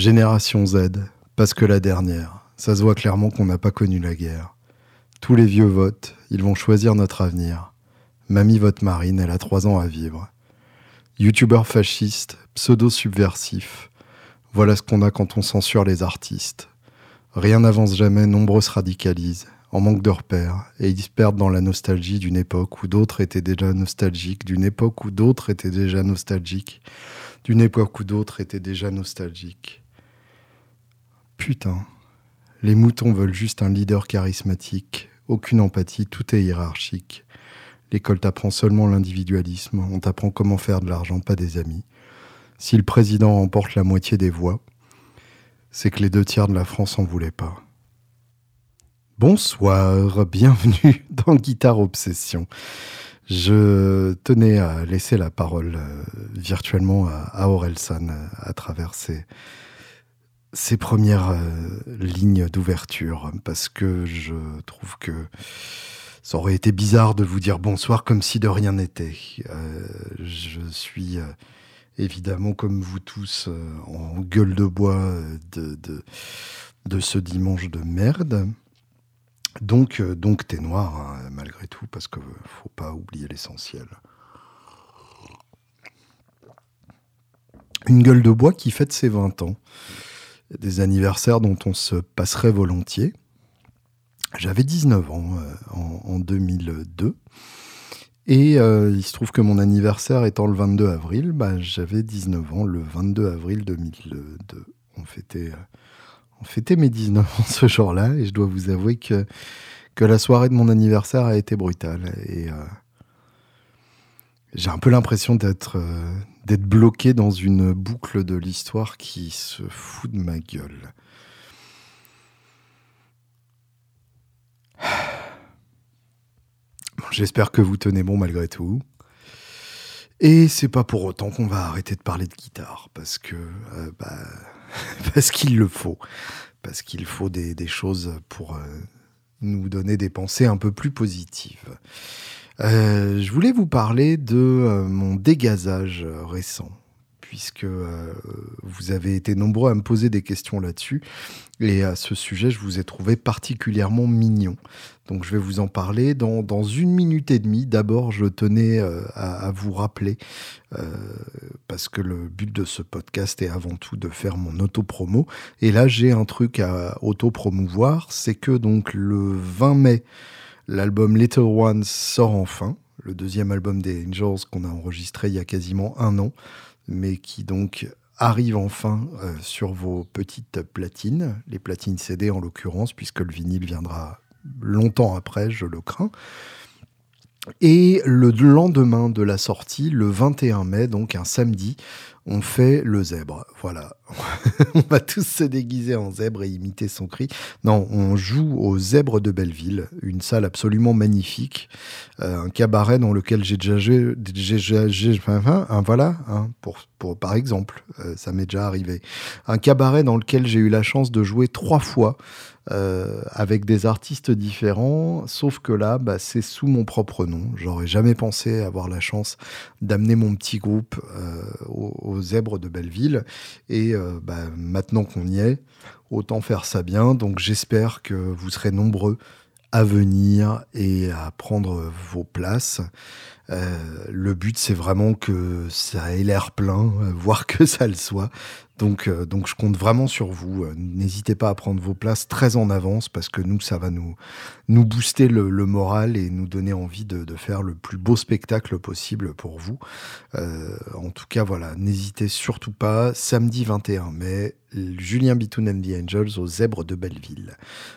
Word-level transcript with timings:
Génération 0.00 0.64
Z, 0.64 0.92
parce 1.36 1.52
que 1.52 1.66
la 1.66 1.78
dernière. 1.78 2.46
Ça 2.56 2.74
se 2.74 2.80
voit 2.80 2.94
clairement 2.94 3.28
qu'on 3.28 3.44
n'a 3.44 3.58
pas 3.58 3.70
connu 3.70 3.98
la 3.98 4.14
guerre. 4.14 4.54
Tous 5.20 5.34
les 5.34 5.44
vieux 5.44 5.66
votent, 5.66 6.16
ils 6.30 6.42
vont 6.42 6.54
choisir 6.54 6.94
notre 6.94 7.20
avenir. 7.20 7.74
Mamie 8.30 8.58
vote 8.58 8.80
Marine, 8.80 9.20
elle 9.20 9.30
a 9.30 9.36
trois 9.36 9.66
ans 9.66 9.78
à 9.78 9.86
vivre. 9.86 10.30
Youtubeur 11.18 11.66
fasciste, 11.66 12.38
pseudo-subversif. 12.54 13.90
Voilà 14.54 14.74
ce 14.74 14.80
qu'on 14.80 15.02
a 15.02 15.10
quand 15.10 15.36
on 15.36 15.42
censure 15.42 15.84
les 15.84 16.02
artistes. 16.02 16.70
Rien 17.34 17.60
n'avance 17.60 17.94
jamais, 17.94 18.24
nombreux 18.24 18.62
se 18.62 18.70
radicalisent, 18.70 19.48
en 19.70 19.82
manque 19.82 20.00
de 20.00 20.08
repères, 20.08 20.64
et 20.78 20.88
ils 20.88 21.10
perdent 21.14 21.36
dans 21.36 21.50
la 21.50 21.60
nostalgie 21.60 22.18
d'une 22.18 22.38
époque 22.38 22.82
où 22.82 22.86
d'autres 22.86 23.20
étaient 23.20 23.42
déjà 23.42 23.74
nostalgiques, 23.74 24.46
d'une 24.46 24.64
époque 24.64 25.04
où 25.04 25.10
d'autres 25.10 25.50
étaient 25.50 25.68
déjà 25.68 26.02
nostalgiques, 26.02 26.80
d'une 27.44 27.60
époque 27.60 28.00
où 28.00 28.04
d'autres 28.04 28.40
étaient 28.40 28.60
déjà 28.60 28.90
nostalgiques. 28.90 29.82
Putain, 31.40 31.86
les 32.62 32.74
moutons 32.74 33.14
veulent 33.14 33.32
juste 33.32 33.62
un 33.62 33.70
leader 33.70 34.06
charismatique, 34.06 35.08
aucune 35.26 35.62
empathie, 35.62 36.04
tout 36.04 36.34
est 36.34 36.42
hiérarchique. 36.42 37.24
L'école 37.92 38.20
t'apprend 38.20 38.50
seulement 38.50 38.86
l'individualisme, 38.86 39.78
on 39.90 40.00
t'apprend 40.00 40.30
comment 40.30 40.58
faire 40.58 40.80
de 40.80 40.90
l'argent, 40.90 41.18
pas 41.18 41.36
des 41.36 41.56
amis. 41.56 41.82
Si 42.58 42.76
le 42.76 42.82
président 42.82 43.36
remporte 43.36 43.74
la 43.74 43.84
moitié 43.84 44.18
des 44.18 44.28
voix, 44.28 44.60
c'est 45.70 45.90
que 45.90 46.00
les 46.00 46.10
deux 46.10 46.26
tiers 46.26 46.46
de 46.46 46.52
la 46.52 46.66
France 46.66 46.98
en 46.98 47.04
voulaient 47.04 47.30
pas. 47.30 47.56
Bonsoir, 49.16 50.26
bienvenue 50.30 51.06
dans 51.08 51.36
Guitare 51.36 51.78
Obsession. 51.78 52.48
Je 53.30 54.12
tenais 54.24 54.58
à 54.58 54.84
laisser 54.84 55.16
la 55.16 55.30
parole 55.30 55.76
euh, 55.76 56.02
virtuellement 56.34 57.08
à, 57.08 57.48
Aurel 57.48 57.78
San 57.78 58.10
euh, 58.10 58.26
à 58.36 58.52
travers 58.52 58.92
ses, 58.92 59.24
premières 60.78 61.30
euh, 61.30 61.78
lignes 61.86 62.48
d'ouverture 62.48 63.32
parce 63.44 63.68
que 63.68 64.04
je 64.04 64.34
trouve 64.66 64.98
que 64.98 65.12
ça 66.22 66.38
aurait 66.38 66.54
été 66.54 66.72
bizarre 66.72 67.14
de 67.14 67.24
vous 67.24 67.40
dire 67.40 67.58
bonsoir 67.58 68.04
comme 68.04 68.22
si 68.22 68.38
de 68.38 68.48
rien 68.48 68.72
n'était. 68.72 69.16
je 70.18 70.60
suis 70.70 71.18
évidemment, 71.98 72.52
comme 72.52 72.80
vous 72.80 73.00
tous, 73.00 73.48
en 73.86 74.20
gueule 74.20 74.54
de 74.54 74.66
bois 74.66 75.12
de, 75.52 75.76
de 76.86 77.00
ce 77.00 77.18
dimanche 77.18 77.70
de 77.70 77.80
merde. 77.80 78.48
Donc, 79.60 80.00
euh, 80.00 80.14
donc 80.14 80.46
t'es 80.46 80.58
noir, 80.58 80.96
hein, 80.96 81.28
malgré 81.30 81.66
tout, 81.66 81.86
parce 81.90 82.08
qu'il 82.08 82.22
ne 82.22 82.48
faut 82.62 82.70
pas 82.76 82.92
oublier 82.92 83.26
l'essentiel. 83.28 83.86
Une 87.86 88.02
gueule 88.02 88.22
de 88.22 88.30
bois 88.30 88.52
qui 88.52 88.70
fête 88.70 88.92
ses 88.92 89.08
20 89.08 89.42
ans. 89.42 89.56
Des 90.58 90.80
anniversaires 90.80 91.40
dont 91.40 91.56
on 91.66 91.74
se 91.74 91.96
passerait 91.96 92.50
volontiers. 92.50 93.12
J'avais 94.38 94.64
19 94.64 95.10
ans 95.10 95.36
euh, 95.38 95.54
en, 95.72 96.18
2002. 96.18 97.16
Et 98.26 98.58
euh, 98.58 98.90
il 98.90 99.02
se 99.02 99.12
trouve 99.12 99.32
que 99.32 99.40
mon 99.40 99.58
anniversaire 99.58 100.24
étant 100.24 100.46
le 100.46 100.54
22 100.54 100.88
avril, 100.88 101.32
bah, 101.32 101.58
j'avais 101.58 102.02
19 102.02 102.52
ans 102.52 102.64
le 102.64 102.80
22 102.80 103.28
avril 103.28 103.64
2002. 103.64 104.66
On 104.96 105.04
fêtait 105.04 105.52
on 106.40 106.44
fêtait 106.44 106.76
mes 106.76 106.88
19 106.88 107.24
ans 107.24 107.44
ce 107.46 107.68
jour-là 107.68 108.14
et 108.14 108.24
je 108.24 108.32
dois 108.32 108.46
vous 108.46 108.70
avouer 108.70 108.96
que, 108.96 109.26
que 109.94 110.04
la 110.04 110.18
soirée 110.18 110.48
de 110.48 110.54
mon 110.54 110.68
anniversaire 110.68 111.24
a 111.24 111.36
été 111.36 111.56
brutale. 111.56 112.14
Et 112.26 112.48
euh, 112.48 112.54
j'ai 114.54 114.70
un 114.70 114.78
peu 114.78 114.90
l'impression 114.90 115.34
d'être 115.36 115.76
euh, 115.76 116.14
d'être 116.50 116.66
bloqué 116.66 117.14
dans 117.14 117.30
une 117.30 117.72
boucle 117.72 118.24
de 118.24 118.34
l'histoire 118.34 118.96
qui 118.96 119.30
se 119.30 119.62
fout 119.68 120.10
de 120.10 120.18
ma 120.18 120.40
gueule. 120.40 120.92
J'espère 127.12 127.52
que 127.52 127.60
vous 127.60 127.76
tenez 127.76 128.02
bon 128.02 128.16
malgré 128.16 128.48
tout. 128.48 128.80
Et 130.18 130.48
c'est 130.48 130.66
pas 130.66 130.82
pour 130.82 131.04
autant 131.04 131.30
qu'on 131.30 131.46
va 131.46 131.66
arrêter 131.66 131.94
de 131.94 132.02
parler 132.02 132.26
de 132.26 132.34
guitare, 132.34 132.88
parce 132.94 133.18
que 133.18 133.36
euh, 133.36 133.92
bah, 134.00 134.26
parce 135.14 135.30
qu'il 135.30 135.56
le 135.56 135.68
faut, 135.68 135.98
parce 136.62 136.82
qu'il 136.82 137.06
faut 137.06 137.28
des, 137.28 137.54
choses 137.68 138.18
pour 138.28 138.56
euh, 138.56 138.80
nous 139.40 139.68
donner 139.68 139.96
des 139.96 140.10
pensées 140.10 140.46
un 140.46 140.56
peu 140.56 140.72
plus 140.72 140.90
positives. 140.90 141.78
Euh, 142.62 143.20
je 143.20 143.32
voulais 143.32 143.52
vous 143.52 143.66
parler 143.66 144.16
de 144.16 144.36
euh, 144.36 144.84
mon 144.84 145.14
dégazage 145.14 146.06
récent 146.24 146.70
puisque 147.20 147.64
vous 148.64 148.90
avez 148.90 149.14
été 149.14 149.36
nombreux 149.36 149.70
à 149.70 149.74
me 149.76 149.82
poser 149.82 150.10
des 150.10 150.20
questions 150.20 150.58
là-dessus. 150.58 151.00
Et 151.60 151.84
à 151.84 151.94
ce 151.94 152.14
sujet, 152.16 152.50
je 152.50 152.58
vous 152.58 152.80
ai 152.80 152.84
trouvé 152.84 153.14
particulièrement 153.14 154.08
mignon. 154.08 154.56
Donc 155.08 155.24
je 155.24 155.32
vais 155.32 155.38
vous 155.38 155.60
en 155.60 155.66
parler 155.66 156.14
dans, 156.14 156.62
une 156.62 156.94
minute 156.94 157.30
et 157.30 157.38
demie. 157.38 157.66
D'abord, 157.66 158.12
je 158.12 158.26
tenais 158.26 158.78
euh, 158.78 159.02
à, 159.14 159.50
vous 159.50 159.72
rappeler, 159.72 160.16
euh, 160.78 160.82
parce 161.68 161.88
que 161.88 162.00
le 162.00 162.28
but 162.28 162.50
de 162.50 162.64
ce 162.64 162.80
podcast 162.80 163.42
est 163.42 163.48
avant 163.48 163.76
tout 163.76 163.96
de 163.96 164.08
faire 164.08 164.36
mon 164.36 164.58
auto-promo. 164.60 165.26
Et 165.60 165.70
là, 165.70 165.86
j'ai 165.86 166.12
un 166.12 166.24
truc 166.24 166.60
à 166.60 166.96
auto-promouvoir, 167.02 168.06
c'est 168.10 168.36
que 168.36 168.52
donc 168.52 168.94
le 168.94 169.32
20 169.34 169.74
mai, 169.74 170.04
l'album 170.70 171.16
Little 171.16 171.40
Ones 171.40 171.84
sort 171.84 172.34
enfin. 172.34 172.76
Le 173.02 173.14
deuxième 173.14 173.50
album 173.50 173.82
des 173.82 174.06
Angels 174.06 174.46
qu'on 174.50 174.64
a 174.64 174.68
enregistré 174.68 175.28
il 175.28 175.34
y 175.34 175.38
a 175.38 175.44
quasiment 175.44 175.98
un 175.98 176.18
an, 176.18 176.32
mais 176.86 177.16
qui 177.16 177.44
donc 177.44 177.88
arrive 178.18 178.56
enfin 178.56 179.08
euh, 179.22 179.34
sur 179.40 179.72
vos 179.72 180.04
petites 180.12 180.62
platines, 180.62 181.42
les 181.48 181.58
platines 181.58 181.98
CD 181.98 182.30
en 182.30 182.40
l'occurrence, 182.40 182.92
puisque 182.92 183.20
le 183.20 183.32
vinyle 183.32 183.64
viendra 183.64 184.20
longtemps 184.60 185.16
après, 185.16 185.50
je 185.50 185.66
le 185.66 185.80
crains. 185.80 186.10
Et 187.60 188.02
le 188.04 188.30
lendemain 188.30 189.08
de 189.08 189.22
la 189.22 189.38
sortie, 189.38 189.90
le 189.90 190.08
21 190.08 190.64
mai, 190.64 190.86
donc 190.86 191.14
un 191.14 191.24
samedi, 191.24 191.76
on 192.26 192.42
fait 192.42 192.82
le 192.84 193.02
zèbre. 193.02 193.44
Voilà. 193.60 193.96
on 194.74 194.82
va 194.88 195.00
tous 195.00 195.26
se 195.26 195.44
déguiser 195.44 195.96
en 195.96 196.10
zèbre 196.10 196.42
et 196.42 196.48
imiter 196.48 196.88
son 196.88 197.06
cri. 197.06 197.28
Non, 197.64 197.86
on 197.90 198.16
joue 198.16 198.56
au 198.58 198.78
zèbre 198.78 199.20
de 199.20 199.30
Belleville, 199.30 199.88
une 200.02 200.20
salle 200.20 200.44
absolument 200.44 200.94
magnifique, 200.94 201.68
euh, 202.20 202.44
un 202.44 202.50
cabaret 202.50 202.98
dans 202.98 203.12
lequel 203.12 203.44
j'ai 203.44 203.56
déjà 203.56 203.78
joué, 203.78 204.16
voilà, 205.84 206.16
hein, 206.28 206.50
pour, 206.60 206.78
par 207.18 207.34
exemple, 207.34 207.82
euh, 208.00 208.14
ça 208.16 208.32
m'est 208.32 208.46
déjà 208.46 208.66
arrivé. 208.66 209.00
Un 209.46 209.58
cabaret 209.58 210.02
dans 210.02 210.16
lequel 210.16 210.46
j'ai 210.46 210.58
eu 210.58 210.68
la 210.68 210.82
chance 210.82 211.10
de 211.10 211.22
jouer 211.22 211.48
trois 211.48 211.80
fois 211.80 212.16
euh, 212.70 213.22
avec 213.30 213.64
des 213.64 213.86
artistes 213.86 214.30
différents, 214.30 215.26
sauf 215.26 215.58
que 215.58 215.72
là, 215.72 215.98
bah, 215.98 216.18
c'est 216.18 216.42
sous 216.42 216.66
mon 216.66 216.84
propre 216.84 217.24
nom. 217.26 217.50
J'aurais 217.56 217.86
jamais 217.86 218.14
pensé 218.14 218.60
avoir 218.60 218.88
la 218.88 219.00
chance 219.00 219.38
d'amener 219.80 220.14
mon 220.14 220.36
petit 220.36 220.58
groupe 220.58 221.00
euh, 221.16 221.42
aux, 221.68 222.20
Zèbres 222.20 222.58
de 222.58 222.68
Belleville. 222.68 223.24
Et 223.70 223.94
euh, 224.00 224.20
bah, 224.22 224.48
maintenant 224.56 225.04
qu'on 225.04 225.26
y 225.26 225.40
est, 225.40 225.62
autant 226.10 226.40
faire 226.40 226.64
ça 226.64 226.82
bien. 226.82 227.14
Donc 227.14 227.38
j'espère 227.38 228.02
que 228.02 228.14
vous 228.14 228.50
serez 228.50 228.70
nombreux 228.70 229.18
à 229.72 229.84
venir 229.84 230.64
et 230.74 231.10
à 231.10 231.30
prendre 231.30 231.92
vos 232.10 232.24
places. 232.24 232.80
Le 233.50 234.34
but, 234.34 234.56
c'est 234.58 234.74
vraiment 234.74 235.14
que 235.14 235.66
ça 235.70 236.14
ait 236.14 236.24
l'air 236.24 236.52
plein, 236.52 236.84
voire 237.14 237.46
que 237.46 237.66
ça 237.66 237.86
le 237.86 237.94
soit. 237.94 238.30
Donc, 238.80 239.08
euh, 239.08 239.26
donc 239.26 239.46
je 239.46 239.54
compte 239.54 239.76
vraiment 239.76 240.06
sur 240.06 240.32
vous. 240.32 240.64
Euh, 240.64 240.72
n'hésitez 240.74 241.34
pas 241.34 241.50
à 241.50 241.54
prendre 241.54 241.82
vos 241.82 241.92
places 241.92 242.28
très 242.28 242.56
en 242.56 242.70
avance 242.70 243.10
parce 243.10 243.28
que 243.28 243.42
nous, 243.42 243.60
ça 243.60 243.76
va 243.76 243.90
nous, 243.90 244.16
nous 244.68 244.86
booster 244.86 245.28
le, 245.28 245.50
moral 245.66 246.16
et 246.16 246.30
nous 246.30 246.48
donner 246.48 246.72
envie 246.72 247.04
de, 247.04 247.26
faire 247.36 247.62
le 247.62 247.74
plus 247.74 247.98
beau 247.98 248.16
spectacle 248.16 248.78
possible 248.78 249.34
pour 249.34 249.58
vous. 249.58 249.78
Euh, 250.34 250.76
en 250.94 251.10
tout 251.10 251.26
cas, 251.28 251.44
voilà, 251.44 251.74
n'hésitez 251.76 252.26
surtout 252.28 252.72
pas. 252.72 253.12
Samedi 253.12 253.64
21 253.64 254.12
mai, 254.12 254.54
Julien 254.72 255.36
Bitoun 255.36 255.68
and 255.68 255.82
the 255.82 256.02
Angels 256.02 256.38
aux 256.38 256.46
Zèbres 256.46 256.84
de 256.84 256.94
Belleville 256.94 257.56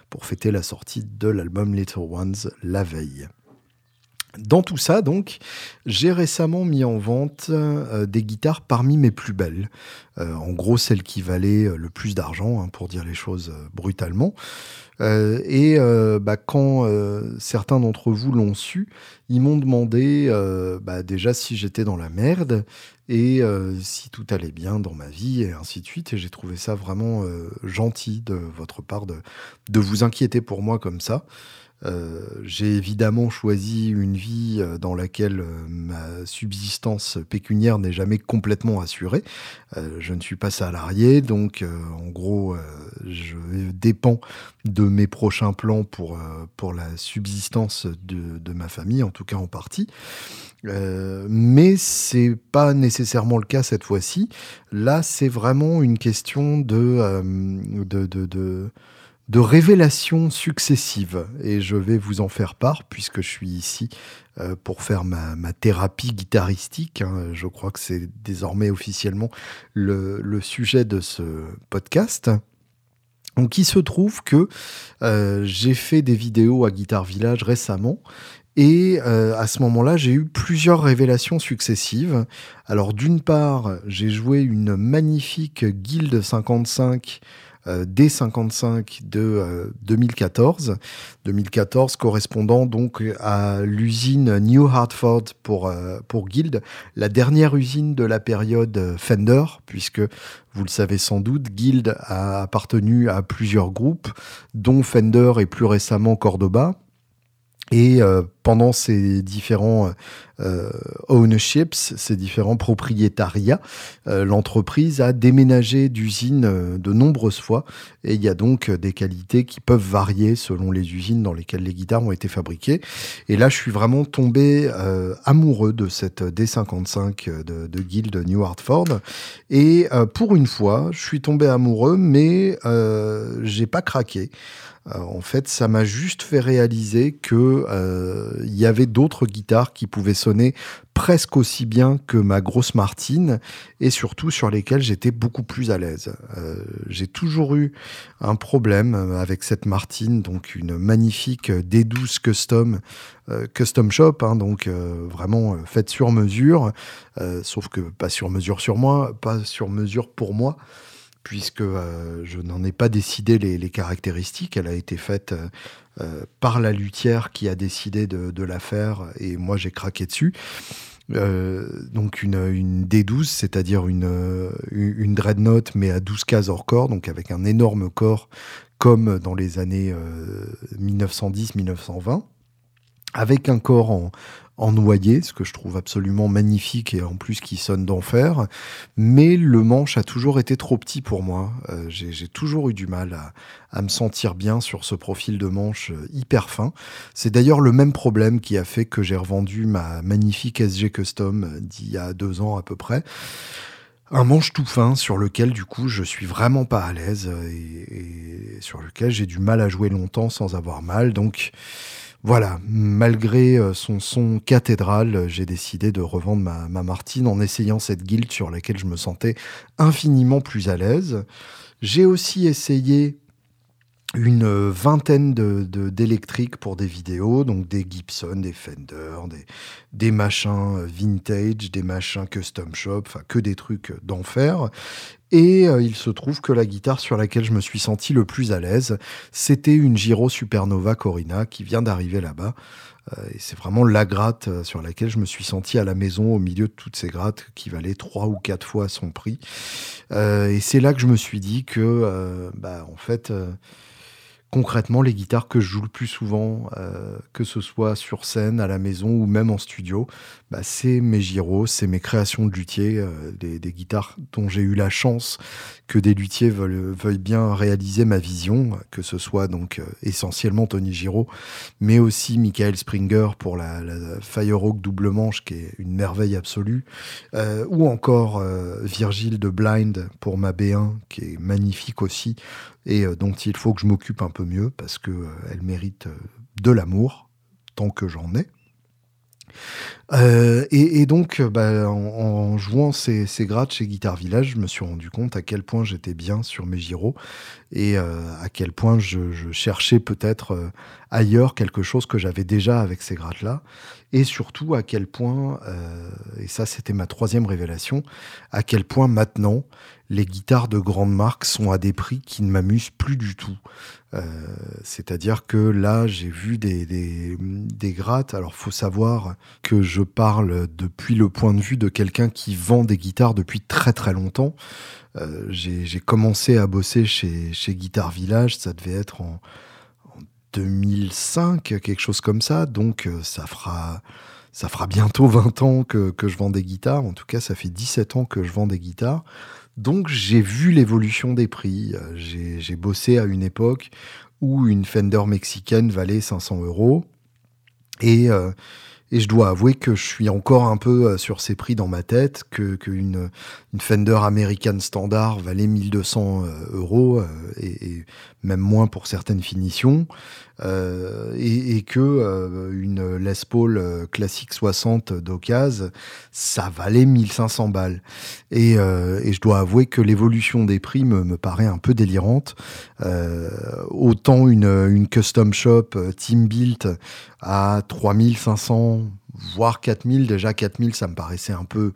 pour 0.09 0.25
fêter 0.25 0.51
la 0.51 0.63
sortie 0.63 1.03
de 1.05 1.29
l'album 1.29 1.73
Little 1.73 1.99
Ones 2.09 2.49
la 2.61 2.83
veille. 2.83 3.29
Dans 4.39 4.63
tout 4.63 4.77
ça, 4.77 5.03
donc, 5.03 5.37
j'ai 5.85 6.11
récemment 6.11 6.65
mis 6.65 6.83
en 6.83 6.97
vente 6.97 7.47
euh, 7.51 8.07
des 8.07 8.23
guitares 8.23 8.61
parmi 8.61 8.97
mes 8.97 9.11
plus 9.11 9.33
belles. 9.33 9.69
Euh, 10.17 10.33
en 10.33 10.51
gros, 10.53 10.77
celles 10.77 11.03
qui 11.03 11.21
valaient 11.21 11.65
euh, 11.65 11.75
le 11.75 11.89
plus 11.91 12.15
d'argent, 12.15 12.59
hein, 12.59 12.67
pour 12.67 12.87
dire 12.87 13.05
les 13.05 13.13
choses 13.13 13.53
brutalement. 13.75 14.33
et 14.99 15.77
bah, 16.21 16.37
quand 16.37 16.87
certains 17.37 17.79
d'entre 17.79 18.11
vous 18.11 18.31
l'ont 18.31 18.53
su, 18.53 18.87
ils 19.27 19.41
m'ont 19.41 19.57
demandé 19.57 20.29
bah, 20.81 21.03
déjà 21.03 21.33
si 21.33 21.57
j'étais 21.57 21.83
dans 21.83 21.97
la 21.97 22.09
merde 22.09 22.63
et 23.09 23.41
si 23.81 24.09
tout 24.09 24.25
allait 24.29 24.51
bien 24.51 24.79
dans 24.79 24.93
ma 24.93 25.07
vie 25.07 25.43
et 25.43 25.51
ainsi 25.51 25.81
de 25.81 25.85
suite. 25.85 26.13
Et 26.13 26.17
j'ai 26.17 26.29
trouvé 26.29 26.55
ça 26.55 26.75
vraiment 26.75 27.23
gentil 27.63 28.21
de 28.21 28.35
votre 28.35 28.81
part 28.81 29.05
de, 29.05 29.15
de 29.69 29.79
vous 29.79 30.03
inquiéter 30.03 30.39
pour 30.41 30.61
moi 30.61 30.79
comme 30.79 31.01
ça. 31.01 31.25
J'ai 32.43 32.75
évidemment 32.75 33.29
choisi 33.29 33.89
une 33.89 34.15
vie 34.15 34.63
dans 34.79 34.95
laquelle 34.95 35.43
ma 35.67 36.25
subsistance 36.25 37.17
pécuniaire 37.29 37.77
n'est 37.77 37.91
jamais 37.91 38.17
complètement 38.17 38.79
assurée. 38.79 39.23
je 39.99 40.13
ne 40.13 40.21
suis 40.21 40.35
pas 40.35 40.51
salarié, 40.51 41.21
donc 41.21 41.63
en 41.99 42.09
gros, 42.09 42.55
je 43.05 43.35
dépends 43.73 44.21
de 44.65 44.83
mes 44.83 45.07
prochains 45.07 45.53
plans 45.53 45.83
pour, 45.83 46.17
pour 46.55 46.73
la 46.73 46.95
subsistance 46.95 47.87
de, 48.03 48.37
de 48.37 48.53
ma 48.53 48.69
famille, 48.69 49.03
en 49.03 49.11
tout 49.11 49.25
cas 49.25 49.35
en 49.35 49.47
partie. 49.47 49.87
Euh, 50.65 51.25
mais 51.29 51.75
c'est 51.77 52.35
pas 52.51 52.73
nécessairement 52.73 53.37
le 53.37 53.45
cas 53.45 53.63
cette 53.63 53.83
fois-ci. 53.83 54.29
Là, 54.71 55.03
c'est 55.03 55.27
vraiment 55.27 55.83
une 55.83 55.97
question 55.97 56.65
euh, 56.71 57.21
de, 57.21 58.05
de, 58.05 58.25
de, 58.25 58.71
de 59.33 59.39
révélations 59.39 60.29
successives. 60.29 61.25
Et 61.41 61.59
je 61.59 61.75
vais 61.75 61.97
vous 61.97 62.21
en 62.21 62.29
faire 62.29 62.53
part, 62.53 62.83
puisque 62.83 63.21
je 63.21 63.27
suis 63.27 63.49
ici 63.49 63.89
euh, 64.39 64.55
pour 64.63 64.83
faire 64.83 65.03
ma, 65.03 65.35
ma 65.35 65.53
thérapie 65.53 66.13
guitaristique. 66.13 67.01
Hein. 67.01 67.29
Je 67.33 67.47
crois 67.47 67.71
que 67.71 67.79
c'est 67.79 68.07
désormais 68.23 68.69
officiellement 68.69 69.31
le, 69.73 70.21
le, 70.21 70.39
sujet 70.39 70.85
de 70.85 71.01
ce 71.01 71.23
podcast. 71.71 72.29
Donc 73.35 73.57
il 73.57 73.65
se 73.65 73.79
trouve 73.79 74.21
que 74.21 74.47
euh, 75.01 75.43
j'ai 75.45 75.73
fait 75.73 76.03
des 76.03 76.15
vidéos 76.15 76.63
à 76.65 76.69
Guitar 76.69 77.03
Village 77.03 77.41
récemment 77.41 77.97
et 78.55 78.99
euh, 79.03 79.35
à 79.37 79.47
ce 79.47 79.63
moment-là, 79.63 79.97
j'ai 79.97 80.11
eu 80.11 80.25
plusieurs 80.25 80.83
révélations 80.83 81.39
successives. 81.39 82.25
Alors 82.67 82.93
d'une 82.93 83.19
part, 83.19 83.77
j'ai 83.87 84.11
joué 84.11 84.41
une 84.41 84.75
magnifique 84.75 85.65
Guild 85.65 86.21
55 86.21 87.19
euh, 87.67 87.85
D55 87.85 89.07
de 89.07 89.73
2014. 89.83 90.71
Euh, 90.71 90.75
2014 91.25 91.95
correspondant 91.95 92.65
donc 92.65 93.01
à 93.19 93.61
l'usine 93.63 94.37
New 94.39 94.67
Hartford 94.67 95.23
pour, 95.41 95.67
euh, 95.67 95.99
pour 96.07 96.27
Guild, 96.27 96.61
la 96.95 97.09
dernière 97.09 97.55
usine 97.55 97.95
de 97.95 98.03
la 98.03 98.19
période 98.19 98.95
Fender, 98.97 99.45
puisque 99.65 100.01
vous 100.53 100.63
le 100.63 100.69
savez 100.69 100.97
sans 100.97 101.19
doute, 101.19 101.49
Guild 101.49 101.95
a 101.99 102.41
appartenu 102.41 103.09
à 103.09 103.21
plusieurs 103.21 103.71
groupes, 103.71 104.09
dont 104.53 104.83
Fender 104.83 105.33
et 105.39 105.45
plus 105.45 105.65
récemment 105.65 106.15
Cordoba. 106.15 106.75
Et 107.71 108.01
euh, 108.01 108.21
pendant 108.43 108.73
ces 108.73 109.21
différents 109.23 109.91
euh, 110.39 110.69
ownerships, 111.07 111.73
ces 111.73 112.15
différents 112.17 112.57
propriétariats, 112.57 113.61
euh, 114.07 114.25
l'entreprise 114.25 114.99
a 114.99 115.13
déménagé 115.13 115.87
d'usine 115.87 116.77
de 116.77 116.93
nombreuses 116.93 117.39
fois. 117.39 117.63
Et 118.03 118.15
il 118.15 118.21
y 118.21 118.27
a 118.27 118.33
donc 118.33 118.69
des 118.69 118.91
qualités 118.91 119.45
qui 119.45 119.61
peuvent 119.61 119.79
varier 119.81 120.35
selon 120.35 120.71
les 120.71 120.93
usines 120.93 121.23
dans 121.23 121.33
lesquelles 121.33 121.63
les 121.63 121.73
guitares 121.73 122.03
ont 122.03 122.11
été 122.11 122.27
fabriquées. 122.27 122.81
Et 123.29 123.37
là, 123.37 123.47
je 123.47 123.55
suis 123.55 123.71
vraiment 123.71 124.03
tombé 124.03 124.69
amoureux 125.23 125.71
de 125.71 125.87
cette 125.87 126.21
D55 126.21 127.43
de, 127.43 127.67
de 127.67 127.79
Guild 127.81 128.15
New 128.27 128.43
Hartford. 128.43 128.99
Et 129.49 129.87
pour 130.13 130.35
une 130.35 130.47
fois, 130.47 130.89
je 130.91 130.99
suis 130.99 131.21
tombé 131.21 131.47
amoureux, 131.47 131.95
mais 131.97 132.57
j'ai 133.43 133.67
pas 133.67 133.81
craqué. 133.81 134.29
Euh, 134.87 134.99
en 134.99 135.21
fait, 135.21 135.47
ça 135.47 135.67
m'a 135.67 135.85
juste 135.85 136.23
fait 136.23 136.39
réaliser 136.39 137.13
que 137.13 137.65
euh, 137.69 138.33
il 138.43 138.55
y 138.55 138.65
avait 138.65 138.85
d'autres 138.85 139.25
guitares 139.25 139.73
qui 139.73 139.87
pouvaient 139.87 140.13
sonner 140.13 140.53
presque 140.93 141.37
aussi 141.37 141.65
bien 141.65 141.97
que 142.05 142.17
ma 142.17 142.41
grosse 142.41 142.75
Martine 142.75 143.39
et 143.79 143.89
surtout 143.89 144.29
sur 144.29 144.51
lesquelles 144.51 144.81
j'étais 144.81 145.11
beaucoup 145.11 145.41
plus 145.41 145.71
à 145.71 145.77
l'aise. 145.77 146.13
Euh, 146.37 146.63
j'ai 146.87 147.07
toujours 147.07 147.55
eu 147.55 147.71
un 148.19 148.35
problème 148.35 148.93
avec 148.93 149.43
cette 149.43 149.65
Martine, 149.65 150.21
donc 150.21 150.55
une 150.55 150.77
magnifique 150.77 151.49
D12 151.49 152.19
custom, 152.19 152.79
custom 153.55 153.91
shop, 153.91 154.17
hein, 154.21 154.35
donc 154.35 154.67
vraiment 154.67 155.57
faite 155.65 155.89
sur 155.89 156.11
mesure, 156.11 156.71
sauf 157.41 157.69
que 157.69 157.81
pas 157.81 158.09
sur 158.09 158.29
mesure 158.29 158.61
sur 158.61 158.77
moi, 158.77 159.17
pas 159.19 159.43
sur 159.43 159.69
mesure 159.69 160.11
pour 160.11 160.33
moi 160.33 160.57
puisque 161.23 161.61
euh, 161.61 162.21
je 162.23 162.39
n'en 162.39 162.63
ai 162.63 162.71
pas 162.71 162.89
décidé 162.89 163.39
les, 163.39 163.69
caractéristiques. 163.69 164.57
Elle 164.57 164.67
a 164.67 164.73
été 164.73 164.97
faite 164.97 165.31
euh, 165.31 165.47
euh, 166.01 166.25
par 166.39 166.59
la 166.59 166.71
luthière 166.71 167.31
qui 167.31 167.47
a 167.49 167.55
décidé 167.55 168.07
de, 168.07 168.43
la 168.43 168.59
faire 168.59 169.07
et 169.19 169.37
moi 169.37 169.57
j'ai 169.57 169.71
craqué 169.71 170.05
dessus. 170.05 170.33
donc 171.09 172.23
une, 172.23 172.35
une 172.35 172.85
D12, 172.85 173.25
c'est-à-dire 173.25 173.87
une, 173.87 174.51
une 174.71 175.15
dreadnought 175.15 175.75
mais 175.75 175.91
à 175.91 175.99
12 175.99 176.25
cases 176.25 176.49
hors 176.49 176.65
corps, 176.65 176.89
donc 176.89 177.07
avec 177.07 177.31
un 177.31 177.45
énorme 177.45 177.89
corps 177.89 178.27
comme 178.79 179.17
dans 179.19 179.33
les 179.33 179.59
années 179.59 179.95
1910-1920 180.77 182.23
avec 183.13 183.47
un 183.47 183.59
corps 183.59 183.91
en, 183.91 184.11
en 184.57 184.71
noyer, 184.71 185.21
ce 185.21 185.33
que 185.33 185.43
je 185.43 185.53
trouve 185.53 185.77
absolument 185.77 186.27
magnifique 186.27 186.93
et 186.93 187.01
en 187.01 187.15
plus 187.15 187.41
qui 187.41 187.57
sonne 187.57 187.85
d'enfer. 187.85 188.47
Mais 188.97 189.35
le 189.35 189.63
manche 189.63 189.97
a 189.97 190.03
toujours 190.03 190.39
été 190.39 190.57
trop 190.57 190.77
petit 190.77 191.01
pour 191.01 191.23
moi. 191.23 191.51
Euh, 191.69 191.85
j'ai 191.89 192.27
toujours 192.27 192.69
eu 192.69 192.73
du 192.73 192.85
mal 192.85 193.17
à, 193.71 193.81
me 193.81 193.87
sentir 193.87 194.35
bien 194.35 194.61
sur 194.61 194.85
ce 194.85 194.93
profil 194.93 195.39
de 195.39 195.47
manche 195.47 195.91
euh, 195.91 196.07
hyper 196.13 196.49
fin. 196.51 196.73
C'est 197.15 197.31
d'ailleurs 197.31 197.59
le 197.59 197.71
même 197.71 197.91
problème 197.91 198.39
qui 198.39 198.57
a 198.57 198.63
fait 198.63 198.85
que 198.85 199.01
j'ai 199.01 199.15
revendu 199.15 199.65
ma 199.65 200.01
magnifique 200.03 200.61
SG 200.61 200.91
Custom 200.91 201.43
euh, 201.43 201.59
d'il 201.59 201.89
y 201.89 201.97
a 201.97 202.13
deux 202.13 202.41
ans 202.41 202.55
à 202.57 202.61
peu 202.61 202.75
près 202.75 203.03
un 204.11 204.25
manche 204.25 204.53
tout 204.53 204.65
fin 204.65 204.93
sur 204.93 205.17
lequel 205.17 205.53
du 205.53 205.65
coup 205.65 205.87
je 205.87 206.03
suis 206.03 206.27
vraiment 206.27 206.65
pas 206.65 206.85
à 206.85 206.93
l'aise 206.93 207.31
et, 207.49 208.57
et, 208.57 208.61
sur 208.61 208.79
lequel 208.79 209.09
j'ai 209.09 209.25
du 209.25 209.39
mal 209.39 209.59
à 209.59 209.69
jouer 209.69 209.89
longtemps 209.89 210.29
sans 210.29 210.53
avoir 210.53 210.83
mal 210.83 211.13
donc 211.13 211.51
voilà, 212.25 212.59
malgré 212.65 213.57
euh, 213.57 213.73
son 213.73 213.99
son 213.99 214.39
cathédral, 214.39 215.27
j'ai 215.27 215.45
décidé 215.45 215.91
de 215.91 215.99
revendre 215.99 216.41
ma, 216.41 216.83
Martine 216.83 217.27
en 217.27 217.41
essayant 217.41 217.79
cette 217.79 218.03
guilde 218.03 218.31
sur 218.31 218.49
laquelle 218.49 218.77
je 218.77 218.85
me 218.85 218.95
sentais 218.95 219.35
infiniment 219.77 220.39
plus 220.39 220.69
à 220.69 220.77
l'aise. 220.77 221.25
J'ai 221.81 222.05
aussi 222.05 222.47
essayé 222.47 223.17
une 224.15 224.69
vingtaine 224.69 225.33
de, 225.33 225.63
d'électriques 225.89 226.57
pour 226.57 226.75
des 226.75 226.85
vidéos, 226.85 227.43
donc 227.43 227.67
des 227.67 227.85
Gibson, 227.89 228.35
des 228.35 228.53
Fender, 228.53 229.15
des, 229.27 229.45
des 229.91 230.11
machins 230.11 230.85
vintage, 230.85 231.71
des 231.71 231.83
machins 231.83 232.27
custom 232.27 232.75
shop, 232.75 233.03
enfin 233.07 233.21
que 233.27 233.39
des 233.39 233.55
trucs 233.55 233.93
d'enfer. 234.03 234.69
Et 235.33 235.67
euh, 235.67 235.81
il 235.81 235.95
se 235.95 236.11
trouve 236.11 236.41
que 236.41 236.53
la 236.53 236.63
guitare 236.63 236.99
sur 236.99 237.17
laquelle 237.17 237.43
je 237.43 237.53
me 237.53 237.59
suis 237.59 237.79
senti 237.79 238.13
le 238.13 238.23
plus 238.23 238.51
à 238.51 238.59
l'aise, 238.59 238.99
c'était 239.31 239.73
une 239.73 239.97
Giro 239.97 240.29
Supernova 240.29 240.93
Corina 240.93 241.47
qui 241.47 241.63
vient 241.63 241.81
d'arriver 241.81 242.21
là-bas. 242.21 242.53
Euh, 243.17 243.23
et 243.33 243.39
c'est 243.39 243.57
vraiment 243.57 243.83
la 243.83 244.05
gratte 244.05 244.47
euh, 244.47 244.63
sur 244.63 244.83
laquelle 244.83 245.09
je 245.09 245.17
me 245.17 245.25
suis 245.25 245.43
senti 245.43 245.79
à 245.79 245.83
la 245.83 245.95
maison 245.95 246.35
au 246.35 246.39
milieu 246.39 246.67
de 246.67 246.73
toutes 246.73 246.95
ces 246.95 247.07
grattes 247.07 247.47
qui 247.55 247.71
valaient 247.71 247.95
trois 247.95 248.27
ou 248.27 248.35
quatre 248.35 248.65
fois 248.67 248.87
son 248.87 249.09
prix. 249.09 249.39
et 250.11 250.59
c'est 250.61 250.79
là 250.79 250.93
que 250.93 250.99
je 250.99 251.07
me 251.07 251.15
suis 251.15 251.39
dit 251.39 251.65
que, 251.65 252.51
bah, 252.55 252.85
en 252.91 252.95
fait, 252.95 253.33
concrètement, 254.53 255.01
les 255.01 255.15
guitares 255.15 255.47
que 255.47 255.59
je 255.59 255.67
joue 255.67 255.81
le 255.81 255.87
plus 255.87 256.05
souvent, 256.05 256.69
euh, 256.77 257.17
que 257.33 257.43
ce 257.43 257.59
soit 257.59 257.95
sur 257.95 258.23
scène, 258.23 258.59
à 258.59 258.67
la 258.67 258.77
maison 258.77 259.09
ou 259.09 259.25
même 259.25 259.49
en 259.49 259.57
studio, 259.57 260.05
bah, 260.53 260.61
c'est 260.63 261.01
mes 261.01 261.19
gyros, 261.19 261.67
c'est 261.67 261.87
mes 261.87 261.99
créations 261.99 262.45
de 262.45 262.53
luthier, 262.53 262.97
euh, 262.97 263.31
des, 263.31 263.73
guitares 263.73 264.15
dont 264.31 264.47
j'ai 264.47 264.61
eu 264.61 264.75
la 264.75 264.89
chance 264.89 265.37
que 265.87 265.99
des 265.99 266.13
luthiers 266.13 266.49
veuillent, 266.49 267.17
bien 267.17 267.53
réaliser 267.53 268.05
ma 268.05 268.19
vision, 268.19 268.77
que 268.91 269.01
ce 269.01 269.17
soit 269.17 269.47
donc 269.47 269.79
euh, 269.79 269.85
essentiellement 270.01 270.67
Tony 270.67 270.93
Giraud, 270.93 271.27
mais 271.81 271.99
aussi 271.99 272.37
Michael 272.37 272.77
Springer 272.77 273.29
pour 273.37 273.57
la, 273.57 273.81
Firehawk 274.21 274.79
double 274.79 275.09
manche 275.09 275.43
qui 275.43 275.55
est 275.55 275.73
une 275.77 275.93
merveille 275.95 276.35
absolue, 276.35 276.85
ou 277.69 277.87
encore 277.87 278.43
Virgile 278.81 279.39
de 279.39 279.49
Blind 279.49 280.07
pour 280.19 280.37
ma 280.37 280.51
B1 280.51 280.93
qui 281.09 281.21
est 281.21 281.39
magnifique 281.39 282.01
aussi 282.01 282.35
et 282.85 283.05
dont 283.15 283.31
il 283.31 283.55
faut 283.55 283.73
que 283.73 283.81
je 283.81 283.87
m'occupe 283.87 284.21
un 284.21 284.29
peu 284.29 284.45
mieux 284.45 284.69
parce 284.69 284.97
qu'elle 284.97 285.13
euh, 285.13 285.61
mérite 285.61 286.07
euh, 286.07 286.17
de 286.61 286.71
l'amour, 286.71 287.29
tant 287.75 287.89
que 287.89 288.07
j'en 288.07 288.33
ai. 288.35 288.47
Euh, 290.11 290.65
et, 290.71 291.05
donc, 291.05 291.41
bah, 291.41 291.89
en, 291.89 292.57
jouant 292.57 292.91
ces, 292.91 293.25
ces, 293.25 293.47
chez 293.69 293.87
Guitar 293.87 294.15
Village, 294.15 294.51
je 294.51 294.57
me 294.57 294.67
suis 294.67 294.85
rendu 294.85 295.09
compte 295.09 295.35
à 295.35 295.41
quel 295.41 295.63
point 295.63 295.83
j'étais 295.83 296.13
bien 296.13 296.43
sur 296.43 296.65
mes 296.65 296.77
gyros 296.77 297.15
et 297.71 297.97
à 297.97 298.49
quel 298.51 298.71
point 298.71 298.99
je, 298.99 299.31
je 299.31 299.51
cherchais 299.51 299.99
peut-être 299.99 300.71
ailleurs 301.09 301.55
quelque 301.55 301.81
chose 301.81 302.05
que 302.05 302.17
j'avais 302.17 302.43
déjà 302.43 302.81
avec 302.81 303.01
ces 303.01 303.15
grattes-là. 303.15 303.63
Et 304.11 304.23
surtout 304.23 304.75
à 304.75 304.83
quel 304.83 305.07
point, 305.07 305.59
et 306.37 306.47
ça 306.47 306.67
c'était 306.67 306.93
ma 306.93 307.07
troisième 307.07 307.47
révélation, 307.47 308.03
à 308.51 308.61
quel 308.61 308.83
point 308.83 309.07
maintenant 309.07 309.63
les 310.09 310.25
guitares 310.25 310.67
de 310.67 310.77
grande 310.77 311.13
marque 311.13 311.45
sont 311.45 311.71
à 311.71 311.79
des 311.79 311.93
prix 311.93 312.21
qui 312.21 312.43
ne 312.43 312.51
m'amusent 312.51 312.91
plus 312.91 313.17
du 313.17 313.35
tout. 313.35 313.57
Euh, 314.13 314.21
c'est-à-dire 314.83 315.45
que 315.45 315.57
là, 315.57 316.05
j'ai 316.05 316.29
vu 316.29 316.57
des, 316.57 316.85
des, 316.85 317.93
grattes. 317.93 318.33
Alors, 318.33 318.53
faut 318.53 318.71
savoir 318.71 319.35
que 319.63 319.81
je 319.81 320.01
parle 320.01 320.67
depuis 320.75 321.15
le 321.15 321.29
point 321.29 321.53
de 321.53 321.61
vue 321.61 321.77
de 321.77 321.89
quelqu'un 321.89 322.29
qui 322.29 322.55
vend 322.55 322.83
des 322.83 322.97
guitares 322.97 323.33
depuis 323.33 323.59
très 323.61 323.93
très 323.93 324.13
longtemps. 324.13 324.55
Euh, 325.17 325.45
j'ai 325.49 325.99
commencé 325.99 326.57
à 326.57 326.67
bosser 326.67 327.05
chez, 327.05 327.53
chez 327.53 327.75
Guitar 327.75 328.11
Village, 328.11 328.57
ça 328.57 328.73
devait 328.73 328.93
être 328.93 329.21
en, 329.21 329.39
2005, 330.53 331.63
quelque 331.63 331.99
chose 331.99 332.21
comme 332.21 332.41
ça. 332.41 332.65
Donc 332.67 333.09
ça 333.23 333.47
fera 333.47 334.01
ça 334.51 334.69
fera 334.69 334.85
bientôt 334.85 335.25
20 335.25 335.61
ans 335.63 335.83
que, 335.83 336.11
que, 336.11 336.27
je 336.27 336.37
vends 336.37 336.51
des 336.51 336.63
guitares. 336.63 337.03
En 337.03 337.13
tout 337.13 337.25
cas, 337.25 337.41
ça 337.41 337.55
fait 337.55 337.69
17 337.69 338.15
ans 338.17 338.25
que 338.25 338.43
je 338.43 338.51
vends 338.51 338.67
des 338.67 338.77
guitares. 338.77 339.23
Donc 339.77 340.07
j'ai 340.07 340.41
vu 340.41 340.71
l'évolution 340.71 341.33
des 341.33 341.47
prix. 341.47 341.93
J'ai 342.15 342.75
bossé 342.75 343.17
à 343.17 343.23
une 343.23 343.43
époque 343.43 343.89
où 344.43 344.67
une 344.67 344.83
Fender 344.83 345.21
mexicaine 345.25 345.89
valait 345.89 346.19
500 346.19 346.63
euros. 346.63 347.05
Et, 348.01 348.29
euh, 348.29 348.51
et 349.09 349.21
je 349.21 349.27
dois 349.29 349.49
avouer 349.49 349.73
que 349.73 349.95
je 349.95 350.03
suis 350.03 350.27
encore 350.27 350.65
un 350.65 350.75
peu 350.75 351.05
euh, 351.05 351.17
sur 351.17 351.39
ces 351.39 351.55
prix 351.55 351.75
dans 351.75 351.87
ma 351.87 352.03
tête, 352.03 352.43
que 352.49 352.77
une 352.87 353.29
Fender 353.79 354.19
American 354.21 354.79
Standard 354.81 355.39
valait 355.39 355.67
1200 355.67 356.43
euh, 356.43 356.49
euros 356.73 357.23
et, 357.57 358.03
même 358.43 358.59
moins 358.59 358.87
pour 358.87 359.07
certaines 359.07 359.41
finitions, 359.41 360.07
et, 360.61 361.83
que 361.83 362.71
une 362.71 363.17
Les 363.17 363.33
Paul 363.49 364.07
classique 364.11 364.53
60 364.53 365.13
d'occasion, 365.13 365.89
ça 366.31 366.71
valait 366.73 367.05
1500 367.05 367.69
balles. 367.69 368.01
Et, 368.51 368.73
et 368.73 369.33
je 369.33 369.41
dois 369.41 369.59
avouer 369.59 369.85
que 369.85 370.01
l'évolution 370.01 370.63
des 370.65 370.79
prix 370.79 371.05
me, 371.05 371.23
me, 371.23 371.37
paraît 371.37 371.65
un 371.65 371.77
peu 371.77 371.93
délirante. 371.93 372.55
autant 373.89 374.47
une, 374.47 374.65
une 374.65 375.07
custom 375.07 375.53
shop 375.53 375.89
team 376.17 376.47
built 376.47 376.87
à 377.43 377.81
3500, 377.87 379.01
voire 379.55 379.79
4000. 379.81 380.27
Déjà 380.27 380.53
4000, 380.53 380.95
ça 380.95 381.07
me 381.07 381.15
paraissait 381.15 381.53
un 381.53 381.65
peu, 381.65 381.93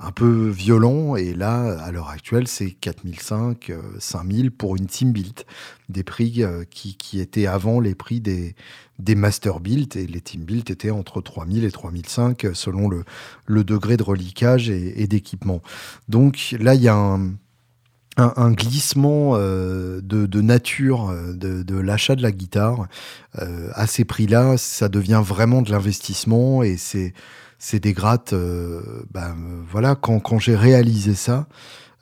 un 0.00 0.12
peu 0.12 0.48
violent. 0.48 1.16
Et 1.16 1.34
là, 1.34 1.78
à 1.82 1.92
l'heure 1.92 2.08
actuelle, 2.08 2.48
c'est 2.48 2.70
4005, 2.70 3.72
5000 3.98 4.50
pour 4.50 4.76
une 4.76 4.86
team 4.86 5.12
build. 5.12 5.44
Des 5.88 6.02
prix 6.02 6.42
euh, 6.42 6.64
qui, 6.68 6.96
qui, 6.96 7.20
étaient 7.20 7.46
avant 7.46 7.80
les 7.80 7.94
prix 7.94 8.20
des, 8.20 8.54
des 8.98 9.14
master 9.14 9.60
build. 9.60 9.96
Et 9.96 10.06
les 10.06 10.20
team 10.20 10.42
build 10.42 10.70
étaient 10.70 10.90
entre 10.90 11.20
3000 11.20 11.64
et 11.64 11.70
3005 11.70 12.46
selon 12.54 12.88
le, 12.88 13.04
le 13.46 13.64
degré 13.64 13.96
de 13.96 14.02
reliquage 14.02 14.70
et, 14.70 15.06
d'équipement. 15.06 15.62
Donc 16.08 16.56
là, 16.58 16.74
il 16.74 16.82
y 16.82 16.88
a 16.88 16.96
un 16.96 17.32
un, 18.16 18.52
glissement 18.52 19.32
euh, 19.34 20.00
de, 20.02 20.40
nature 20.40 21.10
euh, 21.10 21.32
de, 21.32 21.78
l'achat 21.78 22.16
de 22.16 22.22
la 22.22 22.32
guitare. 22.32 22.86
Euh, 23.38 23.70
à 23.74 23.86
ces 23.86 24.04
prix-là, 24.04 24.56
ça 24.56 24.88
devient 24.88 25.22
vraiment 25.24 25.62
de 25.62 25.70
l'investissement 25.70 26.62
et 26.62 26.76
c'est 26.76 27.14
des 27.80 27.92
grattes. 27.92 28.34
Ben, 29.12 29.36
voilà, 29.70 29.94
quand, 29.94 30.20
quand 30.20 30.38
j'ai 30.38 30.56
réalisé 30.56 31.14
ça, 31.14 31.46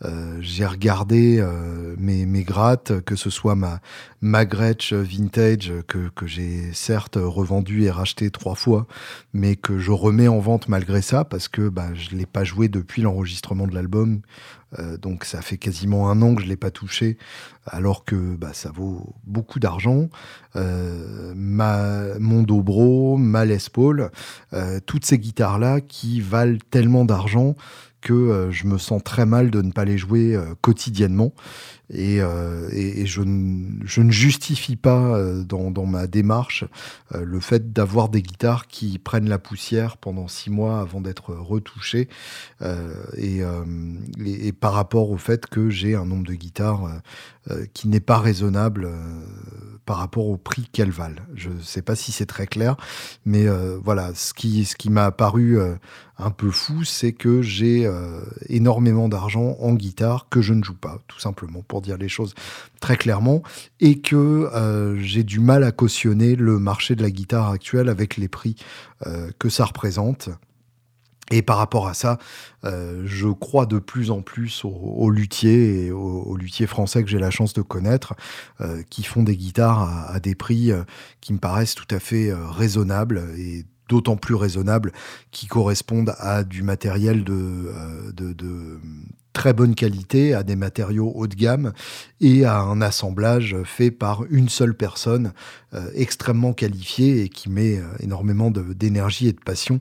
euh, 0.04 0.38
j'ai 0.40 0.64
regardé 0.64 1.38
euh, 1.40 1.96
mes, 1.98 2.24
mes, 2.24 2.44
grattes, 2.44 3.00
que 3.00 3.16
ce 3.16 3.30
soit 3.30 3.56
ma, 3.56 3.80
ma 4.20 4.44
Gretsch 4.44 4.92
vintage 4.92 5.72
que, 5.88 6.08
que 6.14 6.26
j'ai 6.26 6.72
certes 6.72 7.18
revendu 7.20 7.82
et 7.82 7.90
racheté 7.90 8.30
trois 8.30 8.54
fois, 8.54 8.86
mais 9.32 9.56
que 9.56 9.78
je 9.78 9.90
remets 9.90 10.28
en 10.28 10.38
vente 10.38 10.68
malgré 10.68 11.02
ça 11.02 11.24
parce 11.24 11.48
que 11.48 11.68
bah, 11.68 11.88
je 11.94 12.14
l'ai 12.14 12.26
pas 12.26 12.44
joué 12.44 12.68
depuis 12.68 13.02
l'enregistrement 13.02 13.66
de 13.66 13.74
l'album. 13.74 14.20
Euh, 14.78 14.96
donc 14.96 15.24
ça 15.24 15.40
fait 15.40 15.56
quasiment 15.56 16.10
un 16.10 16.20
an 16.22 16.34
que 16.34 16.42
je 16.42 16.46
l'ai 16.46 16.56
pas 16.56 16.70
touché, 16.70 17.16
alors 17.66 18.04
que 18.04 18.36
bah, 18.36 18.52
ça 18.52 18.70
vaut 18.70 19.14
beaucoup 19.24 19.60
d'argent. 19.60 20.08
Euh, 20.56 21.32
mon 21.34 22.42
Dobro, 22.42 23.16
ma 23.16 23.44
Les 23.44 23.58
Paul, 23.72 24.10
euh, 24.52 24.80
toutes 24.84 25.04
ces 25.04 25.18
guitares 25.18 25.58
là 25.58 25.80
qui 25.80 26.20
valent 26.20 26.58
tellement 26.70 27.04
d'argent 27.04 27.56
que 28.00 28.48
je 28.52 28.66
me 28.66 28.78
sens 28.78 29.02
très 29.02 29.26
mal 29.26 29.50
de 29.50 29.60
ne 29.60 29.72
pas 29.72 29.84
les 29.84 29.98
jouer 29.98 30.38
quotidiennement. 30.60 31.32
Et, 31.90 32.20
euh, 32.20 32.68
je, 33.06 33.22
ne 33.22 34.10
justifie 34.10 34.76
pas 34.76 35.20
dans, 35.44 35.70
dans, 35.70 35.86
ma 35.86 36.06
démarche 36.06 36.64
le 37.14 37.40
fait 37.40 37.72
d'avoir 37.72 38.08
des 38.08 38.22
guitares 38.22 38.66
qui 38.66 38.98
prennent 38.98 39.28
la 39.28 39.38
poussière 39.38 39.96
pendant 39.96 40.28
six 40.28 40.50
mois 40.50 40.80
avant 40.80 41.00
d'être 41.00 41.34
retouchées. 41.34 42.08
Et, 43.16 43.42
par 44.60 44.72
rapport 44.72 45.10
au 45.10 45.16
fait 45.16 45.46
que 45.46 45.70
j'ai 45.70 45.94
un 45.94 46.04
nombre 46.04 46.26
de 46.26 46.34
guitares 46.34 47.00
qui 47.72 47.88
n'est 47.88 48.00
pas 48.00 48.18
raisonnable 48.18 48.90
par 49.86 49.96
rapport 49.96 50.26
au 50.26 50.36
prix 50.36 50.68
qu'elles 50.70 50.90
valent. 50.90 51.22
Je 51.34 51.48
ne 51.48 51.60
sais 51.60 51.82
pas 51.82 51.96
si 51.96 52.12
c'est 52.12 52.26
très 52.26 52.46
clair, 52.46 52.76
mais 53.24 53.46
voilà, 53.82 54.12
ce 54.14 54.34
qui, 54.34 54.90
m'a 54.90 55.10
paru 55.10 55.58
un 56.18 56.30
peu 56.30 56.50
fou, 56.50 56.84
c'est 56.84 57.12
que 57.12 57.42
j'ai 57.42 57.86
euh, 57.86 58.20
énormément 58.48 59.08
d'argent 59.08 59.56
en 59.60 59.74
guitare 59.74 60.28
que 60.28 60.42
je 60.42 60.52
ne 60.52 60.62
joue 60.64 60.74
pas, 60.74 60.98
tout 61.06 61.20
simplement, 61.20 61.62
dire 61.80 61.96
les 61.96 62.08
choses 62.08 62.34
très 62.80 62.96
clairement, 62.96 63.42
et 63.80 64.00
que 64.00 64.16
euh, 64.16 64.98
j'ai 65.00 65.24
du 65.24 65.40
mal 65.40 65.64
à 65.64 65.72
cautionner 65.72 66.36
le 66.36 66.58
marché 66.58 66.94
de 66.94 67.02
la 67.02 67.10
guitare 67.10 67.50
actuelle 67.50 67.88
avec 67.88 68.16
les 68.16 68.28
prix 68.28 68.56
euh, 69.06 69.30
que 69.38 69.48
ça 69.48 69.64
représente. 69.64 70.28
Et 71.30 71.42
par 71.42 71.58
rapport 71.58 71.88
à 71.88 71.92
ça, 71.92 72.16
je 72.64 73.28
crois 73.28 73.66
de 73.66 73.78
plus 73.78 74.10
en 74.10 74.22
plus 74.22 74.62
aux, 74.64 75.10
luthiers 75.10 75.84
et 75.84 75.92
aux, 75.92 76.34
luthiers 76.38 76.66
français 76.66 77.04
que 77.04 77.10
j'ai 77.10 77.18
la 77.18 77.30
chance 77.30 77.52
de 77.52 77.60
connaître, 77.60 78.14
qui 78.88 79.02
font 79.02 79.22
des 79.22 79.36
guitares 79.36 80.10
à, 80.10 80.20
des 80.20 80.34
prix 80.34 80.72
qui 81.20 81.34
me 81.34 81.38
paraissent 81.38 81.74
tout 81.74 81.94
à 81.94 81.98
fait 81.98 82.32
raisonnables 82.32 83.28
et 83.36 83.66
d'autant 83.88 84.16
plus 84.16 84.34
raisonnables, 84.34 84.92
qui 85.30 85.46
correspondent 85.46 86.14
à 86.18 86.44
du 86.44 86.62
matériel 86.62 87.24
euh, 87.28 88.12
de, 88.12 88.78
très 89.38 89.52
bonne 89.52 89.76
qualité, 89.76 90.34
à 90.34 90.42
des 90.42 90.56
matériaux 90.56 91.12
haut 91.14 91.28
de 91.28 91.36
gamme 91.36 91.72
et 92.20 92.44
à 92.44 92.58
un 92.58 92.80
assemblage 92.80 93.54
fait 93.62 93.92
par 93.92 94.24
une 94.30 94.48
seule 94.48 94.74
personne 94.74 95.32
euh, 95.74 95.88
extrêmement 95.94 96.52
qualifiée 96.52 97.22
et 97.22 97.28
qui 97.28 97.48
met 97.48 97.78
euh, 97.78 97.84
énormément 98.00 98.50
d'énergie 98.50 99.28
et 99.28 99.32
de 99.32 99.40
passion 99.40 99.78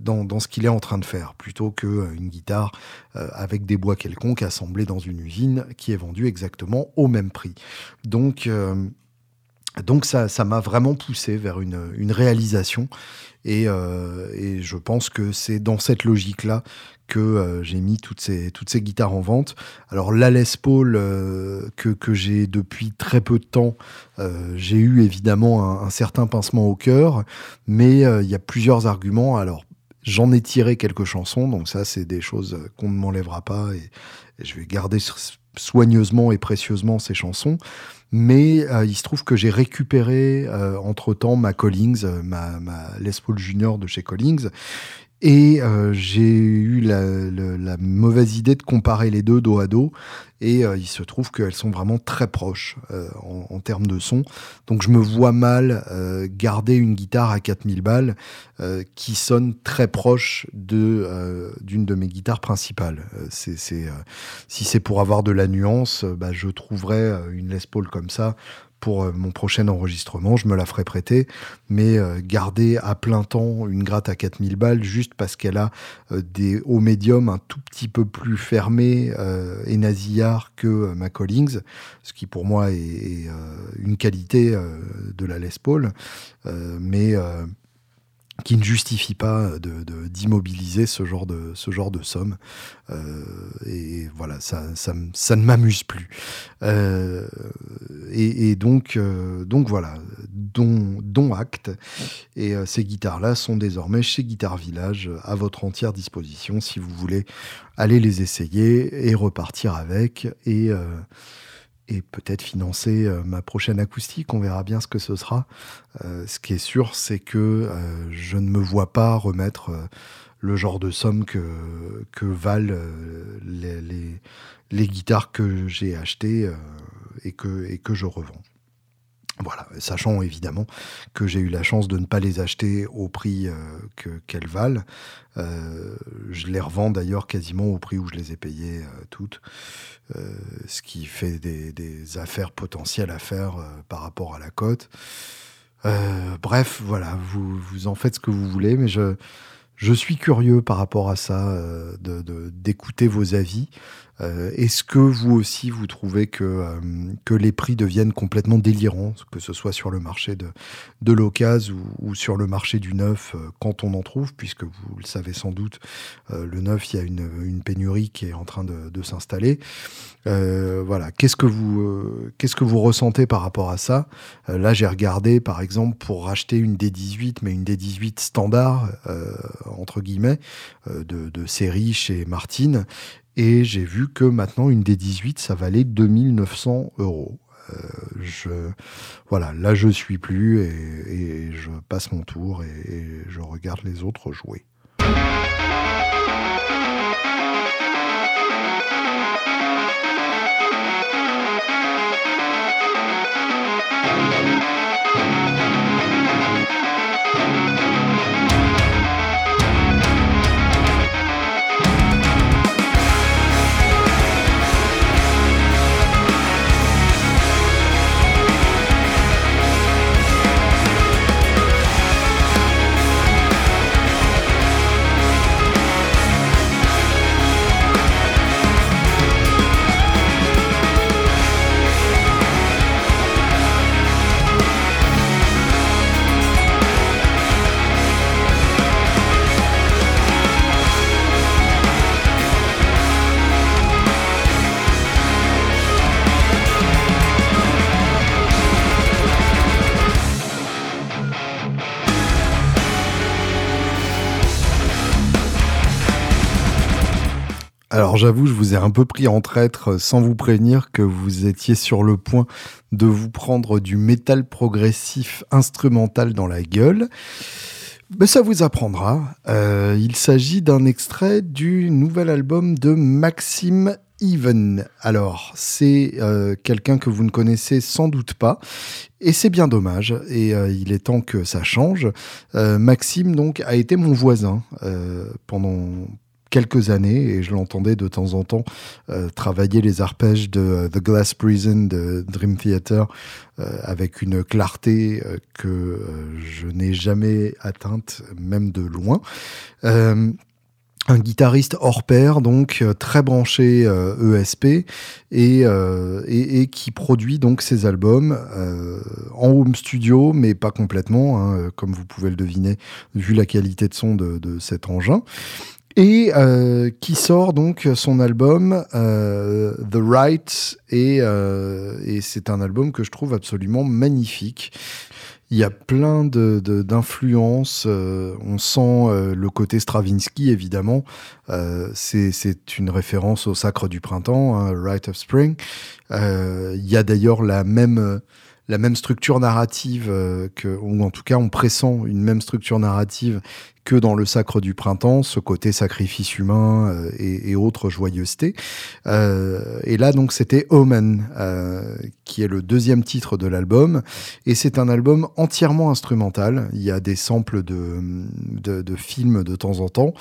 dans, 0.00 0.24
dans, 0.24 0.38
ce 0.38 0.46
qu'il 0.46 0.64
est 0.66 0.68
en 0.68 0.78
train 0.78 0.98
de 0.98 1.04
faire, 1.04 1.34
plutôt 1.34 1.72
qu'une 1.72 2.28
guitare 2.28 2.70
avec 3.14 3.66
des 3.66 3.76
bois 3.76 3.96
quelconques 3.96 4.42
assemblés 4.42 4.84
dans 4.84 5.00
une 5.00 5.18
usine 5.18 5.64
qui 5.76 5.92
est 5.92 5.96
vendue 5.96 6.26
exactement 6.26 6.88
au 6.96 7.08
même 7.08 7.30
prix. 7.30 7.54
Donc 8.04 8.48
donc 9.84 10.06
ça, 10.06 10.28
ça 10.28 10.44
m'a 10.44 10.60
vraiment 10.60 10.94
poussé 10.94 11.36
vers 11.36 11.60
une, 11.60 12.12
réalisation 12.12 12.88
et, 13.44 13.64
euh, 13.68 14.32
et, 14.34 14.62
je 14.62 14.76
pense 14.76 15.10
que 15.10 15.32
c'est 15.32 15.58
dans 15.58 15.78
cette 15.78 16.04
logique-là 16.04 16.62
que 17.06 17.18
euh, 17.18 17.62
j'ai 17.62 17.80
mis 17.80 17.96
toutes 17.96 18.20
ces, 18.20 18.50
toutes 18.50 18.70
ces 18.70 18.80
guitares 18.80 19.12
en 19.12 19.20
vente. 19.20 19.54
Alors 19.88 20.12
la 20.12 20.30
Les 20.30 20.44
Paul 20.60 20.96
euh, 20.96 21.68
que, 21.76 21.90
que 21.90 22.14
j'ai 22.14 22.46
depuis 22.46 22.92
très 22.92 23.20
peu 23.20 23.38
de 23.38 23.44
temps, 23.44 23.76
euh, 24.18 24.52
j'ai 24.56 24.76
eu 24.76 25.02
évidemment 25.02 25.82
un, 25.82 25.90
certain 25.90 26.26
pincement 26.26 26.66
au 26.66 26.76
cœur, 26.76 27.24
mais 27.66 28.00
il 28.00 28.28
y 28.28 28.34
a 28.34 28.38
plusieurs 28.38 28.86
arguments. 28.86 29.36
Alors 29.36 29.64
j'en 30.02 30.32
ai 30.32 30.40
tiré 30.40 30.76
quelques 30.76 31.04
chansons, 31.04 31.48
donc 31.48 31.68
ça 31.68 31.84
c'est 31.84 32.04
des 32.04 32.20
choses 32.20 32.58
qu'on 32.76 32.88
ne 32.88 32.98
m'enlèvera 32.98 33.42
pas 33.42 33.68
et, 33.74 33.90
je 34.38 34.54
vais 34.54 34.66
garder 34.66 34.98
soigneusement 35.56 36.30
et 36.30 36.36
précieusement 36.36 36.98
ces 36.98 37.14
chansons. 37.14 37.56
Mais 38.12 38.66
il 38.84 38.94
se 38.94 39.02
trouve 39.02 39.24
que 39.24 39.34
j'ai 39.34 39.48
récupéré 39.48 40.46
entre-temps 40.76 41.36
ma 41.36 41.54
Collings, 41.54 42.04
ma, 42.22 42.60
ma 42.60 42.90
Les 43.00 43.12
Paul 43.24 43.38
Junior 43.38 43.78
de 43.78 43.86
chez 43.86 44.02
Collings. 44.02 44.50
Et 45.22 45.60
j'ai 45.92 46.20
eu 46.20 46.80
la, 46.80 47.76
mauvaise 47.78 48.36
idée 48.36 48.54
de 48.54 48.62
comparer 48.62 49.10
les 49.10 49.22
deux 49.22 49.40
dos 49.40 49.60
à 49.60 49.66
dos. 49.66 49.92
Et 50.42 50.60
il 50.60 50.86
se 50.86 51.02
trouve 51.02 51.30
qu'elles 51.30 51.54
sont 51.54 51.70
vraiment 51.70 51.98
très 51.98 52.26
proches 52.26 52.76
en, 53.22 53.46
en, 53.48 53.60
termes 53.60 53.86
de 53.86 53.98
son. 53.98 54.22
Donc 54.66 54.82
je 54.82 54.90
me 54.90 54.98
vois 54.98 55.32
mal 55.32 55.82
garder 56.36 56.74
une 56.74 56.94
guitare 56.94 57.30
à 57.30 57.40
4000 57.40 57.80
balles 57.80 58.16
qui 58.94 59.14
sonne 59.14 59.54
très 59.64 59.88
proche 59.88 60.46
de 60.52 61.54
d'une 61.62 61.86
de 61.86 61.94
mes 61.94 62.08
guitares 62.08 62.40
principales. 62.40 63.06
si 63.30 63.56
c'est 63.56 64.80
pour 64.80 65.00
avoir 65.00 65.22
de 65.22 65.32
la 65.32 65.46
nuance, 65.46 66.04
bah, 66.04 66.32
je 66.32 66.48
trouverais 66.48 67.12
une 67.32 67.48
Les 67.48 67.60
Paul 67.70 67.88
comme 67.88 68.10
ça 68.10 68.36
pour 68.80 69.04
euh, 69.04 69.12
mon 69.12 69.30
prochain 69.30 69.68
enregistrement, 69.68 70.36
je 70.36 70.48
me 70.48 70.56
la 70.56 70.66
ferai 70.66 70.84
prêter, 70.84 71.26
mais 71.68 71.98
euh, 71.98 72.20
garder 72.22 72.76
à 72.78 72.94
plein 72.94 73.24
temps 73.24 73.66
une 73.68 73.82
gratte 73.82 74.08
à 74.08 74.16
4000 74.16 74.56
balles 74.56 74.82
juste 74.82 75.14
parce 75.14 75.36
qu'elle 75.36 75.56
a 75.56 75.70
euh, 76.12 76.22
des 76.22 76.60
hauts 76.64 76.80
médiums 76.80 77.28
un 77.28 77.38
tout 77.48 77.60
petit 77.60 77.88
peu 77.88 78.04
plus 78.04 78.36
fermés 78.36 79.12
et 79.66 79.76
nasillard 79.76 80.52
que 80.56 80.92
ma 80.94 81.10
Collings, 81.10 81.58
ce 82.02 82.12
qui 82.12 82.26
pour 82.26 82.44
moi 82.44 82.70
est, 82.70 82.76
est 82.76 83.28
une 83.78 83.96
qualité 83.96 84.56
de 85.16 85.26
la 85.26 85.38
Les 85.38 85.50
Paul, 85.62 85.92
mais 86.44 87.14
qui 88.44 88.56
ne 88.56 88.62
justifie 88.62 89.14
pas 89.14 89.58
de, 89.58 89.82
d'immobiliser 90.08 90.86
ce 90.86 91.04
genre 91.04 91.26
de 91.26 91.52
ce 91.54 91.70
genre 91.70 91.90
de 91.90 92.02
somme. 92.02 92.36
Euh, 92.90 93.24
et 93.64 94.08
voilà 94.14 94.40
ça, 94.40 94.62
ça, 94.74 94.92
ne 94.94 95.42
m'amuse 95.42 95.82
plus. 95.82 96.08
Euh, 96.62 97.26
et, 98.12 98.54
donc 98.56 98.96
euh, 98.96 99.44
donc 99.44 99.68
voilà 99.68 99.94
dont, 100.28 100.98
dont 101.02 101.34
acte. 101.34 101.70
Et 102.36 102.54
euh, 102.54 102.66
ces 102.66 102.84
guitares 102.84 103.20
là 103.20 103.34
sont 103.34 103.56
désormais 103.56 104.02
chez 104.02 104.22
Guitar 104.22 104.56
Village 104.56 105.10
à 105.22 105.34
votre 105.34 105.64
entière 105.64 105.92
disposition 105.92 106.60
si 106.60 106.78
vous 106.78 106.90
voulez 106.90 107.24
aller 107.76 108.00
les 108.00 108.22
essayer 108.22 109.08
et 109.08 109.14
repartir 109.14 109.74
avec. 109.74 110.28
Et 110.44 110.70
et 111.88 112.02
peut-être 112.02 112.42
financer 112.42 113.08
ma 113.24 113.42
prochaine 113.42 113.78
acoustique. 113.78 114.34
On 114.34 114.40
verra 114.40 114.64
bien 114.64 114.80
ce 114.80 114.86
que 114.86 114.98
ce 114.98 115.16
sera. 115.16 115.46
ce 116.02 116.38
qui 116.38 116.54
est 116.54 116.58
sûr, 116.58 116.94
c'est 116.94 117.18
que 117.18 117.70
je 118.10 118.36
ne 118.36 118.48
me 118.48 118.58
vois 118.58 118.92
pas 118.92 119.14
remettre 119.16 119.70
le 120.40 120.56
genre 120.56 120.78
de 120.78 120.90
somme 120.90 121.24
que, 121.24 122.04
que 122.12 122.26
valent 122.26 122.74
les, 123.44 123.80
les, 123.80 124.20
les, 124.70 124.88
guitares 124.88 125.32
que 125.32 125.68
j'ai 125.68 125.96
achetées 125.96 126.50
et, 127.24 127.32
que, 127.32 127.66
et 127.70 127.78
que 127.78 127.94
je 127.94 128.06
revends. 128.06 128.42
Voilà, 129.38 129.68
sachant 129.78 130.22
évidemment 130.22 130.66
que 131.12 131.26
j'ai 131.26 131.40
eu 131.40 131.48
la 131.48 131.62
chance 131.62 131.88
de 131.88 131.98
ne 131.98 132.06
pas 132.06 132.20
les 132.20 132.40
acheter 132.40 132.86
au 132.86 133.08
prix 133.08 133.48
euh, 133.48 134.18
qu'elles 134.26 134.46
valent. 134.46 134.82
Euh, 135.36 135.94
je 136.30 136.46
les 136.46 136.60
revends 136.60 136.90
d'ailleurs 136.90 137.26
quasiment 137.26 137.66
au 137.66 137.78
prix 137.78 137.98
où 137.98 138.08
je 138.08 138.14
les 138.14 138.32
ai 138.32 138.36
payées 138.36 138.80
euh, 138.80 139.04
toutes, 139.10 139.42
ce 140.66 140.80
qui 140.80 141.04
fait 141.04 141.38
des, 141.38 142.18
affaires 142.18 142.52
potentielles 142.52 143.10
à 143.10 143.18
faire 143.18 143.56
par 143.88 144.00
rapport 144.00 144.34
à 144.34 144.38
la 144.38 144.50
cote. 144.50 144.88
bref, 146.40 146.80
voilà, 146.82 147.18
vous, 147.20 147.58
vous 147.58 147.88
en 147.88 147.94
faites 147.94 148.14
ce 148.14 148.20
que 148.20 148.30
vous 148.30 148.48
voulez, 148.48 148.76
mais 148.76 148.88
je, 148.88 149.16
je 149.74 149.92
suis 149.92 150.16
curieux 150.16 150.62
par 150.62 150.78
rapport 150.78 151.10
à 151.10 151.16
ça, 151.16 151.60
d'écouter 152.00 153.06
de, 153.06 153.10
vos 153.10 153.34
avis. 153.34 153.68
Euh, 154.20 154.50
est-ce 154.54 154.82
que 154.82 154.98
vous 154.98 155.34
aussi, 155.34 155.70
vous 155.70 155.86
trouvez 155.86 156.26
que, 156.26 156.44
euh, 156.44 156.80
que 157.24 157.34
les 157.34 157.52
prix 157.52 157.76
deviennent 157.76 158.12
complètement 158.12 158.58
délirants, 158.58 159.14
que 159.30 159.40
ce 159.40 159.52
soit 159.52 159.72
sur 159.72 159.90
le 159.90 160.00
marché 160.00 160.36
de, 160.36 160.48
de 161.02 161.12
l'occasion 161.12 161.76
ou, 161.98 162.14
sur 162.14 162.36
le 162.36 162.46
marché 162.46 162.78
du 162.78 162.94
neuf, 162.94 163.34
euh, 163.34 163.50
quand 163.60 163.84
on 163.84 163.94
en 163.94 164.02
trouve, 164.02 164.34
puisque 164.34 164.64
vous 164.64 164.96
le 164.98 165.04
savez 165.04 165.32
sans 165.32 165.50
doute, 165.50 165.80
le 166.30 166.60
neuf, 166.60 166.92
il 166.92 166.96
y 166.96 167.00
a 167.00 167.02
une, 167.02 167.28
une, 167.44 167.62
pénurie 167.62 168.10
qui 168.10 168.26
est 168.26 168.32
en 168.32 168.44
train 168.44 168.64
de, 168.64 168.90
de 168.90 169.02
s'installer. 169.02 169.58
voilà, 170.24 171.10
qu'est-ce 171.12 171.36
que 171.36 171.46
vous 171.46 172.30
qu'est-ce 172.38 172.56
que 172.56 172.64
vous 172.64 172.80
ressentez 172.80 173.26
par 173.26 173.42
rapport 173.42 173.70
à 173.70 173.76
ça? 173.76 174.08
Là, 174.48 174.74
j'ai 174.74 174.86
regardé, 174.86 175.40
par 175.40 175.60
exemple, 175.60 175.96
pour 175.96 176.26
racheter 176.26 176.56
une 176.58 176.76
D18, 176.76 177.38
mais 177.42 177.52
une 177.52 177.64
D18 177.64 178.20
standard 178.20 178.90
entre 179.66 180.00
guillemets 180.00 180.38
de, 180.88 181.30
de 181.30 181.46
série 181.46 181.92
chez 181.92 182.24
Martin, 182.24 182.84
et 183.36 183.64
j'ai 183.64 183.84
vu 183.84 184.08
que 184.08 184.24
maintenant, 184.24 184.70
une 184.70 184.82
des 184.82 184.96
18, 184.96 185.38
ça 185.38 185.54
valait 185.54 185.84
2900 185.84 186.92
euros. 186.98 187.38
Euh, 187.72 187.76
je, 188.20 188.70
voilà, 189.28 189.52
là 189.52 189.74
je 189.74 189.88
suis 189.88 190.18
plus 190.18 190.60
et, 190.60 191.52
je 191.52 191.70
passe 191.88 192.12
mon 192.12 192.22
tour 192.22 192.62
et 192.62 193.22
je 193.28 193.40
regarde 193.40 193.80
les 193.84 194.02
autres 194.04 194.32
jouer. 194.32 194.64
J'avoue, 258.26 258.46
je 258.46 258.52
vous 258.52 258.74
ai 258.74 258.76
un 258.76 258.90
peu 258.90 259.04
pris 259.04 259.28
en 259.28 259.40
traître 259.40 260.00
sans 260.00 260.20
vous 260.20 260.34
prévenir 260.34 260.90
que 260.90 261.00
vous 261.00 261.46
étiez 261.46 261.76
sur 261.76 262.02
le 262.02 262.16
point 262.16 262.44
de 262.90 263.06
vous 263.06 263.30
prendre 263.30 263.78
du 263.78 263.96
métal 263.96 264.48
progressif 264.48 265.44
instrumental 265.52 266.32
dans 266.32 266.48
la 266.48 266.60
gueule. 266.60 267.08
Mais 268.18 268.26
ça 268.26 268.42
vous 268.42 268.64
apprendra. 268.64 269.36
Euh, 269.46 269.96
il 270.00 270.16
s'agit 270.16 270.60
d'un 270.60 270.86
extrait 270.86 271.40
du 271.40 271.88
nouvel 271.92 272.28
album 272.28 272.76
de 272.76 272.94
Maxime 272.94 273.96
Even. 274.20 274.86
Alors, 275.02 275.52
c'est 275.54 276.14
euh, 276.18 276.56
quelqu'un 276.60 276.98
que 276.98 277.10
vous 277.10 277.22
ne 277.22 277.30
connaissez 277.30 277.80
sans 277.80 278.08
doute 278.08 278.34
pas, 278.34 278.58
et 279.20 279.32
c'est 279.32 279.50
bien 279.50 279.68
dommage, 279.68 280.16
et 280.28 280.52
euh, 280.52 280.68
il 280.68 280.90
est 280.90 281.04
temps 281.04 281.20
que 281.20 281.44
ça 281.44 281.62
change. 281.62 282.08
Maxime, 282.54 283.36
donc, 283.36 283.60
a 283.60 283.76
été 283.76 283.94
mon 283.94 284.12
voisin 284.12 284.64
pendant, 285.46 286.08
quelques 286.56 286.88
années 286.88 287.34
et 287.34 287.42
je 287.42 287.52
l'entendais 287.52 287.96
de 287.96 288.08
temps 288.08 288.32
en 288.32 288.42
temps 288.42 288.64
euh, 289.10 289.28
travailler 289.28 289.82
les 289.82 290.00
arpèges 290.00 290.48
de 290.48 290.60
euh, 290.60 290.88
The 290.88 291.02
Glass 291.02 291.34
Prison 291.34 291.84
de 291.84 292.24
Dream 292.26 292.56
Theater 292.56 293.08
euh, 293.58 293.76
avec 293.82 294.22
une 294.22 294.42
clarté 294.42 295.22
que 295.52 296.00
je 296.42 296.66
n'ai 296.68 296.94
jamais 296.94 297.52
atteinte, 297.60 298.22
même 298.40 298.70
de 298.70 298.80
loin. 298.80 299.20
Un 301.08 301.20
guitariste 301.20 301.76
hors 301.80 302.02
pair, 302.02 302.40
donc 302.40 302.82
très 302.98 303.22
branché 303.22 303.82
ESP 303.82 304.84
e 305.32 306.24
et, 306.26 306.66
qui 306.66 306.90
produit 306.90 307.38
donc 307.38 307.62
ses 307.62 307.86
albums 307.86 308.36
en 309.32 309.50
home 309.50 309.76
studio, 309.76 310.32
mais 310.32 310.56
pas 310.56 310.72
complètement, 310.72 311.40
hein, 311.40 311.70
comme 311.76 311.92
vous 311.92 312.04
pouvez 312.04 312.28
le 312.28 312.34
deviner 312.34 312.76
vu 313.14 313.34
la 313.34 313.46
qualité 313.46 313.86
de 313.86 313.94
son 313.94 314.16
de 314.16 314.58
cet 314.58 314.90
engin 314.90 315.22
et 315.96 316.30
euh, 316.34 316.90
qui 317.00 317.14
sort 317.14 317.52
donc 317.52 317.88
son 317.94 318.20
album 318.20 318.84
euh, 318.94 319.74
The 319.90 319.96
Right 319.96 320.78
et, 320.90 321.18
euh, 321.20 321.98
et 322.04 322.20
c'est 322.20 322.50
un 322.50 322.60
album 322.60 322.92
que 322.92 323.02
je 323.02 323.10
trouve 323.10 323.32
absolument 323.34 323.82
magnifique. 323.82 324.72
Il 325.50 325.58
y 325.58 325.64
a 325.64 325.70
plein 325.70 326.24
de, 326.24 326.60
d'influences. 326.60 327.84
Euh, 327.86 328.34
on 328.44 328.58
sent 328.58 328.80
euh, 328.80 329.34
le 329.34 329.48
côté 329.48 329.78
Stravinsky, 329.78 330.50
évidemment. 330.50 331.04
Euh, 331.50 331.88
c'est, 331.94 332.32
une 332.78 332.90
référence 332.90 333.46
au 333.46 333.54
Sacre 333.54 333.88
du 333.88 334.00
Printemps, 334.00 334.58
hein, 334.58 334.74
Rite 334.74 335.08
of 335.08 335.16
Spring. 335.16 335.54
il 336.10 336.84
y 336.84 336.96
a 336.96 337.02
d'ailleurs 337.02 337.42
la 337.42 337.64
même 337.64 338.20
la 338.68 338.78
même 338.78 338.96
structure 338.96 339.38
narrative 339.38 340.06
que, 340.56 340.76
ou 340.80 341.04
en 341.04 341.10
tout 341.10 341.22
cas 341.22 341.36
on 341.36 341.48
pressent 341.48 342.04
une 342.04 342.20
même 342.20 342.40
structure 342.40 342.80
narrative 342.80 343.40
que 343.86 343.94
dans 343.94 344.16
le 344.16 344.26
sacre 344.26 344.60
du 344.60 344.74
printemps, 344.74 345.22
ce 345.22 345.38
côté 345.38 345.70
sacrifice 345.70 346.38
humain 346.38 346.88
euh, 346.88 347.10
et, 347.18 347.54
autres 347.54 347.88
joyeusetés. 347.88 348.54
Euh, 349.06 349.78
et 349.84 349.96
là, 349.96 350.10
donc, 350.10 350.32
c'était 350.32 350.66
Omen, 350.70 351.28
euh, 351.38 351.94
qui 352.24 352.42
est 352.42 352.48
le 352.48 352.62
deuxième 352.62 353.04
titre 353.04 353.36
de 353.36 353.46
l'album. 353.46 354.02
Et 354.44 354.56
c'est 354.56 354.80
un 354.80 354.88
album 354.88 355.28
entièrement 355.36 355.92
instrumental. 355.92 356.68
Il 356.72 356.82
y 356.82 356.90
a 356.90 356.98
des 356.98 357.14
samples 357.14 357.62
de, 357.62 358.00
de, 358.60 358.96
films 358.96 359.44
de 359.44 359.54
temps 359.54 359.78
en 359.78 359.88
temps, 359.88 360.14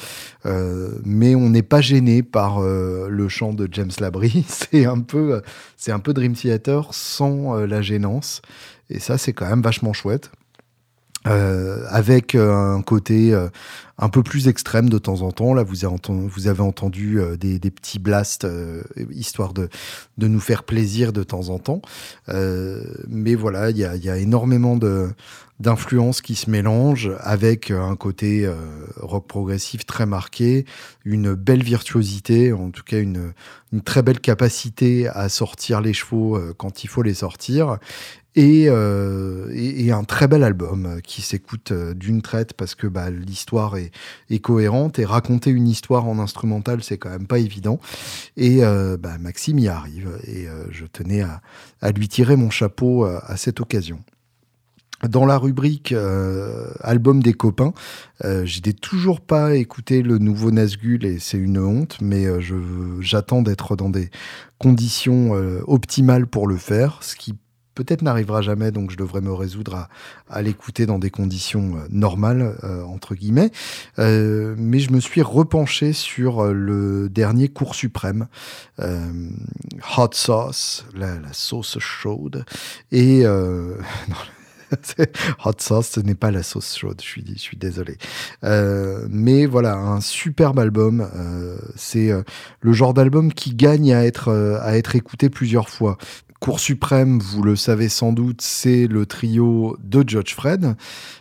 mais 1.03 1.33
on 1.33 1.49
n'est 1.49 1.63
pas 1.63 1.81
gêné 1.81 2.21
par 2.21 2.61
le 2.61 3.27
chant 3.29 3.53
de 3.53 3.67
James 3.71 3.91
Labrie. 3.99 4.45
c'est 4.47 4.85
un 4.85 5.03
c'est 5.75 5.91
un 5.91 5.99
peu 5.99 6.13
Dream 6.13 6.33
Theater 6.33 6.93
sans 6.93 7.55
la 7.55 7.81
gênance. 7.81 8.43
Et 8.91 8.99
ça, 8.99 9.17
c'est 9.17 9.33
quand 9.33 9.49
même 9.49 9.61
vachement 9.61 9.93
chouette. 9.93 10.29
Euh, 11.27 11.85
avec 11.89 12.35
euh, 12.35 12.53
un 12.53 12.83
côté 12.83 13.33
euh, 13.33 13.49
un 13.97 14.09
peu 14.09 14.21
plus 14.21 14.47
extrême 14.47 14.89
de 14.89 14.99
temps 14.99 15.21
en 15.21 15.31
temps. 15.31 15.55
Là, 15.55 15.63
vous 15.63 15.83
avez 15.83 15.93
entendu, 15.93 16.27
vous 16.27 16.47
avez 16.47 16.61
entendu 16.61 17.19
des, 17.39 17.57
des, 17.57 17.71
petits 17.71 17.97
blasts, 17.97 18.45
histoire 19.11 19.53
de, 19.53 19.69
de 20.17 20.27
nous 20.27 20.39
faire 20.39 20.63
plaisir 20.63 21.13
de 21.13 21.23
temps 21.23 21.49
en 21.49 21.59
temps. 21.59 21.81
mais 22.27 23.35
voilà, 23.35 23.69
il 23.69 23.77
y 23.77 23.85
a, 23.85 23.95
y 23.95 24.09
a, 24.09 24.17
énormément 24.17 24.77
d'influences 25.61 26.19
qui 26.19 26.35
se 26.35 26.49
mélangent 26.49 27.11
avec 27.21 27.71
un 27.71 27.95
côté 27.95 28.49
rock 28.97 29.27
progressif 29.27 29.85
très 29.85 30.05
marqué, 30.05 30.65
une 31.05 31.33
belle 31.33 31.63
virtuosité, 31.63 32.51
en 32.51 32.71
tout 32.71 32.83
cas 32.83 32.99
une, 32.99 33.31
une 33.71 33.81
très 33.81 34.03
belle 34.03 34.19
capacité 34.19 35.07
à 35.07 35.29
sortir 35.29 35.79
les 35.79 35.93
chevaux 35.93 36.37
quand 36.57 36.83
il 36.83 36.87
faut 36.87 37.01
les 37.01 37.13
sortir, 37.13 37.77
et, 38.35 38.63
et, 38.65 39.91
un 39.91 40.03
très 40.03 40.27
bel 40.27 40.43
album 40.43 40.99
qui 41.03 41.21
s'écoute 41.21 41.71
d'une 41.71 42.21
traite 42.21 42.53
parce 42.53 42.75
que 42.75 42.87
bah, 42.87 43.09
l'histoire 43.09 43.77
est, 43.77 43.91
cohérente. 44.39 44.99
Et 44.99 45.05
raconter 45.05 45.51
une 45.51 45.67
histoire 45.67 46.05
en 46.07 46.19
instrumental 46.19 46.83
c'est 46.83 46.97
quand 46.97 47.09
même 47.09 47.27
pas 47.27 47.39
évident. 47.39 47.79
Et 48.37 48.61
bah, 48.99 49.17
Maxime 49.19 49.59
y 49.59 49.67
arrive. 49.67 50.09
Et 50.27 50.47
je 50.71 50.85
tenais 50.85 51.21
à, 51.21 51.91
lui 51.91 52.07
tirer 52.07 52.35
mon 52.35 52.49
chapeau 52.49 53.05
à 53.05 53.37
cette 53.37 53.61
occasion. 53.61 53.99
Dans 55.03 55.25
la 55.25 55.37
rubrique 55.37 55.91
euh, 55.91 56.67
album 56.79 57.21
des 57.21 57.33
copains, 57.33 57.73
euh, 58.23 58.45
je 58.45 58.61
n'ai 58.65 58.73
toujours 58.73 59.19
pas 59.19 59.55
écouté 59.55 60.01
le 60.01 60.19
nouveau 60.19 60.51
Nazgul 60.51 61.05
et 61.05 61.19
c'est 61.19 61.37
une 61.37 61.59
honte, 61.59 61.97
mais 62.01 62.25
euh, 62.25 62.39
j'attends 63.01 63.41
d'être 63.41 63.75
dans 63.75 63.89
des 63.89 64.09
conditions 64.57 65.31
optimales 65.67 66.27
pour 66.27 66.47
le 66.47 66.55
faire, 66.55 66.99
ce 67.01 67.15
qui 67.15 67.35
peut-être 67.75 68.01
n'arrivera 68.01 68.41
jamais, 68.41 68.71
donc 68.71 68.91
je 68.91 68.97
devrais 68.97 69.21
me 69.21 69.33
résoudre 69.33 69.87
à, 70.29 70.41
l'écouter 70.41 70.85
dans 70.85 70.99
des 70.99 71.09
conditions 71.09 71.75
normales, 71.89 72.55
entre 72.87 73.15
guillemets. 73.15 73.51
mais 73.97 74.79
je 74.79 74.91
me 74.91 74.99
suis 74.99 75.21
repenché 75.21 75.93
sur 75.93 76.45
le 76.45 77.09
dernier 77.09 77.49
cours 77.49 77.75
suprême, 77.75 78.27
Hot 78.79 80.09
Sauce, 80.13 80.85
la, 80.95 81.19
la, 81.19 81.33
sauce 81.33 81.77
chaude, 81.79 82.45
et... 82.91 83.25
Hot 85.45 85.53
sauce, 85.59 85.89
ce 85.89 85.99
n'est 85.99 86.15
pas 86.15 86.31
la 86.31 86.43
sauce 86.43 86.77
chaude, 86.77 87.01
je 87.01 87.05
suis, 87.05 87.23
je 87.27 87.39
suis 87.39 87.57
désolé. 87.57 87.97
Euh, 88.43 89.07
mais 89.09 89.45
voilà, 89.45 89.75
un 89.75 90.01
superbe 90.01 90.59
album. 90.59 91.07
Euh, 91.15 91.57
c'est 91.75 92.11
euh, 92.11 92.23
le 92.61 92.73
genre 92.73 92.93
d'album 92.93 93.33
qui 93.33 93.53
gagne 93.53 93.93
à 93.93 94.05
être, 94.05 94.31
à 94.61 94.77
être 94.77 94.95
écouté 94.95 95.29
plusieurs 95.29 95.69
fois. 95.69 95.97
Cour 96.41 96.59
suprême, 96.59 97.19
vous 97.19 97.43
le 97.43 97.55
savez 97.55 97.87
sans 97.87 98.11
doute, 98.11 98.41
c'est 98.41 98.87
le 98.87 99.05
trio 99.05 99.77
de 99.81 100.03
Judge 100.07 100.33
Fred. 100.33 100.75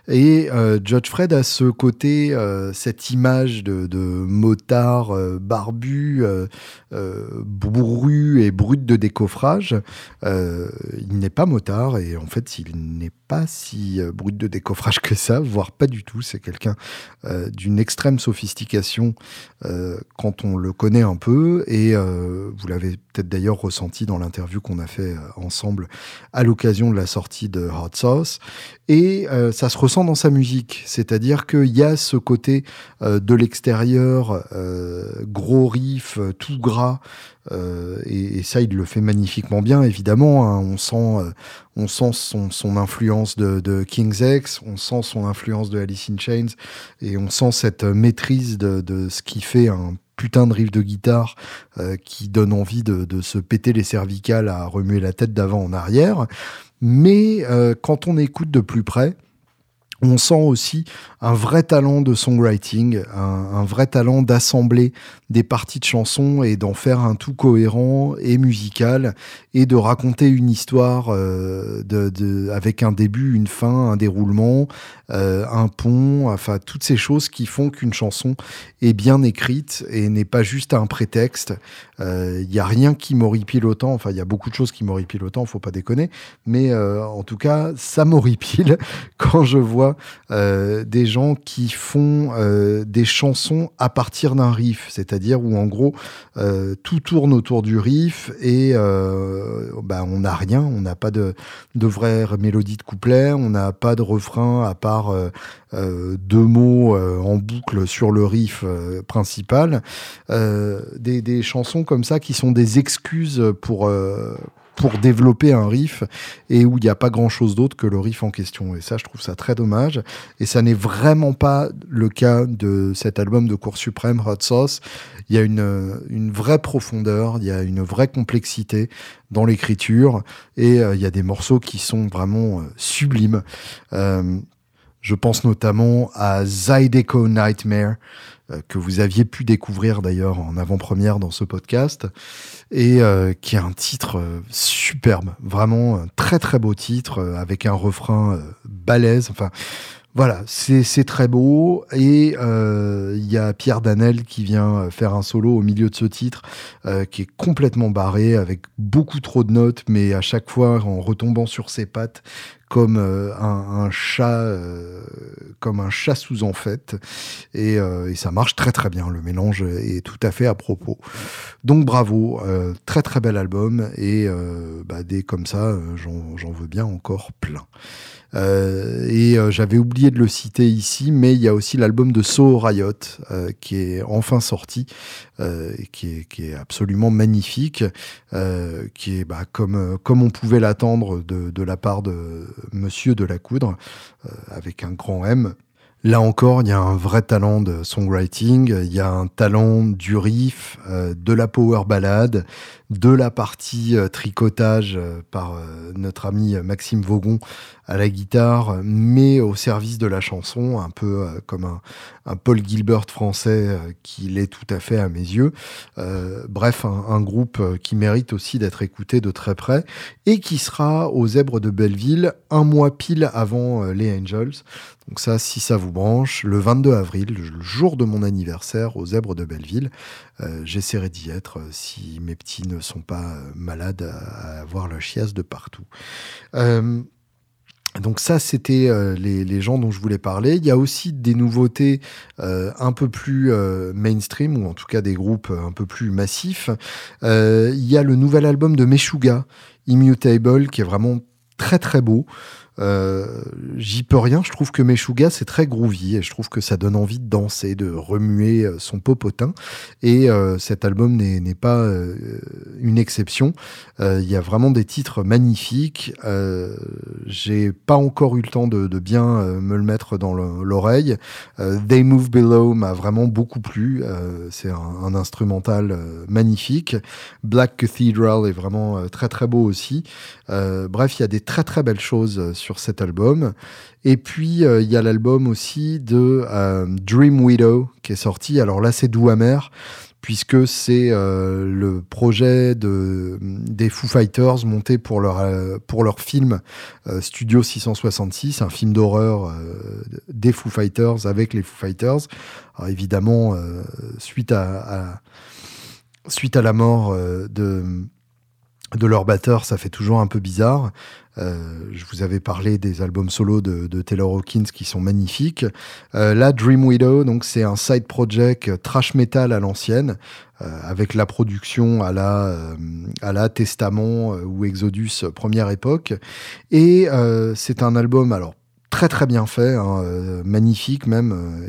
Et 0.08 0.50
euh, 0.50 0.78
Judge 0.84 1.08
Fred 1.08 1.32
a 1.32 1.42
ce 1.42 1.64
côté, 1.64 2.34
euh, 2.34 2.72
cette 2.72 3.10
image 3.10 3.62
de, 3.62 3.96
motard 3.96 5.12
euh, 5.12 5.38
barbu, 5.40 6.24
bourru 6.90 8.42
et 8.42 8.50
brut 8.50 8.84
de 8.84 8.96
décoffrage. 8.96 9.76
il 10.22 11.18
n'est 11.18 11.30
pas 11.30 11.46
motard 11.46 11.98
et 11.98 12.16
en 12.16 12.26
fait, 12.26 12.58
il 12.58 12.76
n'est 12.76 13.12
pas 13.26 13.46
si 13.46 14.00
brut 14.12 14.36
de 14.36 14.46
décoffrage 14.46 15.00
que 15.00 15.14
ça, 15.14 15.40
voire 15.40 15.72
pas 15.72 15.86
du 15.86 16.04
tout. 16.04 16.22
C'est 16.22 16.40
quelqu'un 16.40 16.76
d'une 17.52 17.78
extrême 17.78 18.18
sophistication 18.18 19.14
quand 20.16 20.44
on 20.44 20.56
le 20.56 20.72
connaît 20.72 21.02
un 21.02 21.16
peu. 21.16 21.64
Et 21.66 21.94
vous 21.96 22.66
l'avez 22.68 22.96
peut-être 23.12 23.28
d'ailleurs 23.28 23.60
ressenti 23.60 24.06
dans 24.06 24.18
l'interview 24.18 24.60
qu'on 24.60 24.78
a 24.78 24.86
fait 24.86 25.14
ensemble 25.36 25.88
à 26.32 26.42
l'occasion 26.42 26.90
de 26.90 26.96
la 26.96 27.06
sortie 27.06 27.48
de 27.48 27.68
Hot 27.68 27.90
Sauce. 27.94 28.38
Et 28.88 29.26
ça 29.52 29.68
se 29.70 29.78
ressent 29.78 30.04
dans 30.04 30.14
sa 30.14 30.30
musique, 30.30 30.82
c'est-à-dire 30.84 31.46
qu'il 31.46 31.74
y 31.74 31.82
a 31.82 31.96
ce 31.96 32.16
côté 32.16 32.64
euh, 33.04 33.20
de 33.20 33.34
l'extérieur, 33.34 34.44
euh, 34.52 35.10
gros 35.26 35.68
riff, 35.68 36.18
euh, 36.18 36.32
tout 36.32 36.58
gras, 36.58 37.00
et, 38.06 38.42
ça 38.42 38.62
il 38.62 38.74
le 38.74 38.86
fait 38.86 39.02
magnifiquement 39.02 39.60
bien, 39.60 39.82
évidemment. 39.82 40.48
Hein. 40.48 40.58
on 40.60 40.78
sent, 40.78 41.32
on 41.76 41.88
sent 41.88 42.10
son, 42.12 42.50
son 42.50 42.78
influence 42.78 43.36
de, 43.36 43.60
de, 43.60 43.82
King's 43.82 44.20
X, 44.20 44.60
on 44.64 44.78
sent 44.78 45.02
son 45.02 45.26
influence 45.26 45.68
de 45.68 45.78
Alice 45.78 46.08
in 46.10 46.16
Chains, 46.16 46.54
et 47.02 47.18
on 47.18 47.28
sent 47.28 47.52
cette 47.52 47.84
maîtrise 47.84 48.56
de, 48.56 48.80
de 48.80 49.10
ce 49.10 49.22
qui 49.22 49.42
fait 49.42 49.68
un 49.68 49.94
putain 50.16 50.46
de 50.46 50.52
riff 50.52 50.70
de 50.70 50.82
guitare 50.82 51.36
qui 52.04 52.28
donne 52.28 52.52
envie 52.52 52.82
de, 52.82 53.04
de, 53.04 53.20
se 53.20 53.38
péter 53.38 53.72
les 53.72 53.82
cervicales 53.82 54.48
à 54.48 54.66
remuer 54.66 55.00
la 55.00 55.12
tête 55.12 55.32
d'avant 55.32 55.62
en 55.62 55.72
arrière. 55.72 56.26
Mais 56.80 57.44
quand 57.82 58.06
on 58.06 58.16
écoute 58.16 58.50
de 58.50 58.60
plus 58.60 58.84
près, 58.84 59.16
on 60.04 60.18
sent 60.18 60.34
aussi 60.34 60.84
un 61.24 61.32
vrai 61.32 61.62
talent 61.62 62.02
de 62.02 62.14
songwriting, 62.14 63.02
un, 63.14 63.64
vrai 63.64 63.86
talent 63.86 64.20
d'assembler 64.20 64.92
des 65.30 65.42
parties 65.42 65.78
de 65.78 65.84
chansons 65.84 66.42
et 66.42 66.56
d'en 66.56 66.74
faire 66.74 67.00
un 67.00 67.14
tout 67.14 67.32
cohérent 67.32 68.14
et 68.20 68.36
musical 68.36 69.14
et 69.54 69.64
de 69.64 69.74
raconter 69.74 70.28
une 70.28 70.50
histoire 70.50 71.06
euh, 71.08 71.82
avec 72.52 72.82
un 72.82 72.92
début, 72.92 73.34
une 73.34 73.46
fin, 73.46 73.92
un 73.92 73.96
déroulement, 73.96 74.68
euh, 75.10 75.46
un 75.50 75.68
pont, 75.68 76.28
enfin 76.28 76.58
toutes 76.58 76.84
ces 76.84 76.98
choses 76.98 77.30
qui 77.30 77.46
font 77.46 77.70
qu'une 77.70 77.94
chanson 77.94 78.36
est 78.82 78.92
bien 78.92 79.22
écrite 79.22 79.86
et 79.88 80.10
n'est 80.10 80.26
pas 80.26 80.42
juste 80.42 80.74
un 80.74 80.86
prétexte. 80.86 81.54
Il 82.00 82.04
euh, 82.04 82.44
n'y 82.44 82.58
a 82.58 82.66
rien 82.66 82.92
qui 82.92 83.14
m'horripile 83.14 83.64
autant, 83.64 83.94
enfin 83.94 84.10
il 84.10 84.16
y 84.16 84.20
a 84.20 84.26
beaucoup 84.26 84.50
de 84.50 84.54
choses 84.54 84.72
qui 84.72 84.84
m'horripilent 84.84 85.24
autant, 85.24 85.46
faut 85.46 85.58
pas 85.58 85.70
déconner, 85.70 86.10
mais 86.44 86.74
en 86.74 87.22
tout 87.22 87.38
cas 87.38 87.70
ça 87.76 88.04
m'horripile 88.04 88.76
quand 89.16 89.44
je 89.44 89.58
vois 89.58 89.93
des 90.30 91.06
gens 91.06 91.34
qui 91.34 91.68
font 91.68 92.32
des 92.86 93.04
chansons 93.04 93.70
à 93.78 93.88
partir 93.88 94.34
d'un 94.34 94.52
riff, 94.52 94.86
c'est-à-dire 94.88 95.42
où 95.42 95.56
en 95.56 95.66
gros 95.66 95.94
tout 96.82 97.00
tourne 97.00 97.32
autour 97.32 97.62
du 97.62 97.78
riff 97.78 98.30
et 98.40 98.74
bah, 98.74 100.04
on 100.04 100.20
n'a 100.20 100.34
rien, 100.34 100.60
on 100.60 100.80
n'a 100.80 100.94
pas 100.94 101.10
de, 101.10 101.34
de 101.74 101.86
vraie 101.86 102.26
mélodie 102.38 102.76
de 102.76 102.82
couplet, 102.82 103.32
on 103.32 103.50
n'a 103.50 103.72
pas 103.72 103.94
de 103.94 104.02
refrain 104.02 104.64
à 104.68 104.74
part 104.74 105.12
euh, 105.12 105.30
euh, 105.72 106.16
deux 106.18 106.38
mots 106.38 106.96
euh, 106.96 107.18
en 107.20 107.36
boucle 107.36 107.86
sur 107.86 108.10
le 108.10 108.24
riff 108.24 108.64
principal. 109.06 109.82
Des, 110.28 111.22
des, 111.22 111.42
chansons 111.42 111.84
comme 111.84 112.04
ça 112.04 112.20
qui 112.20 112.32
sont 112.32 112.52
des 112.52 112.78
excuses 112.78 113.42
pour 113.60 113.90
pour 114.76 114.98
développer 114.98 115.52
un 115.52 115.68
riff 115.68 116.04
et 116.50 116.64
où 116.64 116.78
il 116.78 116.82
n'y 116.82 116.88
a 116.88 116.94
pas 116.94 117.10
grand 117.10 117.28
chose 117.28 117.54
d'autre 117.54 117.76
que 117.76 117.86
le 117.86 117.98
riff 117.98 118.22
en 118.22 118.30
question. 118.30 118.74
Et 118.74 118.80
ça, 118.80 118.96
je 118.96 119.04
trouve 119.04 119.20
ça 119.20 119.34
très 119.34 119.54
dommage. 119.54 120.02
Et 120.40 120.46
ça 120.46 120.62
n'est 120.62 120.74
vraiment 120.74 121.32
pas 121.32 121.68
le 121.88 122.08
cas 122.08 122.44
de 122.46 122.92
cet 122.94 123.18
album 123.18 123.48
de 123.48 123.54
Cours 123.54 123.76
suprême, 123.76 124.20
Hot 124.24 124.36
Sauce. 124.40 124.80
Il 125.28 125.36
y 125.36 125.38
a 125.38 125.42
une, 125.42 126.00
une 126.08 126.30
vraie 126.30 126.58
profondeur, 126.58 127.38
il 127.38 127.44
y 127.44 127.50
a 127.50 127.62
une 127.62 127.82
vraie 127.82 128.08
complexité 128.08 128.90
dans 129.30 129.44
l'écriture 129.44 130.22
et 130.56 130.80
euh, 130.80 130.94
il 130.94 131.00
y 131.00 131.06
a 131.06 131.10
des 131.10 131.22
morceaux 131.22 131.60
qui 131.60 131.78
sont 131.78 132.06
vraiment 132.06 132.60
euh, 132.60 132.64
sublimes. 132.76 133.42
Euh, 133.92 134.40
je 135.04 135.14
pense 135.14 135.44
notamment 135.44 136.10
à 136.14 136.46
Zydeco 136.46 137.28
Nightmare, 137.28 137.90
euh, 137.90 137.94
que 138.68 138.78
vous 138.78 139.00
aviez 139.00 139.24
pu 139.24 139.44
découvrir 139.44 140.02
d'ailleurs 140.02 140.38
en 140.40 140.56
avant-première 140.56 141.18
dans 141.18 141.30
ce 141.30 141.44
podcast, 141.44 142.06
et 142.70 143.00
euh, 143.00 143.32
qui 143.32 143.56
est 143.56 143.60
un 143.60 143.72
titre 143.72 144.18
euh, 144.18 144.40
superbe, 144.50 145.30
vraiment 145.42 145.96
un 145.96 146.06
très 146.16 146.38
très 146.38 146.58
beau 146.58 146.74
titre, 146.74 147.22
avec 147.36 147.66
un 147.66 147.72
refrain 147.72 148.38
balèze, 148.64 149.28
enfin 149.30 149.50
voilà, 150.16 150.42
c'est 150.46 151.04
très 151.04 151.26
beau. 151.26 151.84
Et 151.90 152.36
il 152.36 153.32
y 153.32 153.36
a 153.36 153.52
Pierre 153.52 153.80
Danel 153.80 154.22
qui 154.22 154.44
vient 154.44 154.88
faire 154.90 155.12
un 155.12 155.22
solo 155.22 155.56
au 155.56 155.60
milieu 155.60 155.90
de 155.90 155.94
ce 155.96 156.04
titre, 156.04 156.42
qui 157.10 157.22
est 157.22 157.28
complètement 157.36 157.90
barré, 157.90 158.36
avec 158.36 158.60
beaucoup 158.78 159.18
trop 159.18 159.42
de 159.42 159.50
notes, 159.50 159.82
mais 159.88 160.14
à 160.14 160.20
chaque 160.20 160.48
fois 160.48 160.80
en 160.84 161.00
retombant 161.00 161.46
sur 161.46 161.68
ses 161.68 161.86
pattes, 161.86 162.22
comme 162.74 162.96
euh, 162.96 163.32
un, 163.38 163.88
chat, 163.92 164.32
euh, 164.32 165.04
comme 165.60 165.78
un 165.78 165.90
chat 165.90 166.16
sous 166.16 166.42
en 166.42 166.52
fait, 166.52 166.96
euh, 167.54 168.10
et, 168.10 168.16
ça 168.16 168.32
marche 168.32 168.56
très 168.56 168.72
très 168.72 168.90
bien. 168.90 169.08
Le 169.08 169.22
mélange 169.22 169.62
est 169.62 170.04
tout 170.04 170.18
à 170.24 170.32
fait 170.32 170.46
à 170.46 170.56
propos. 170.56 170.98
Donc 171.62 171.84
bravo, 171.84 172.42
très 172.84 173.02
très 173.02 173.20
bel 173.20 173.36
album 173.36 173.90
et 173.96 174.26
bah, 174.86 175.04
des 175.04 175.22
comme 175.22 175.46
ça, 175.46 175.78
j'en 175.94 176.50
veux 176.50 176.66
bien 176.66 176.84
encore 176.84 177.30
plein. 177.34 177.64
Euh, 178.34 179.06
et 179.08 179.38
euh, 179.38 179.50
j'avais 179.50 179.78
oublié 179.78 180.10
de 180.10 180.18
le 180.18 180.28
citer 180.28 180.66
ici, 180.66 181.12
mais 181.12 181.34
il 181.34 181.40
y 181.40 181.48
a 181.48 181.54
aussi 181.54 181.76
l'album 181.76 182.12
de 182.12 182.22
So 182.22 182.58
Riot 182.58 182.92
euh, 183.30 183.50
qui 183.60 183.76
est 183.76 184.02
enfin 184.02 184.40
sorti, 184.40 184.86
et 185.40 185.88
qui 185.88 186.26
est, 186.38 186.54
absolument 186.54 187.10
magnifique, 187.10 187.82
qui 188.94 189.18
est 189.18 189.24
bah, 189.24 189.42
comme, 189.50 189.98
on 190.08 190.30
pouvait 190.30 190.60
l'attendre 190.60 191.22
de, 191.22 191.50
de 191.50 191.62
la 191.64 191.76
part 191.76 192.02
de 192.02 192.46
Monsieur 192.72 193.16
de 193.16 193.24
la 193.24 193.38
Coudre, 193.38 193.76
avec 194.48 194.84
un 194.84 194.92
grand 194.92 195.24
M. 195.24 195.54
Là 196.04 196.20
encore, 196.20 196.62
il 196.62 196.68
y 196.68 196.72
a 196.72 196.78
un 196.78 196.96
vrai 196.96 197.22
talent 197.22 197.60
de 197.60 197.82
songwriting, 197.82 198.68
il 198.68 198.92
y 198.92 199.00
a 199.00 199.10
un 199.10 199.26
talent 199.26 199.82
du 199.82 200.16
riff, 200.16 200.78
de 200.88 201.32
la 201.32 201.48
power 201.48 201.82
ballade, 201.84 202.46
de 202.98 203.10
la 203.10 203.30
partie 203.30 203.96
tricotage 204.12 204.98
par 205.30 205.58
notre 205.94 206.26
ami 206.26 206.54
Maxime 206.62 207.02
Vaugon 207.02 207.38
à 207.86 207.96
la 207.96 208.08
guitare, 208.08 208.80
mais 208.82 209.40
au 209.40 209.54
service 209.54 209.98
de 209.98 210.06
la 210.06 210.20
chanson, 210.20 210.80
un 210.80 210.90
peu 210.90 211.22
euh, 211.22 211.40
comme 211.46 211.64
un, 211.64 212.36
Paul 212.36 212.64
Gilbert 212.66 213.04
français 213.08 213.68
euh, 213.68 213.78
qui 214.02 214.22
l'est 214.22 214.46
tout 214.46 214.66
à 214.70 214.80
fait 214.80 214.98
à 214.98 215.08
mes 215.08 215.20
yeux. 215.20 215.52
Euh, 215.98 216.44
bref, 216.48 216.86
un, 216.86 217.04
un, 217.08 217.20
groupe 217.20 217.60
qui 217.82 217.94
mérite 217.96 218.32
aussi 218.32 218.58
d'être 218.58 218.82
écouté 218.82 219.20
de 219.20 219.30
très 219.30 219.54
près 219.54 219.84
et 220.24 220.40
qui 220.40 220.58
sera 220.58 221.10
aux 221.10 221.26
Zèbres 221.26 221.60
de 221.60 221.70
Belleville 221.70 222.32
un 222.50 222.64
mois 222.64 222.96
pile 222.96 223.30
avant 223.34 223.84
les 223.84 224.18
Angels. 224.18 224.52
Donc 225.08 225.20
ça, 225.20 225.38
si 225.38 225.60
ça 225.60 225.76
vous 225.76 225.92
branche, 225.92 226.44
le 226.44 226.58
22 226.58 226.94
avril, 226.94 227.26
le 227.28 227.60
jour 227.60 227.96
de 227.96 228.04
mon 228.04 228.22
anniversaire 228.22 228.96
aux 228.96 229.06
Zèbres 229.06 229.34
de 229.34 229.44
Belleville, 229.44 229.90
j'essaierai 230.64 231.08
d'y 231.08 231.30
être 231.30 231.60
si 231.70 232.18
mes 232.20 232.34
petits 232.34 232.66
ne 232.66 232.80
sont 232.80 233.02
pas 233.02 233.36
malades 233.54 234.02
à, 234.02 234.60
avoir 234.60 234.88
la 234.88 235.00
chiasse 235.00 235.34
de 235.34 235.42
partout. 235.42 235.84
Euh, 236.54 237.02
donc 238.00 238.18
ça, 238.18 238.40
c'était 238.40 238.88
euh, 238.88 239.14
les, 239.14 239.60
gens 239.60 239.78
dont 239.78 239.90
je 239.90 240.00
voulais 240.00 240.18
parler. 240.18 240.56
Il 240.56 240.64
y 240.64 240.70
a 240.70 240.76
aussi 240.76 241.12
des 241.12 241.34
nouveautés 241.34 242.00
euh, 242.40 242.72
un 242.78 242.92
peu 242.92 243.08
plus 243.08 243.52
euh, 243.52 243.92
mainstream, 243.94 244.56
ou 244.56 244.68
en 244.68 244.74
tout 244.74 244.86
cas 244.86 245.00
des 245.00 245.14
groupes 245.14 245.50
un 245.50 245.70
peu 245.70 245.86
plus 245.86 246.10
massifs. 246.10 246.70
il 247.22 247.84
y 247.84 247.96
a 247.96 248.02
le 248.02 248.16
nouvel 248.16 248.46
album 248.46 248.74
de 248.74 248.84
Meshuga, 248.84 249.46
Immutable, 249.86 250.68
qui 250.70 250.80
est 250.80 250.84
vraiment 250.84 251.20
très 251.56 251.78
très 251.78 252.00
beau. 252.00 252.26
Euh, 252.80 253.42
j'y 253.76 254.02
peux 254.02 254.18
rien. 254.18 254.42
Je 254.44 254.50
trouve 254.50 254.70
que 254.72 254.82
Meshuga, 254.82 255.30
c'est 255.30 255.44
très 255.44 255.66
groovy 255.66 256.16
et 256.16 256.22
je 256.22 256.30
trouve 256.30 256.48
que 256.48 256.60
ça 256.60 256.76
donne 256.76 256.96
envie 256.96 257.18
de 257.18 257.28
danser, 257.28 257.74
de 257.74 257.90
remuer 257.90 258.64
euh, 258.64 258.78
son 258.78 259.00
popotin. 259.00 259.54
Et 260.02 260.28
euh, 260.28 260.58
cet 260.58 260.84
album 260.84 261.16
n'est 261.16 261.54
pas 261.54 261.84
une 262.80 262.98
exception. 262.98 263.52
Il 264.00 264.24
y 264.24 264.36
a 264.36 264.40
vraiment 264.40 264.70
des 264.70 264.84
titres 264.84 265.22
magnifiques. 265.22 266.12
J'ai 267.26 267.72
pas 267.72 267.96
encore 267.96 268.36
eu 268.36 268.42
le 268.42 268.48
temps 268.48 268.66
de, 268.66 268.98
bien 268.98 269.42
me 269.60 269.76
le 269.76 269.82
mettre 269.82 270.18
dans 270.18 270.34
l'oreille. 270.34 271.16
They 271.58 272.02
Move 272.02 272.30
Below 272.30 272.74
m'a 272.74 272.92
vraiment 272.92 273.26
beaucoup 273.26 273.60
plu. 273.60 274.02
c'est 274.50 274.70
un, 274.70 275.14
instrumental 275.14 275.96
magnifique. 276.28 276.96
Black 277.42 277.76
Cathedral 277.76 278.48
est 278.48 278.52
vraiment 278.52 279.08
très 279.08 279.28
très 279.28 279.46
beau 279.46 279.64
aussi. 279.64 280.04
bref, 280.48 281.18
il 281.18 281.22
y 281.22 281.24
a 281.24 281.28
des 281.28 281.40
très 281.40 281.64
très 281.64 281.82
belles 281.82 282.00
choses 282.00 282.52
cet 282.72 283.02
album. 283.02 283.52
Et 284.04 284.16
puis, 284.16 284.64
euh, 284.64 284.82
il 284.82 284.90
y 284.90 284.96
a 284.96 285.02
l'album 285.02 285.46
aussi 285.46 286.00
de 286.00 286.44
euh, 286.48 286.86
Dream 286.88 287.40
Widow 287.40 287.88
qui 288.02 288.12
est 288.12 288.16
sorti. 288.16 288.60
Alors 288.60 288.80
là, 288.80 288.92
c'est 288.92 289.08
doux 289.08 289.30
amer 289.30 289.70
puisque 290.20 290.66
c'est 290.66 291.10
euh, 291.10 291.66
le 291.66 292.00
projet 292.00 292.74
de, 292.74 293.38
des 293.42 293.90
Foo 293.90 294.06
Fighters 294.06 294.64
monté 294.64 294.96
pour 294.96 295.20
leur, 295.20 295.80
pour 295.80 296.02
leur 296.02 296.18
film 296.18 296.60
Studio 297.20 297.62
666, 297.62 298.62
un 298.62 298.70
film 298.70 298.94
d'horreur 298.94 299.52
des 300.32 300.52
Foo 300.52 300.70
Fighters 300.70 301.26
avec 301.26 301.52
les 301.52 301.62
Foo 301.62 301.76
Fighters. 301.76 302.20
Évidemment, 302.88 303.54
suite, 304.16 304.50
à, 304.50 305.20
suite 306.26 306.56
à 306.56 306.62
la 306.62 306.72
mort 306.72 307.14
de 307.14 307.84
de 308.96 309.06
leur 309.06 309.24
batteur, 309.24 309.64
ça 309.64 309.76
fait 309.76 309.88
toujours 309.88 310.20
un 310.20 310.26
peu 310.26 310.40
bizarre. 310.40 310.92
Euh, 311.36 311.90
je 311.92 312.04
vous 312.12 312.22
avais 312.22 312.38
parlé 312.38 312.78
des 312.78 313.02
albums 313.02 313.28
solo 313.28 313.60
de, 313.60 314.02
Taylor 314.02 314.30
Hawkins 314.30 314.64
qui 314.72 314.84
sont 314.84 315.00
magnifiques. 315.00 315.66
Euh, 316.14 316.34
là, 316.34 316.52
Dream 316.52 316.84
Widow, 316.84 317.24
donc 317.24 317.44
c'est 317.44 317.64
un 317.64 317.76
side 317.76 318.06
project 318.06 318.82
trash 318.82 319.14
metal 319.14 319.52
à 319.52 319.60
l'ancienne, 319.60 320.16
euh, 320.62 320.66
avec 320.82 321.14
la 321.14 321.26
production 321.26 322.02
à 322.02 322.12
la 322.12 322.54
à 323.20 323.32
la 323.32 323.48
Testament 323.48 324.34
ou 324.44 324.64
Exodus 324.64 325.24
première 325.34 325.70
époque. 325.70 326.14
Et 326.70 327.08
c'est 327.54 327.82
un 327.82 327.96
album 327.96 328.32
alors 328.32 328.54
très 328.90 329.08
très 329.08 329.26
bien 329.26 329.46
fait, 329.46 329.74
hein, 329.74 330.04
magnifique 330.44 331.06
même, 331.06 331.66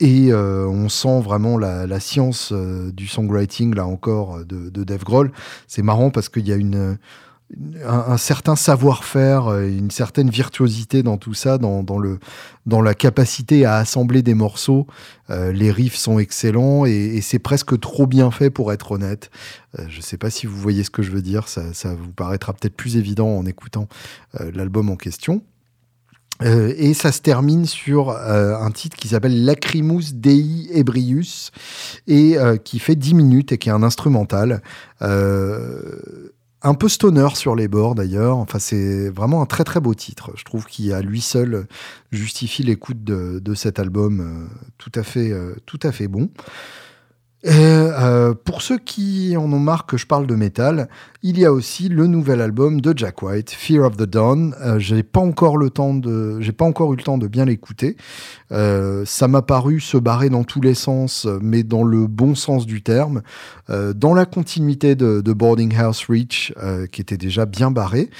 et 0.00 0.32
on 0.32 0.88
sent 0.88 1.20
vraiment 1.20 1.58
la, 1.58 2.00
science 2.00 2.52
du 2.52 3.06
songwriting, 3.06 3.74
là 3.74 3.86
encore, 3.86 4.44
de, 4.44 4.70
de 4.70 4.84
Dave 4.84 5.04
Grohl. 5.04 5.30
C'est 5.66 5.82
marrant 5.82 6.10
parce 6.10 6.28
qu'il 6.28 6.48
y 6.48 6.52
a 6.52 6.56
un, 7.84 8.16
certain 8.16 8.54
savoir-faire, 8.54 9.48
euh, 9.48 9.66
une 9.66 9.90
certaine 9.90 10.30
virtuosité 10.30 11.02
dans 11.02 11.16
tout 11.16 11.34
ça, 11.34 11.58
dans, 11.58 12.82
la 12.82 12.94
capacité 12.94 13.64
à 13.64 13.76
assembler 13.76 14.22
des 14.22 14.34
morceaux. 14.34 14.86
Euh, 15.30 15.52
les 15.52 15.70
riffs 15.70 15.96
sont 15.96 16.18
excellents 16.18 16.84
et, 16.84 17.20
c'est 17.20 17.38
presque 17.38 17.78
trop 17.80 18.06
bien 18.06 18.30
fait 18.30 18.50
pour 18.50 18.72
être 18.72 18.92
honnête. 18.92 19.30
Euh, 19.78 19.84
je 19.88 19.98
ne 19.98 20.02
sais 20.02 20.16
pas 20.16 20.30
si 20.30 20.46
vous 20.46 20.56
voyez 20.56 20.84
ce 20.84 20.90
que 20.90 21.02
je 21.02 21.10
veux 21.10 21.22
dire, 21.22 21.48
ça, 21.48 21.74
ça 21.74 21.94
vous 21.94 22.12
paraîtra 22.12 22.52
peut-être 22.52 22.76
plus 22.76 22.96
évident 22.96 23.28
en 23.28 23.44
écoutant 23.46 23.88
l'album 24.54 24.90
en 24.90 24.96
question. 24.96 25.42
Et 26.42 26.94
ça 26.94 27.12
se 27.12 27.20
termine 27.20 27.66
sur 27.66 28.10
un 28.10 28.70
titre 28.70 28.96
qui 28.96 29.08
s'appelle 29.08 29.44
Lacrimus 29.44 30.14
Dei 30.14 30.68
Ebrius 30.72 31.50
et 32.06 32.36
qui 32.64 32.78
fait 32.78 32.96
10 32.96 33.14
minutes 33.14 33.52
et 33.52 33.58
qui 33.58 33.68
est 33.68 33.72
un 33.72 33.82
instrumental 33.82 34.62
un 36.62 36.74
peu 36.74 36.88
stoner 36.88 37.28
sur 37.34 37.54
les 37.54 37.68
bords 37.68 37.94
d'ailleurs. 37.94 38.36
Enfin, 38.36 38.58
c'est 38.58 39.08
vraiment 39.08 39.42
un 39.42 39.46
très 39.46 39.64
très 39.64 39.80
beau 39.80 39.94
titre. 39.94 40.32
Je 40.36 40.44
trouve 40.44 40.66
qu'il 40.66 40.92
à 40.92 41.00
lui 41.00 41.20
seul 41.20 41.66
justifie 42.10 42.62
l'écoute 42.62 43.02
de, 43.02 43.54
cet 43.54 43.78
album 43.78 44.20
euh, 44.20 44.46
euh, 45.16 45.54
tout 45.66 45.80
à 45.82 45.92
fait 45.92 46.08
bon. 46.08 46.30
Et, 47.42 47.50
euh, 47.52 48.34
pour 48.34 48.60
ceux 48.60 48.78
qui 48.78 49.34
en 49.36 49.50
ont 49.52 49.58
marre 49.58 49.86
que 49.86 49.96
je 49.96 50.06
parle 50.06 50.26
de 50.26 50.34
métal, 50.34 50.88
il 51.22 51.38
y 51.38 51.44
a 51.44 51.52
aussi 51.52 51.88
le 51.88 52.06
nouvel 52.06 52.40
album 52.40 52.80
de 52.80 52.96
Jack 52.96 53.22
White, 53.22 53.50
Fear 53.50 53.86
of 53.86 53.96
the 53.96 54.02
Dawn. 54.02 54.54
Euh, 54.60 54.78
j'ai 54.78 55.02
pas 55.02 55.20
encore 55.20 55.56
le 55.56 55.70
temps 55.70 55.94
de, 55.94 56.40
j'ai 56.40 56.52
pas 56.52 56.64
encore 56.64 56.92
eu 56.92 56.96
le 56.96 57.02
temps 57.02 57.18
de 57.18 57.26
bien 57.26 57.44
l'écouter. 57.44 57.96
Euh, 58.52 59.04
ça 59.06 59.28
m'a 59.28 59.42
paru 59.42 59.80
se 59.80 59.96
barrer 59.96 60.28
dans 60.28 60.44
tous 60.44 60.60
les 60.60 60.74
sens, 60.74 61.26
mais 61.40 61.62
dans 61.62 61.84
le 61.84 62.06
bon 62.06 62.34
sens 62.34 62.66
du 62.66 62.82
terme, 62.82 63.22
euh, 63.68 63.92
dans 63.92 64.14
la 64.14 64.26
continuité 64.26 64.94
de, 64.94 65.20
Boarding 65.32 65.74
House 65.76 66.06
Reach, 66.08 66.52
qui 66.90 67.00
était 67.00 67.16
déjà 67.16 67.46
bien 67.46 67.70
barré, 67.70 68.10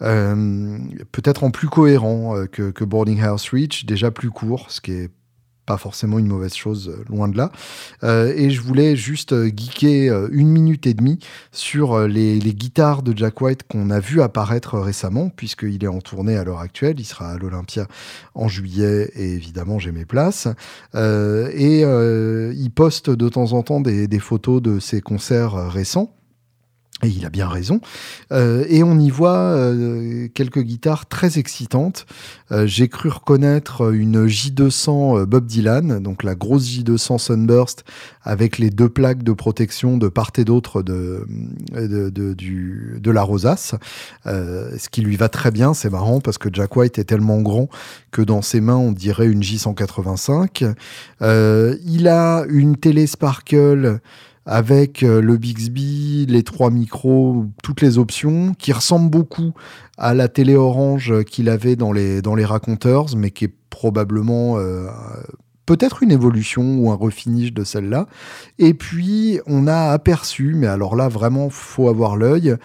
peut-être 0.00 1.44
en 1.44 1.50
plus 1.50 1.68
cohérent 1.68 2.34
que, 2.50 2.70
que 2.70 2.84
Boarding 2.84 3.20
House 3.22 3.50
Reach, 3.50 3.84
déjà 3.84 4.10
plus 4.10 4.30
court, 4.30 4.70
ce 4.70 4.80
qui 4.80 4.92
est 4.92 5.10
pas 5.66 5.76
forcément 5.78 6.18
une 6.18 6.26
mauvaise 6.26 6.54
chose, 6.54 6.88
euh, 6.88 7.04
loin 7.08 7.28
de 7.28 7.36
là. 7.36 7.50
Euh, 8.02 8.32
et 8.36 8.50
je 8.50 8.60
voulais 8.60 8.96
juste 8.96 9.32
euh, 9.32 9.46
geeker 9.48 10.28
une 10.30 10.48
minute 10.48 10.86
et 10.86 10.94
demie 10.94 11.18
sur 11.52 12.06
les, 12.06 12.38
guitares 12.38 13.02
de 13.02 13.16
Jack 13.16 13.40
White 13.40 13.62
qu'on 13.64 13.90
a 13.90 14.00
vu 14.00 14.20
apparaître 14.22 14.78
récemment, 14.78 15.30
puisqu'il 15.30 15.82
est 15.82 15.88
en 15.88 16.00
tournée 16.00 16.36
à 16.36 16.44
l'heure 16.44 16.60
actuelle. 16.60 16.96
Il 16.98 17.04
sera 17.04 17.30
à 17.30 17.38
l'Olympia 17.38 17.86
en 18.34 18.48
juillet, 18.48 19.10
et 19.14 19.32
évidemment, 19.32 19.78
j'ai 19.78 19.92
mes 19.92 20.04
places. 20.04 20.48
et 20.94 21.80
il 21.80 22.70
poste 22.74 23.10
de 23.10 23.28
temps 23.28 23.52
en 23.52 23.62
temps 23.62 23.80
des 23.80 24.18
photos 24.18 24.62
de 24.62 24.78
ses 24.78 25.00
concerts 25.00 25.70
récents. 25.70 26.14
Et 27.02 27.08
il 27.08 27.26
a 27.26 27.28
bien 27.28 27.48
raison. 27.48 27.80
Euh, 28.30 28.64
et 28.68 28.84
on 28.84 28.98
y 28.98 29.10
voit 29.10 29.36
euh, 29.36 30.28
quelques 30.32 30.60
guitares 30.60 31.06
très 31.06 31.38
excitantes. 31.38 32.06
Euh, 32.52 32.68
j'ai 32.68 32.88
cru 32.88 33.08
reconnaître 33.08 33.92
une 33.92 34.26
J200 34.26 35.24
Bob 35.24 35.44
Dylan, 35.44 35.98
donc 35.98 36.22
la 36.22 36.36
grosse 36.36 36.66
J200 36.66 37.18
Sunburst, 37.18 37.84
avec 38.22 38.58
les 38.58 38.70
deux 38.70 38.88
plaques 38.88 39.24
de 39.24 39.32
protection 39.32 39.98
de 39.98 40.08
part 40.08 40.30
et 40.38 40.44
d'autre 40.44 40.82
de, 40.82 41.26
de, 41.72 42.10
de, 42.10 42.34
de 42.34 43.10
la 43.10 43.22
rosace. 43.22 43.74
ce 44.24 44.88
qui 44.88 45.02
lui 45.02 45.16
va 45.16 45.28
très 45.28 45.50
bien, 45.50 45.74
c'est 45.74 45.90
marrant 45.90 46.20
parce 46.20 46.38
que 46.38 46.48
Jack 46.50 46.76
White 46.76 46.98
est 46.98 47.04
tellement 47.04 47.42
grand 47.42 47.68
que 48.12 48.22
dans 48.22 48.40
ses 48.40 48.60
mains 48.60 48.76
on 48.76 48.92
dirait 48.92 49.26
une 49.26 49.42
J185. 49.42 50.74
il 51.20 52.08
a 52.08 52.44
une 52.48 52.76
télé 52.76 53.06
Sparkle 53.06 54.00
avec 54.46 55.02
euh, 55.02 55.20
le 55.20 55.36
Bixby, 55.36 56.26
les 56.28 56.42
trois 56.42 56.70
micros, 56.70 57.46
toutes 57.62 57.80
les 57.80 57.98
options, 57.98 58.54
qui 58.54 58.72
ressemblent 58.72 59.10
beaucoup 59.10 59.52
à 59.96 60.14
la 60.14 60.28
télé 60.28 60.56
orange 60.56 61.24
qu'il 61.24 61.48
avait 61.48 61.76
dans 61.76 61.92
les, 61.92 62.20
dans 62.22 62.34
les 62.34 62.44
raconteurs, 62.44 63.06
mais 63.16 63.30
qui 63.30 63.46
est 63.46 63.54
probablement 63.70 64.58
euh, 64.58 64.86
peut-être 65.66 66.02
une 66.02 66.12
évolution 66.12 66.76
ou 66.78 66.90
un 66.90 66.94
refinish 66.94 67.52
de 67.52 67.64
celle-là. 67.64 68.06
Et 68.58 68.74
puis, 68.74 69.40
on 69.46 69.66
a 69.66 69.90
aperçu, 69.90 70.54
mais 70.54 70.66
alors 70.66 70.96
là, 70.96 71.08
vraiment, 71.08 71.48
faut 71.50 71.88
avoir 71.88 72.16
l'œil, 72.16 72.56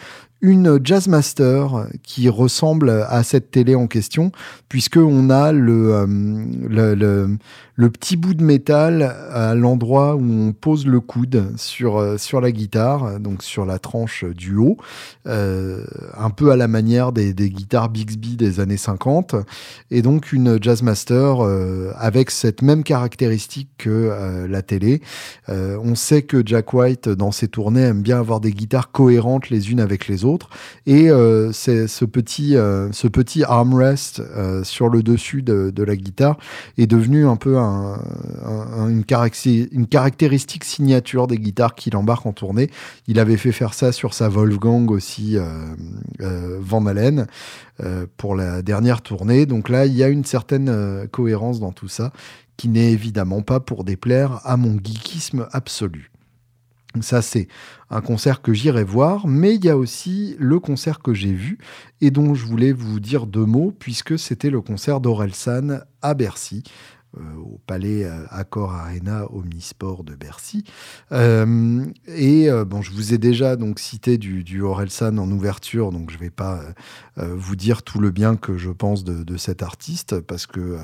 une 0.41 0.79
Jazzmaster 0.83 1.87
qui 2.01 2.29
ressemble 2.29 2.89
à 2.89 3.23
cette 3.23 3.51
télé 3.51 3.75
en 3.75 3.87
question, 3.87 4.31
puisque 4.69 4.97
on 4.97 5.29
a 5.29 5.51
le, 5.51 5.93
euh, 5.93 6.05
le, 6.67 7.37
le, 7.75 7.89
petit 7.89 8.15
bout 8.15 8.33
de 8.33 8.43
métal 8.43 9.01
à 9.31 9.53
l'endroit 9.53 10.15
où 10.15 10.23
on 10.23 10.53
pose 10.53 10.85
le 10.85 11.01
coude 11.01 11.51
sur, 11.57 11.97
euh, 11.97 12.17
sur 12.17 12.39
la 12.39 12.51
guitare, 12.51 13.19
donc 13.19 13.43
sur 13.43 13.65
la 13.65 13.79
tranche 13.79 14.23
du 14.23 14.55
haut, 14.55 14.77
euh, 15.27 15.85
un 16.17 16.29
peu 16.29 16.51
à 16.51 16.55
la 16.55 16.67
manière 16.67 17.11
des, 17.11 17.33
des, 17.33 17.49
guitares 17.49 17.89
Bixby 17.89 18.37
des 18.37 18.61
années 18.61 18.77
50, 18.77 19.35
et 19.91 20.01
donc 20.01 20.31
une 20.31 20.61
Jazzmaster 20.61 21.41
avec 21.97 22.31
cette 22.31 22.61
même 22.61 22.83
caractéristique 22.83 23.69
que 23.77 24.45
la 24.47 24.61
télé. 24.61 25.01
On 25.47 25.95
sait 25.95 26.21
que 26.21 26.43
Jack 26.45 26.73
White, 26.73 27.09
dans 27.09 27.31
ses 27.31 27.47
tournées, 27.47 27.81
aime 27.81 28.01
bien 28.01 28.19
avoir 28.19 28.39
des 28.39 28.51
guitares 28.51 28.91
cohérentes 28.91 29.49
les 29.49 29.71
unes 29.71 29.79
avec 29.79 30.07
les 30.07 30.25
autres, 30.25 30.28
et 30.85 31.07
ce 31.07 32.05
petit, 32.05 32.51
ce 32.53 33.07
petit 33.07 33.43
armrest 33.43 34.21
sur 34.63 34.89
le 34.89 35.03
dessus 35.03 35.41
de, 35.41 35.83
la 35.83 35.95
guitare 35.95 36.37
est 36.77 36.87
devenu 36.87 37.25
un 37.25 37.35
peu 37.35 37.57
un 37.57 37.99
une, 38.87 39.87
caractéristique 39.87 40.63
signature 40.63 41.27
des 41.27 41.37
guitares 41.37 41.75
qu'il 41.75 41.95
embarque 41.95 42.25
en 42.25 42.33
tournée. 42.33 42.69
Il 43.07 43.19
avait 43.19 43.37
fait 43.37 43.51
faire 43.51 43.73
ça 43.73 43.91
sur 43.91 44.13
sa 44.13 44.29
Wolfgang 44.29 44.91
aussi, 44.91 45.37
euh, 45.37 45.45
euh, 46.21 46.57
Van 46.61 46.85
Halen, 46.85 47.27
euh, 47.81 48.05
pour 48.17 48.35
la 48.35 48.61
dernière 48.61 49.01
tournée. 49.01 49.45
Donc 49.45 49.69
là, 49.69 49.85
il 49.85 49.93
y 49.93 50.03
a 50.03 50.09
une 50.09 50.25
certaine 50.25 51.07
cohérence 51.11 51.59
dans 51.59 51.71
tout 51.71 51.87
ça, 51.87 52.11
qui 52.57 52.67
n'est 52.69 52.91
évidemment 52.91 53.41
pas 53.41 53.59
pour 53.59 53.83
déplaire 53.83 54.41
à 54.43 54.57
mon 54.57 54.73
geekisme 54.73 55.47
absolu. 55.51 56.11
Ça, 57.01 57.21
c'est 57.21 57.47
un 57.91 58.01
concert 58.01 58.41
que 58.41 58.51
j'irai 58.51 58.83
voir, 58.83 59.27
mais 59.27 59.55
il 59.55 59.63
y 59.63 59.69
a 59.69 59.77
aussi 59.77 60.35
le 60.39 60.59
concert 60.59 60.99
que 60.99 61.13
j'ai 61.13 61.33
vu 61.33 61.59
et 62.01 62.09
dont 62.09 62.33
je 62.33 62.45
voulais 62.45 62.71
vous 62.71 62.99
dire 62.99 63.27
deux 63.27 63.45
mots, 63.45 63.71
puisque 63.77 64.17
c'était 64.17 64.49
le 64.49 64.61
concert 64.61 64.99
d'Orelsan 64.99 65.81
à 66.01 66.13
Bercy. 66.15 66.63
Euh, 67.17 67.21
au 67.37 67.59
Palais 67.65 68.05
euh, 68.05 68.25
Accor 68.29 68.71
Arena 68.71 69.25
Omnisport 69.33 70.03
de 70.03 70.13
Bercy. 70.13 70.63
Euh, 71.11 71.83
et 72.05 72.49
bon, 72.67 72.83
je 72.83 72.91
vous 72.91 73.15
ai 73.15 73.17
déjà 73.17 73.55
donc 73.55 73.79
cité 73.79 74.19
du, 74.19 74.43
du 74.43 74.61
Orelsan 74.61 75.17
en 75.17 75.31
ouverture, 75.31 75.91
donc 75.91 76.11
je 76.11 76.17
ne 76.17 76.21
vais 76.21 76.29
pas 76.29 76.61
vous 77.17 77.55
dire 77.55 77.81
tout 77.81 77.99
le 77.99 78.11
bien 78.11 78.35
que 78.35 78.57
je 78.57 78.69
pense 78.69 79.03
de, 79.03 79.23
de 79.23 79.37
cet 79.37 79.63
artiste 79.63 80.19
parce 80.19 80.45
que 80.45 80.77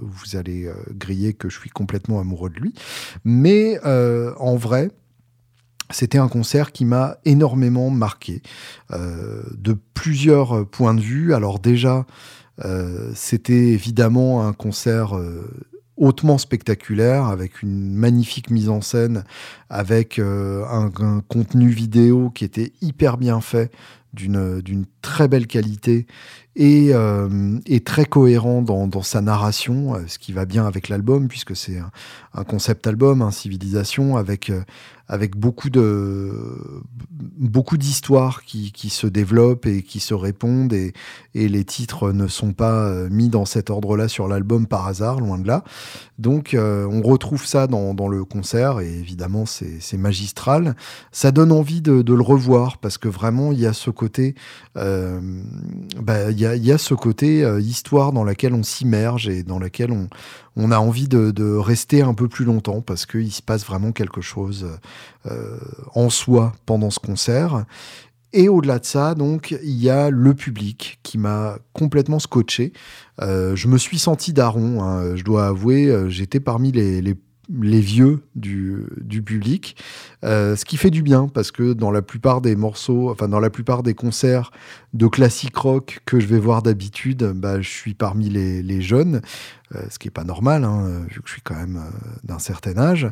vous 0.00 0.36
allez 0.36 0.70
griller 0.90 1.32
que 1.32 1.48
je 1.48 1.58
suis 1.58 1.70
complètement 1.70 2.20
amoureux 2.20 2.50
de 2.50 2.60
lui. 2.60 2.74
Mais 3.24 3.80
en 3.84 4.56
vrai, 4.56 4.90
c'était 5.92 6.18
un 6.18 6.28
concert 6.28 6.72
qui 6.72 6.84
m'a 6.84 7.16
énormément 7.24 7.90
marqué 7.90 8.42
euh, 8.92 9.42
de 9.56 9.76
plusieurs 9.94 10.66
points 10.66 10.94
de 10.94 11.00
vue. 11.00 11.34
Alors 11.34 11.58
déjà, 11.58 12.06
euh, 12.64 13.10
c'était 13.14 13.68
évidemment 13.68 14.46
un 14.46 14.52
concert 14.52 15.16
euh, 15.16 15.48
hautement 15.96 16.38
spectaculaire, 16.38 17.26
avec 17.26 17.62
une 17.62 17.92
magnifique 17.92 18.50
mise 18.50 18.68
en 18.68 18.80
scène, 18.80 19.24
avec 19.70 20.18
un, 20.18 20.90
un, 20.98 21.20
contenu 21.20 21.68
vidéo 21.68 22.30
qui 22.30 22.44
était 22.44 22.72
hyper 22.80 23.18
bien 23.18 23.40
fait, 23.40 23.70
d'une 24.12 24.84
très 25.00 25.28
belle 25.28 25.46
qualité 25.46 26.06
et, 26.54 26.90
euh, 26.92 27.58
très 27.84 28.04
cohérent 28.04 28.62
dans, 28.62 29.02
sa 29.02 29.20
narration, 29.20 29.96
ce 30.06 30.18
qui 30.18 30.32
va 30.32 30.44
bien 30.44 30.66
avec 30.66 30.88
l'album, 30.88 31.28
puisque 31.28 31.56
c'est 31.56 31.78
un, 32.34 32.44
concept 32.44 32.86
album, 32.86 33.22
un 33.22 33.30
civilisation, 33.30 34.16
avec, 34.16 34.52
avec 35.08 35.36
beaucoup 35.36 35.70
de 35.70 36.32
beaucoup 37.10 37.76
d'histoires 37.76 38.44
qui, 38.44 38.72
qui, 38.72 38.88
se 38.88 39.06
développent 39.06 39.66
et 39.66 39.82
qui 39.82 40.00
se 40.00 40.14
répondent 40.14 40.72
et, 40.72 40.92
et 41.34 41.48
les 41.48 41.64
titres 41.64 42.12
ne 42.12 42.26
sont 42.26 42.52
pas 42.52 42.86
euh, 42.86 43.08
mis 43.10 43.28
dans 43.28 43.44
cet 43.44 43.70
ordre-là 43.70 44.08
sur 44.08 44.28
l'album 44.28 44.66
par 44.66 44.86
hasard, 44.86 45.20
loin 45.20 45.38
de 45.38 45.46
là. 45.46 45.64
Donc 46.18 46.54
euh, 46.54 46.86
on 46.90 47.02
retrouve 47.02 47.44
ça 47.44 47.66
dans, 47.66 47.94
dans, 47.94 48.08
le 48.08 48.24
concert 48.24 48.80
et 48.80 48.88
évidemment 48.90 49.44
c'est 49.44 49.96
magistral. 49.98 50.76
Ça 51.10 51.30
donne 51.30 51.52
envie 51.52 51.82
de, 51.82 52.02
de, 52.02 52.14
le 52.14 52.22
revoir 52.22 52.78
parce 52.78 52.96
que 52.96 53.08
vraiment 53.08 53.52
il 53.52 53.60
y 53.60 53.66
a 53.66 53.72
ce 53.72 53.90
côté 53.90 54.01
euh, 54.76 55.20
bah, 56.00 56.30
il 56.30 56.38
y, 56.38 56.72
a, 56.72 56.78
ce 56.78 56.94
côté 56.94 57.44
euh, 57.44 57.60
histoire 57.60 58.12
dans 58.12 58.24
laquelle 58.24 58.54
on 58.54 58.62
s'immerge 58.62 59.28
et 59.28 59.42
dans 59.42 59.58
laquelle 59.58 59.92
on, 60.56 60.70
a 60.70 60.78
envie 60.78 61.08
de, 61.08 61.56
rester 61.56 62.02
un 62.02 62.14
peu 62.14 62.28
plus 62.28 62.44
longtemps 62.44 62.80
parce 62.80 63.06
qu'il 63.06 63.32
se 63.32 63.42
passe 63.42 63.64
vraiment 63.64 63.92
quelque 63.92 64.20
chose 64.20 64.66
euh, 65.26 65.58
en 65.94 66.10
soi 66.10 66.52
pendant 66.66 66.90
ce 66.90 66.98
concert. 66.98 67.64
Et 68.34 68.48
au-delà 68.48 68.78
de 68.78 68.86
ça, 68.86 69.14
donc, 69.14 69.54
il 69.62 69.76
y 69.76 69.90
a 69.90 70.08
le 70.08 70.32
public 70.32 70.98
qui 71.02 71.18
m'a 71.18 71.58
complètement 71.74 72.18
scotché. 72.18 72.72
Je 73.20 73.68
me 73.68 73.76
suis 73.76 73.98
senti 73.98 74.32
daron, 74.32 74.82
hein, 74.82 75.16
je 75.16 75.22
dois 75.22 75.48
avouer. 75.48 75.94
J'étais 76.08 76.40
parmi 76.40 76.72
les, 76.72 77.02
les 77.02 77.14
les 77.60 77.80
vieux 77.80 78.22
du, 78.34 78.86
du 79.00 79.22
public, 79.22 79.76
euh, 80.24 80.56
ce 80.56 80.64
qui 80.64 80.76
fait 80.76 80.90
du 80.90 81.02
bien 81.02 81.28
parce 81.28 81.50
que 81.50 81.72
dans 81.72 81.90
la 81.90 82.02
plupart 82.02 82.40
des 82.40 82.56
morceaux, 82.56 83.10
enfin 83.10 83.28
dans 83.28 83.40
la 83.40 83.50
plupart 83.50 83.82
des 83.82 83.94
concerts 83.94 84.50
de 84.94 85.06
classique 85.06 85.56
rock 85.56 86.00
que 86.06 86.20
je 86.20 86.26
vais 86.26 86.38
voir 86.38 86.62
d'habitude, 86.62 87.32
bah, 87.34 87.60
je 87.60 87.68
suis 87.68 87.94
parmi 87.94 88.28
les, 88.28 88.62
les 88.62 88.80
jeunes, 88.80 89.20
euh, 89.74 89.82
ce 89.90 89.98
qui 89.98 90.08
est 90.08 90.12
pas 90.12 90.24
normal 90.24 90.64
hein, 90.64 91.04
vu 91.08 91.20
que 91.20 91.28
je 91.28 91.32
suis 91.32 91.42
quand 91.42 91.56
même 91.56 91.76
euh, 91.76 92.08
d'un 92.24 92.38
certain 92.38 92.78
âge. 92.78 93.08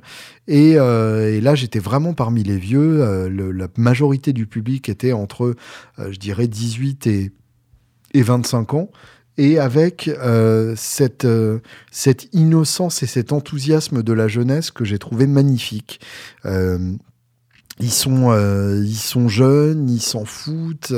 Et, 0.46 0.74
là, 0.74 1.55
j'étais 1.55 1.79
vraiment 1.79 2.14
parmi 2.14 2.42
les 2.42 2.59
vieux. 2.59 3.29
La 3.29 3.68
majorité 3.76 4.33
du 4.33 4.46
public 4.46 4.88
était 4.88 5.12
entre, 5.12 5.55
je 5.98 6.18
dirais, 6.18 6.48
18 6.48 7.07
et, 7.07 7.33
et 8.14 8.22
25 8.22 8.74
ans 8.74 8.90
et 9.40 9.59
avec 9.59 10.09
euh, 10.09 10.74
cette, 10.76 11.24
euh, 11.24 11.61
cette 11.90 12.29
innocence 12.35 13.03
et 13.03 13.07
cet 13.07 13.33
enthousiasme 13.33 14.03
de 14.03 14.12
la 14.12 14.29
jeunesse 14.29 14.70
que 14.70 14.85
j'ai 14.85 14.98
trouvé 14.98 15.26
magnifique. 15.26 15.98
Euh, 16.44 16.79
sont, 17.88 18.35
ils 18.85 18.94
sont 18.94 19.29
jeunes, 19.29 19.88
ils 19.88 20.03
s'en 20.03 20.26
foutent, 20.26 20.92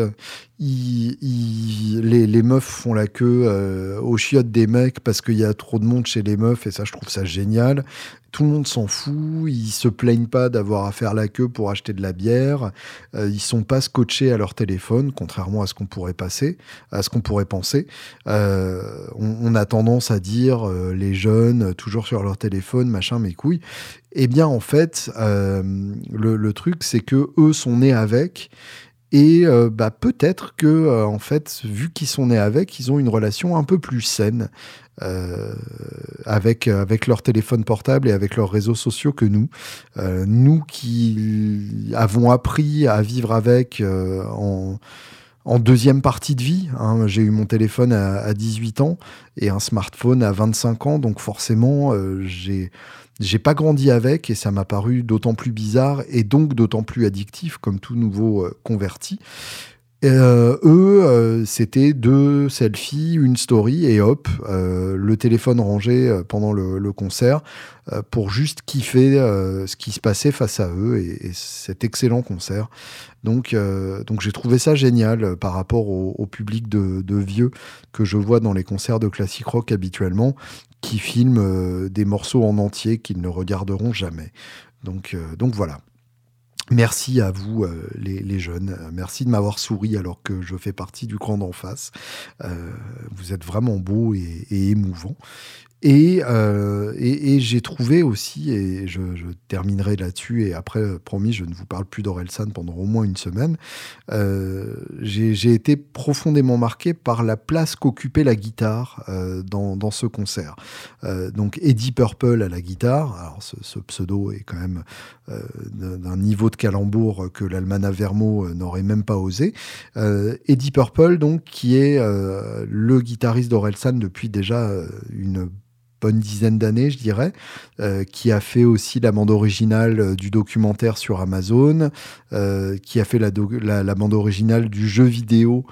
les, 0.63 2.43
meufs 2.43 2.65
font 2.65 2.95
la 2.95 3.07
queue 3.07 3.45
euh, 3.47 4.01
aux 4.01 4.17
chiottes 4.17 4.51
des 4.51 4.67
mecs 4.67 5.01
parce 5.01 5.21
qu'il 5.21 5.37
y 5.37 5.45
a 5.45 5.55
trop 5.55 5.79
de 5.79 5.85
monde 5.85 6.07
chez 6.07 6.23
les 6.23 6.37
meufs 6.37 6.67
et 6.67 6.71
ça, 6.71 6.85
je 6.85 6.93
trouve 6.93 7.09
ça 7.09 7.25
génial 7.25 7.85
tout 8.33 8.45
le 8.45 8.49
monde 8.49 8.67
s'en 8.67 8.87
fout, 8.87 9.15
ils 9.47 9.71
se 9.71 9.89
plaignent 9.89 10.27
pas 10.27 10.49
d'avoir 10.49 10.87
à 10.87 10.93
faire 10.93 11.13
la 11.13 11.29
queue 11.29 11.49
pour 11.49 11.71
acheter 11.71 11.93
de 11.93 12.01
la 12.01 12.15
bière, 12.15 12.73
euh, 13.15 13.29
ils 13.29 13.41
sont 13.41 13.63
pas 13.63 13.83
scotchés 13.83 14.33
à 14.33 14.39
leur 14.39 14.55
téléphone, 14.55 15.13
contrairement 15.13 15.61
à 15.61 15.67
ce 15.67 15.75
qu'on 15.75 15.85
pourrait 15.85 16.15
passer, 16.15 16.57
à 16.91 17.03
ce 17.03 17.11
qu'on 17.11 17.21
pourrait 17.21 17.45
penser. 17.45 17.87
Euh, 18.27 19.07
on, 19.17 19.55
a 19.55 19.67
tendance 19.67 20.11
à 20.11 20.19
dire 20.19 20.67
euh, 20.67 20.95
les 20.95 21.15
jeunes 21.15 21.75
toujours 21.75 22.07
sur 22.07 22.23
leur 22.23 22.39
téléphone, 22.39 22.89
machin, 22.89 23.19
mes 23.19 23.35
couilles. 23.35 23.61
Eh 24.13 24.27
bien, 24.29 24.47
en 24.47 24.61
fait, 24.61 25.11
le, 25.17 26.37
le, 26.37 26.53
truc, 26.53 26.85
c'est 26.85 27.01
que 27.01 27.31
eux 27.39 27.53
sont 27.53 27.79
nés 27.79 27.93
avec. 27.93 28.51
Et 29.13 29.43
euh, 29.45 29.69
bah, 29.71 29.91
peut-être 29.91 30.55
que, 30.57 30.67
euh, 30.67 31.07
en 31.07 31.19
fait, 31.19 31.61
vu 31.65 31.91
qu'ils 31.91 32.07
sont 32.07 32.27
nés 32.27 32.39
avec, 32.39 32.81
ils 32.81 32.91
ont 32.91 32.99
une 32.99 33.11
relation 33.11 33.57
un 33.57 33.65
peu 33.65 33.79
plus 33.79 34.01
saine 34.01 34.49
euh, 35.03 35.55
avec, 36.25 36.67
avec 36.69 37.07
leur 37.07 37.23
téléphone 37.23 37.65
portable 37.65 38.09
et 38.09 38.13
avec 38.13 38.37
leurs 38.37 38.51
réseaux 38.51 38.75
sociaux 38.75 39.13
que 39.13 39.27
nous. 39.27 39.49
Euh, 39.99 40.25
nous 40.27 40.63
qui 40.67 41.93
avons 41.95 42.31
appris 42.31 42.87
à 42.87 43.03
vivre 43.03 43.33
avec 43.33 43.81
euh, 43.81 44.25
en, 44.27 44.79
en, 45.45 45.59
deuxième 45.59 46.03
partie 46.03 46.35
de 46.35 46.43
vie. 46.43 46.69
Hein. 46.79 47.07
J'ai 47.07 47.23
eu 47.23 47.31
mon 47.31 47.47
téléphone 47.47 47.93
à, 47.93 48.19
à, 48.19 48.35
18 48.35 48.81
ans 48.81 48.99
et 49.37 49.49
un 49.49 49.61
smartphone 49.61 50.23
à 50.23 50.33
25 50.33 50.87
ans, 50.87 50.99
donc 50.99 51.21
forcément, 51.21 51.93
euh, 51.93 52.23
j'ai 52.27 52.71
j'ai 53.21 53.39
pas 53.39 53.55
grandi 53.55 53.91
avec 53.91 54.31
et 54.31 54.35
ça 54.35 54.51
m'a 54.51 54.65
paru 54.65 55.03
d'autant 55.03 55.35
plus 55.35 55.53
bizarre 55.53 56.03
et 56.09 56.25
donc 56.25 56.55
d'autant 56.55 56.83
plus 56.83 57.07
addictif 57.07 57.59
comme 57.59 57.79
tout 57.79 57.95
nouveau 57.95 58.45
euh, 58.45 58.59
converti. 58.65 59.19
Euh, 60.05 60.59
eux, 60.65 61.05
euh, 61.05 61.45
c'était 61.45 61.93
deux 61.93 62.49
selfies, 62.49 63.15
une 63.15 63.37
story 63.37 63.87
et 63.87 64.01
hop, 64.01 64.27
euh, 64.49 64.97
le 64.97 65.17
téléphone 65.17 65.61
rangé 65.61 66.09
euh, 66.09 66.25
pendant 66.25 66.53
le, 66.53 66.93
concert 66.93 67.41
pour 68.11 68.31
juste 68.31 68.61
kiffer 68.67 69.15
ce 69.67 69.77
qui 69.77 69.93
se 69.93 69.99
passait 69.99 70.31
face 70.31 70.61
à 70.61 70.69
eux 70.69 70.99
et, 70.99 71.29
et 71.29 71.31
cet 71.33 71.85
excellent 71.85 72.21
concert. 72.21 72.69
Donc, 73.25 73.57
donc 74.07 74.21
j'ai 74.21 74.31
trouvé 74.31 74.59
ça 74.59 74.75
génial 74.75 75.37
par 75.37 75.55
rapport 75.55 75.89
au, 75.89 76.27
public 76.27 76.69
de, 76.69 77.01
de, 77.01 77.17
vieux 77.17 77.51
que 77.91 78.05
je 78.05 78.19
vois 78.19 78.41
dans 78.41 78.53
les 78.53 78.63
concerts 78.63 79.01
de 79.01 79.09
classique 79.09 79.47
rock 79.47 79.73
habituellement, 79.73 80.37
qui 80.83 80.99
filment 80.99 81.89
des 81.89 82.05
morceaux 82.05 82.45
en 82.45 82.59
entier 82.59 82.99
qu'ils 82.99 83.23
ne 83.23 83.29
regarderont 83.29 83.93
jamais. 83.93 84.33
Donc, 84.85 85.17
donc 85.39 85.55
voilà. 85.55 85.79
Merci 86.73 87.21
à 87.21 87.31
vous, 87.31 87.65
euh, 87.65 87.89
les, 87.95 88.39
jeunes. 88.39 88.77
Merci 88.93 89.25
de 89.25 89.31
m'avoir 89.31 89.59
souri 89.59 89.97
alors 89.97 90.23
que 90.23 90.41
je 90.41 90.57
fais 90.57 90.73
partie 90.73 91.07
du 91.07 91.19
cran 91.19 91.37
d'en 91.37 91.53
face. 91.53 91.93
Euh, 92.43 92.71
vous 93.11 93.35
êtes 93.35 93.45
vraiment 93.45 93.77
beau 93.77 94.15
et, 94.15 94.47
et 94.51 94.71
émouvant. 94.71 95.15
Et, 95.83 96.23
euh, 96.25 96.95
et, 96.97 97.35
et 97.35 97.41
j'ai 97.41 97.61
trouvé 97.61 98.05
aussi, 98.05 98.53
et 98.53 98.87
je, 98.87 99.01
je 99.17 99.27
terminerai 99.49 99.97
là-dessus, 99.97 100.45
et 100.47 100.55
après, 100.55 100.81
promis, 101.01 101.33
je 101.33 101.45
ne 101.45 101.53
vous 101.53 101.67
parle 101.67 101.85
plus 101.85 102.05
d'Orelsan 102.05 102.51
pendant 102.55 102.75
au 102.75 102.85
moins 102.85 103.03
une 103.03 103.17
semaine, 103.17 103.57
euh, 104.13 104.77
j'ai 105.01 105.53
été 105.53 105.77
profondément 105.77 106.57
marqué 106.57 106.95
par 106.95 107.25
la 107.25 107.37
place 107.37 107.75
qu'occupait 107.75 108.23
la 108.23 108.37
guitare 108.37 109.05
euh, 109.09 109.43
dans, 109.43 109.77
dans, 109.77 109.91
ce 109.91 110.07
concert. 110.07 110.55
Euh, 111.03 111.31
donc 111.33 111.59
Eddie 111.63 111.93
Purple 111.93 112.43
à 112.43 112.49
la 112.49 112.61
guitare, 112.61 113.19
alors 113.19 113.43
ce, 113.43 113.57
ce 113.61 113.81
pseudo 113.81 114.31
est 114.31 114.45
quand 114.45 114.59
même 114.59 114.85
euh, 115.29 115.41
d'un 115.73 116.17
niveau 116.17 116.49
de 116.49 116.57
calembour 116.57 117.33
que 117.33 117.45
l'Almana 117.45 117.91
Vermo 117.91 118.49
n'aurait 118.55 118.85
même 118.85 119.03
pas 119.03 119.17
osé. 119.17 119.53
Euh, 119.97 120.37
Eddie 120.47 120.71
Purple, 120.71 121.19
donc, 121.19 121.43
qui 121.45 121.77
est 121.77 121.99
le 121.99 123.01
guitariste 123.01 123.51
d'Orelsan 123.51 123.95
depuis 123.95 124.29
déjà 124.29 124.71
une 125.11 125.51
bonne 126.03 126.19
dizaine 126.19 126.59
d'années, 126.59 126.91
je 126.91 126.99
dirais, 126.99 127.33
euh, 127.81 128.03
qui 128.05 128.33
a 128.33 128.41
fait 128.41 128.65
aussi 128.65 128.99
la 128.99 129.13
bande 129.13 129.31
originale 129.31 130.01
euh, 130.01 130.15
du 130.17 130.31
documentaire 130.31 130.99
sur 130.99 131.21
Amazon, 131.21 131.91
euh, 132.33 132.77
qui 132.77 133.01
a 133.01 133.05
fait 133.05 133.21
la, 133.21 133.31
bande 133.95 134.13
originale 134.13 134.69
du 134.69 134.89
jeu 134.89 135.05
vidéo 135.05 135.65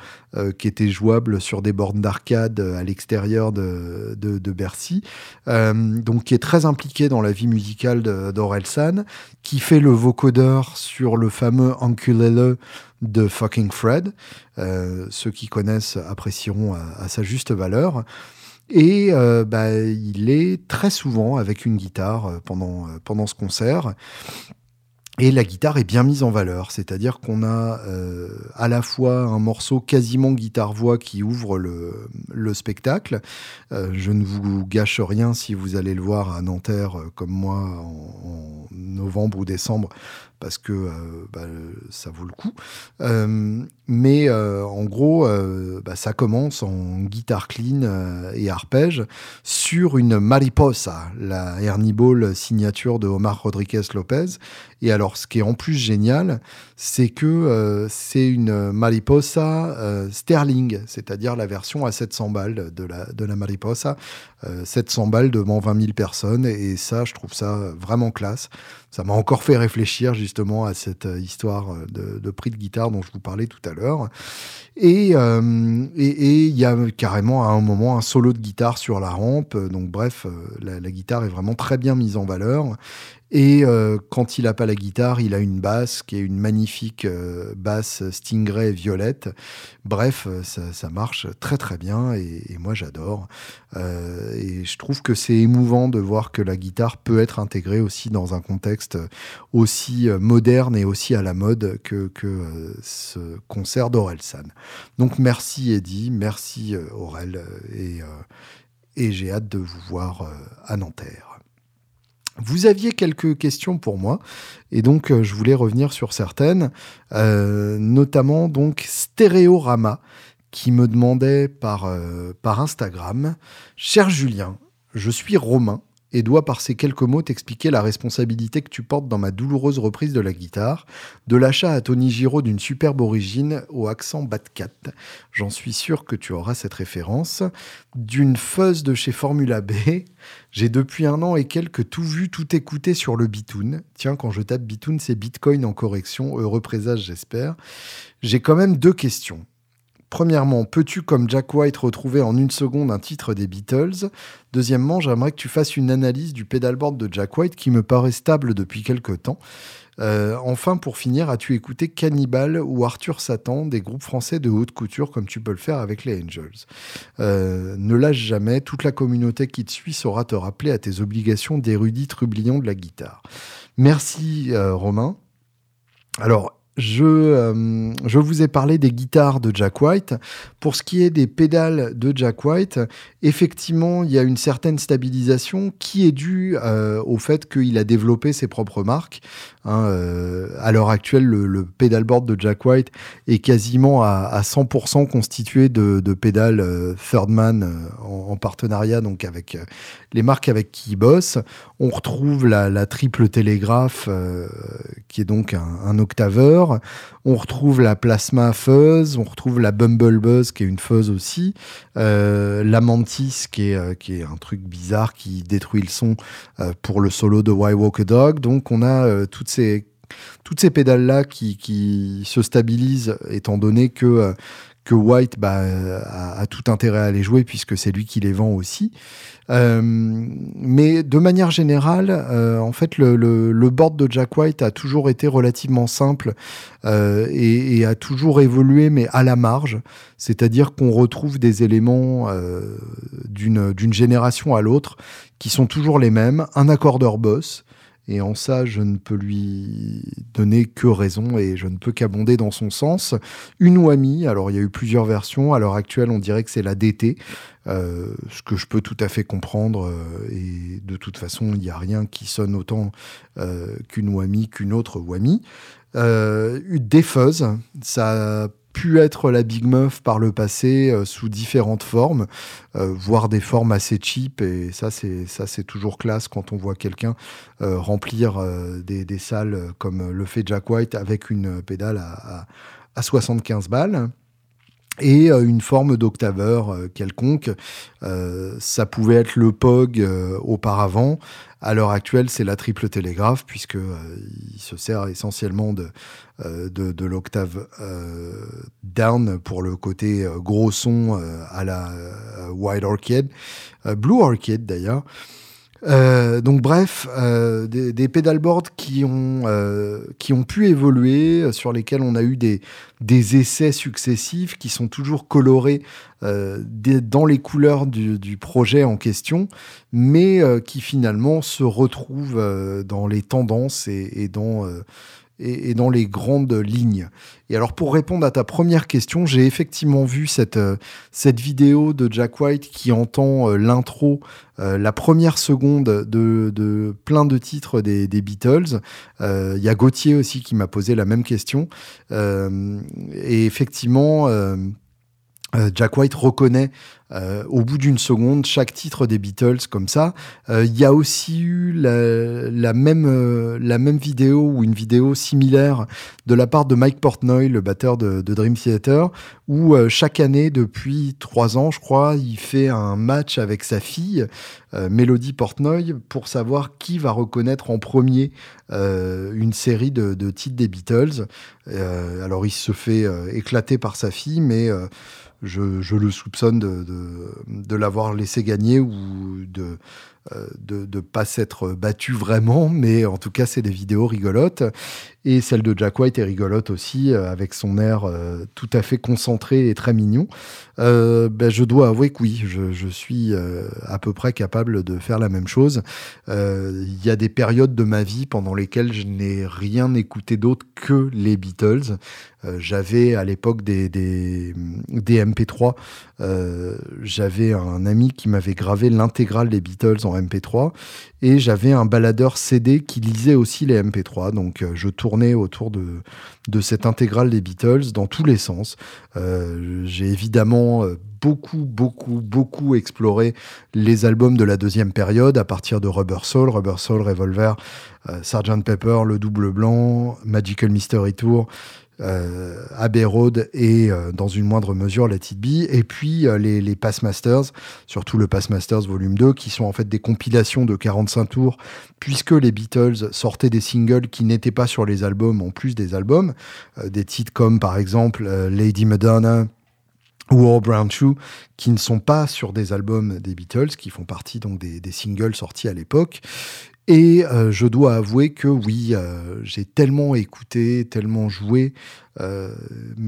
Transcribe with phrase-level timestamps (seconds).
[0.58, 5.02] qui était jouable sur des bornes d'arcade à l'extérieur de, de, Bercy,
[5.48, 8.00] donc qui est très impliqué dans la vie musicale
[8.32, 9.04] d'Orelsan,
[9.42, 12.58] qui fait le vocodeur sur le fameux Ukulele
[13.02, 14.12] de Fucking Fred.
[14.56, 18.04] Ceux qui connaissent apprécieront à sa juste valeur.
[18.70, 23.34] Et euh, bah, il est très souvent avec une guitare euh, pendant, euh, pendant ce
[23.34, 23.94] concert.
[25.18, 27.78] Et la guitare est bien mise en valeur, c'est-à-dire qu'on a
[28.54, 33.20] à la fois un morceau quasiment guitare-voix qui ouvre le, le spectacle.
[33.70, 38.66] Je ne vous gâche rien si vous allez le voir à Nanterre comme moi en
[38.70, 39.90] novembre ou décembre
[40.40, 40.90] parce que euh,
[41.32, 41.42] bah,
[41.90, 42.52] ça vaut le coup.
[43.02, 45.28] Euh, mais euh, en gros,
[45.84, 47.82] bah, ça commence en guitare clean
[48.34, 49.04] et arpège
[49.42, 54.38] sur une Mariposa, la Ernie Ball signature de Omar Rodriguez Lopez.
[54.82, 56.40] Et alors, ce qui est en plus génial,
[56.82, 63.24] c'est que c'est une Mariposa Sterling, c'est-à-dire la version à 700 balles de la, de
[63.26, 63.96] la Mariposa.
[64.64, 66.46] 700 balles devant 20 000 personnes.
[66.46, 68.48] Et ça, je trouve ça vraiment classe
[68.90, 72.90] ça m'a encore fait réfléchir justement à cette euh, histoire euh, de, prix de guitare
[72.90, 74.08] dont je vous parlais tout à l'heure.
[74.82, 79.10] Euh, et il y a carrément à un moment un solo de guitare sur la
[79.10, 79.56] rampe.
[79.56, 80.26] Donc bref,
[80.60, 82.76] la guitare est vraiment très bien mise en valeur.
[83.32, 86.38] Et euh, quand il n'a pas la guitare, il a une basse qui est une
[86.38, 89.28] magnifique euh, basse Stingray violette.
[89.84, 93.28] Bref, euh, ça, marche très très bien et, moi j'adore.
[93.76, 98.10] et je trouve que c'est émouvant de voir que la guitare peut être intégrée aussi
[98.10, 98.98] dans un contexte
[99.52, 104.48] aussi moderne et aussi à la mode que, que ce concert d'Orelsan.
[104.98, 107.40] Donc merci Eddie, merci Aurel
[107.72, 108.00] et,
[108.96, 110.28] et j'ai hâte de vous voir
[110.64, 111.29] à Nanterre.
[112.42, 114.18] Vous aviez quelques questions pour moi,
[114.72, 116.70] et donc euh, je voulais revenir sur certaines,
[117.12, 120.00] euh, notamment donc Stéréorama,
[120.50, 123.36] qui me demandait par, euh, par Instagram,
[123.76, 124.58] Cher Julien,
[124.94, 125.82] je suis romain
[126.12, 129.78] et dois par ces quelques mots t'expliquer la responsabilité que tu portes dans ma douloureuse
[129.78, 130.86] reprise de la guitare,
[131.26, 134.68] de l'achat à Tony Giraud d'une superbe origine au accent Batcat.
[135.32, 137.42] J'en suis sûr que tu auras cette référence.
[137.94, 139.72] D'une fuzz de chez Formula B.
[140.52, 143.80] J'ai depuis un an et quelques tout vu, tout écouté sur le Bitoon.
[143.94, 146.38] Tiens, quand je tape Bitoon, c'est Bitcoin en correction.
[146.38, 147.56] Heureux présage, j'espère.
[148.22, 149.46] J'ai quand même deux questions.
[150.10, 154.10] Premièrement, peux-tu, comme Jack White, retrouver en une seconde un titre des Beatles?
[154.52, 158.10] Deuxièmement, j'aimerais que tu fasses une analyse du pedalboard de Jack White qui me paraît
[158.10, 159.38] stable depuis quelque temps.
[160.00, 164.72] Euh, enfin, pour finir, as-tu écouté Cannibal ou Arthur Satan, des groupes français de haute
[164.72, 166.66] couture, comme tu peux le faire avec les Angels?
[167.20, 171.00] Euh, Ne lâche jamais, toute la communauté qui te suit saura te rappeler à tes
[171.00, 173.22] obligations d'érudit trublion de la guitare.
[173.76, 175.16] Merci euh, Romain.
[176.18, 180.14] Alors, je, euh, je vous ai parlé des guitares de Jack White.
[180.60, 182.80] Pour ce qui est des pédales de Jack White,
[183.22, 187.84] effectivement, il y a une certaine stabilisation qui est due euh, au fait qu'il a
[187.84, 189.20] développé ses propres marques.
[189.64, 192.90] Hein, euh, à l'heure actuelle, le, le pedalboard de Jack White
[193.26, 196.64] est quasiment à, 100% constitué de, pédales
[196.96, 199.58] Thirdman en, en, partenariat donc avec
[200.12, 201.38] les marques avec qui il bosse.
[201.78, 204.48] On retrouve la, triple télégraphe, euh,
[205.08, 206.80] qui est donc un, octaveur.
[207.24, 211.54] On retrouve la Plasma Fuzz, on retrouve la Bumble Buzz, qui est une fuzz aussi.
[211.96, 213.94] Euh, la Mantis, qui est, euh,
[214.30, 216.16] un truc bizarre qui détruit le son
[216.82, 218.40] pour le solo de Why Walk a Dog.
[218.40, 219.86] Donc on a toutes ces
[220.42, 224.34] toutes ces pédales-là qui, se stabilisent, étant donné que
[224.84, 225.62] que White bah,
[226.02, 228.90] a, tout intérêt à les jouer puisque c'est lui qui les vend aussi.
[229.50, 235.10] Euh, mais de manière générale, euh, en fait, le, board de Jack White a toujours
[235.10, 236.34] été relativement simple
[236.84, 239.80] euh, et, a toujours évolué, mais à la marge.
[240.16, 242.28] C'est-à-dire qu'on retrouve des éléments
[243.28, 244.96] d'une génération à l'autre
[245.38, 246.46] qui sont toujours les mêmes.
[246.54, 247.64] Un accordeur boss,
[248.10, 250.02] et en ça, je ne peux lui
[250.34, 253.14] donner que raison et je ne peux qu'abonder dans son sens.
[253.60, 255.54] Une Wami, alors il y a eu plusieurs versions.
[255.54, 257.16] À l'heure actuelle, on dirait que c'est la DT,
[257.68, 259.86] euh, ce que je peux tout à fait comprendre.
[259.86, 262.90] Euh, et de toute façon, il n'y a rien qui sonne autant
[263.38, 265.42] euh, qu'une Wami qu'une autre Wami.
[265.94, 267.46] des fuzz,
[267.80, 272.26] ça pu être la Big Muff par le passé euh, sous différentes formes,
[272.76, 274.40] euh, voire des formes assez cheap.
[274.40, 277.14] Et ça, c'est ça, c'est toujours classe quand on voit quelqu'un
[277.62, 278.40] euh, remplir
[278.84, 282.46] des, salles comme le fait Jack White avec une pédale à, à,
[282.96, 284.10] à 75 balles
[284.98, 287.50] et euh, une forme d'octaveur euh, quelconque.
[288.02, 290.06] Euh, ça pouvait être le POG
[290.42, 291.18] auparavant.
[291.60, 293.76] À l'heure actuelle, c'est la triple télégraphe, puisque
[294.54, 295.90] il se sert essentiellement de,
[296.38, 297.68] de, l'octave
[298.82, 301.90] down pour le côté gros son à la
[302.50, 303.28] White Orchid,
[303.84, 305.04] Blue Orchid d'ailleurs.
[305.86, 311.72] Euh, donc bref, euh, des, des pedalboards qui ont, euh, qui ont pu évoluer, sur
[311.72, 312.60] lesquels on a eu des,
[313.00, 315.82] des essais successifs qui sont toujours colorés
[316.22, 319.48] dans les couleurs du, du, projet en question,
[319.90, 324.66] mais qui finalement se retrouvent dans les tendances et, et dans
[325.40, 327.08] et, dans les grandes lignes.
[327.48, 330.76] Et alors pour répondre à ta première question, j'ai effectivement vu cette, euh,
[331.10, 334.20] cette vidéo de Jack White qui entend euh, l'intro,
[334.58, 338.80] euh, la première seconde de, de, plein de titres des, des Beatles.
[339.20, 341.68] Il y a Gauthier aussi qui m'a posé la même question.
[342.10, 344.28] et effectivement...
[345.74, 346.70] Jack White reconnaît
[347.12, 350.14] euh, au bout d'une seconde chaque titre des Beatles comme ça.
[350.48, 355.16] Euh, il y a aussi eu la, même, euh, la même vidéo ou une vidéo
[355.16, 355.86] similaire
[356.26, 359.10] de la part de Mike Portnoy, le batteur de, Dream Theater,
[359.48, 364.26] où chaque année, depuis trois ans, je crois, il fait un match avec sa fille,
[364.72, 368.30] Melody Portnoy, pour savoir qui va reconnaître en premier
[368.70, 371.26] une série de, de, titres des Beatles.
[371.66, 374.70] alors il se fait éclater par sa fille, mais
[375.42, 376.84] je, le soupçonne de,
[377.46, 379.78] de, l'avoir laissé gagner ou de
[380.32, 384.62] euh, de ne pas s'être battu vraiment, mais en tout cas, c'est des vidéos rigolotes.
[385.26, 388.80] Et celle de Jack White est rigolote aussi, euh, avec son air euh, tout à
[388.80, 390.28] fait concentré et très mignon.
[390.78, 393.34] Ben, je dois avouer que oui, je, suis
[393.82, 395.82] à peu près capable de faire la même chose.
[396.28, 400.64] Il y a des périodes de ma vie pendant lesquelles je n'ai rien écouté d'autre
[400.74, 401.98] que les Beatles.
[402.56, 404.54] J'avais à l'époque des, des,
[404.88, 405.74] des, MP3.
[407.02, 410.72] J'avais un ami qui m'avait gravé l'intégrale des Beatles en MP3
[411.22, 414.32] et j'avais un baladeur CD qui lisait aussi les MP3.
[414.32, 416.02] Donc euh, je tournais autour de,
[416.60, 418.76] cette intégrale des Beatles dans tous les sens.
[419.16, 423.34] Euh, j'ai évidemment euh, beaucoup, beaucoup, beaucoup exploré
[423.74, 427.56] les albums de la deuxième période à partir de Rubber Soul, Rubber Soul, Revolver,
[428.22, 431.46] Sgt Pepper, Le Double Blanc, Magical Mystery Tour
[432.00, 436.60] euh, Abbey Road et euh, dans une moindre mesure Let It et puis euh, les,
[436.60, 437.52] les Passmasters,
[437.86, 441.56] surtout le Passmasters Volume 2, qui sont en fait des compilations de 45 tours,
[441.98, 445.94] puisque les Beatles sortaient des singles qui n'étaient pas sur les albums en plus des
[445.94, 446.34] albums,
[446.78, 449.46] euh, des titres comme par exemple Lady Madonna,
[450.30, 451.16] ou All Brown Shoe,
[451.56, 455.34] qui ne sont pas sur des albums des Beatles, qui font partie donc des singles
[455.34, 456.20] sortis à l'époque.
[456.86, 461.72] Et euh, je dois avouer que oui, euh, j'ai tellement écouté, tellement joué,
[462.20, 462.52] euh,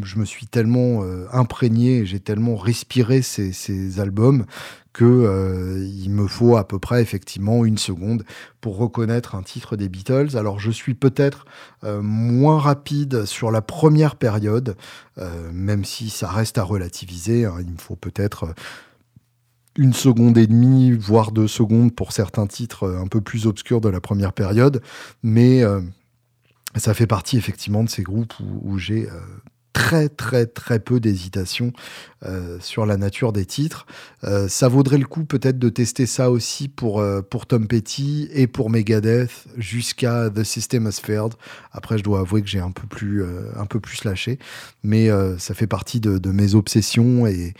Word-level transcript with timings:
je 0.04 0.18
me 0.18 0.24
suis 0.24 0.46
tellement 0.46 1.02
imprégné, 1.32 2.06
j'ai 2.06 2.20
tellement 2.20 2.54
respiré 2.54 3.22
ces, 3.22 3.98
albums 3.98 4.44
que 4.92 5.82
il 5.82 6.10
me 6.10 6.26
faut 6.28 6.56
à 6.56 6.68
peu 6.68 6.78
près 6.78 7.02
effectivement 7.02 7.64
une 7.64 7.78
seconde 7.78 8.24
pour 8.60 8.76
reconnaître 8.76 9.34
un 9.34 9.42
titre 9.42 9.76
des 9.76 9.88
Beatles. 9.88 10.36
Alors 10.36 10.60
je 10.60 10.70
suis 10.70 10.94
peut-être 10.94 11.46
moins 11.82 12.58
rapide 12.58 13.24
sur 13.24 13.50
la 13.50 13.62
première 13.62 14.16
période, 14.16 14.76
même 15.52 15.84
si 15.84 16.08
ça 16.08 16.28
reste 16.28 16.58
à 16.58 16.62
relativiser. 16.62 17.46
Hein. 17.46 17.56
il 17.60 17.72
me 17.72 17.78
faut 17.78 17.96
peut-être 17.96 18.54
une 19.76 19.92
seconde 19.92 20.38
et 20.38 20.46
demie, 20.46 20.92
voire 20.92 21.32
deux 21.32 21.48
secondes 21.48 21.94
pour 21.94 22.12
certains 22.12 22.46
titres 22.46 22.84
euh, 22.84 23.00
un 23.00 23.06
peu 23.06 23.20
plus 23.20 23.46
obscurs 23.46 23.80
de 23.80 23.88
la 23.88 24.00
première 24.00 24.32
période. 24.32 24.82
Mais 25.22 25.62
euh, 25.62 25.80
ça 26.76 26.94
fait 26.94 27.06
partie 27.06 27.36
effectivement 27.36 27.84
de 27.84 27.88
ces 27.88 28.02
groupes 28.02 28.34
où, 28.40 28.78
j'ai 28.78 29.08
euh, 29.08 29.20
très 29.72 30.08
très 30.08 30.46
très 30.46 30.78
peu 30.78 31.00
d'hésitation 31.00 31.72
euh, 32.24 32.58
sur 32.60 32.86
la 32.86 32.96
nature 32.96 33.32
des 33.32 33.46
titres. 33.46 33.86
Euh, 34.24 34.46
ça 34.48 34.68
vaudrait 34.68 34.98
le 34.98 35.06
coup 35.06 35.24
peut-être 35.24 35.58
de 35.58 35.68
tester 35.68 36.06
ça 36.06 36.30
aussi 36.30 36.68
pour, 36.68 37.00
euh, 37.00 37.20
pour 37.22 37.46
Tom 37.46 37.66
Petty 37.66 38.28
et 38.32 38.46
pour 38.46 38.70
Megadeth 38.70 39.46
jusqu'à 39.56 40.30
The 40.30 40.44
System 40.44 40.86
Has 40.86 41.00
Failed. 41.02 41.34
Après, 41.72 41.98
je 41.98 42.04
dois 42.04 42.20
avouer 42.20 42.42
que 42.42 42.48
j'ai 42.48 42.60
un 42.60 42.70
peu 42.70 42.86
plus 42.86 43.24
un 43.24 43.66
lâché, 44.04 44.38
mais 44.82 45.08
ça 45.38 45.54
fait 45.54 45.66
partie 45.66 46.00
de, 46.00 46.18
de 46.18 46.30
mes 46.30 46.54
obsessions 46.54 47.26
et 47.26 47.54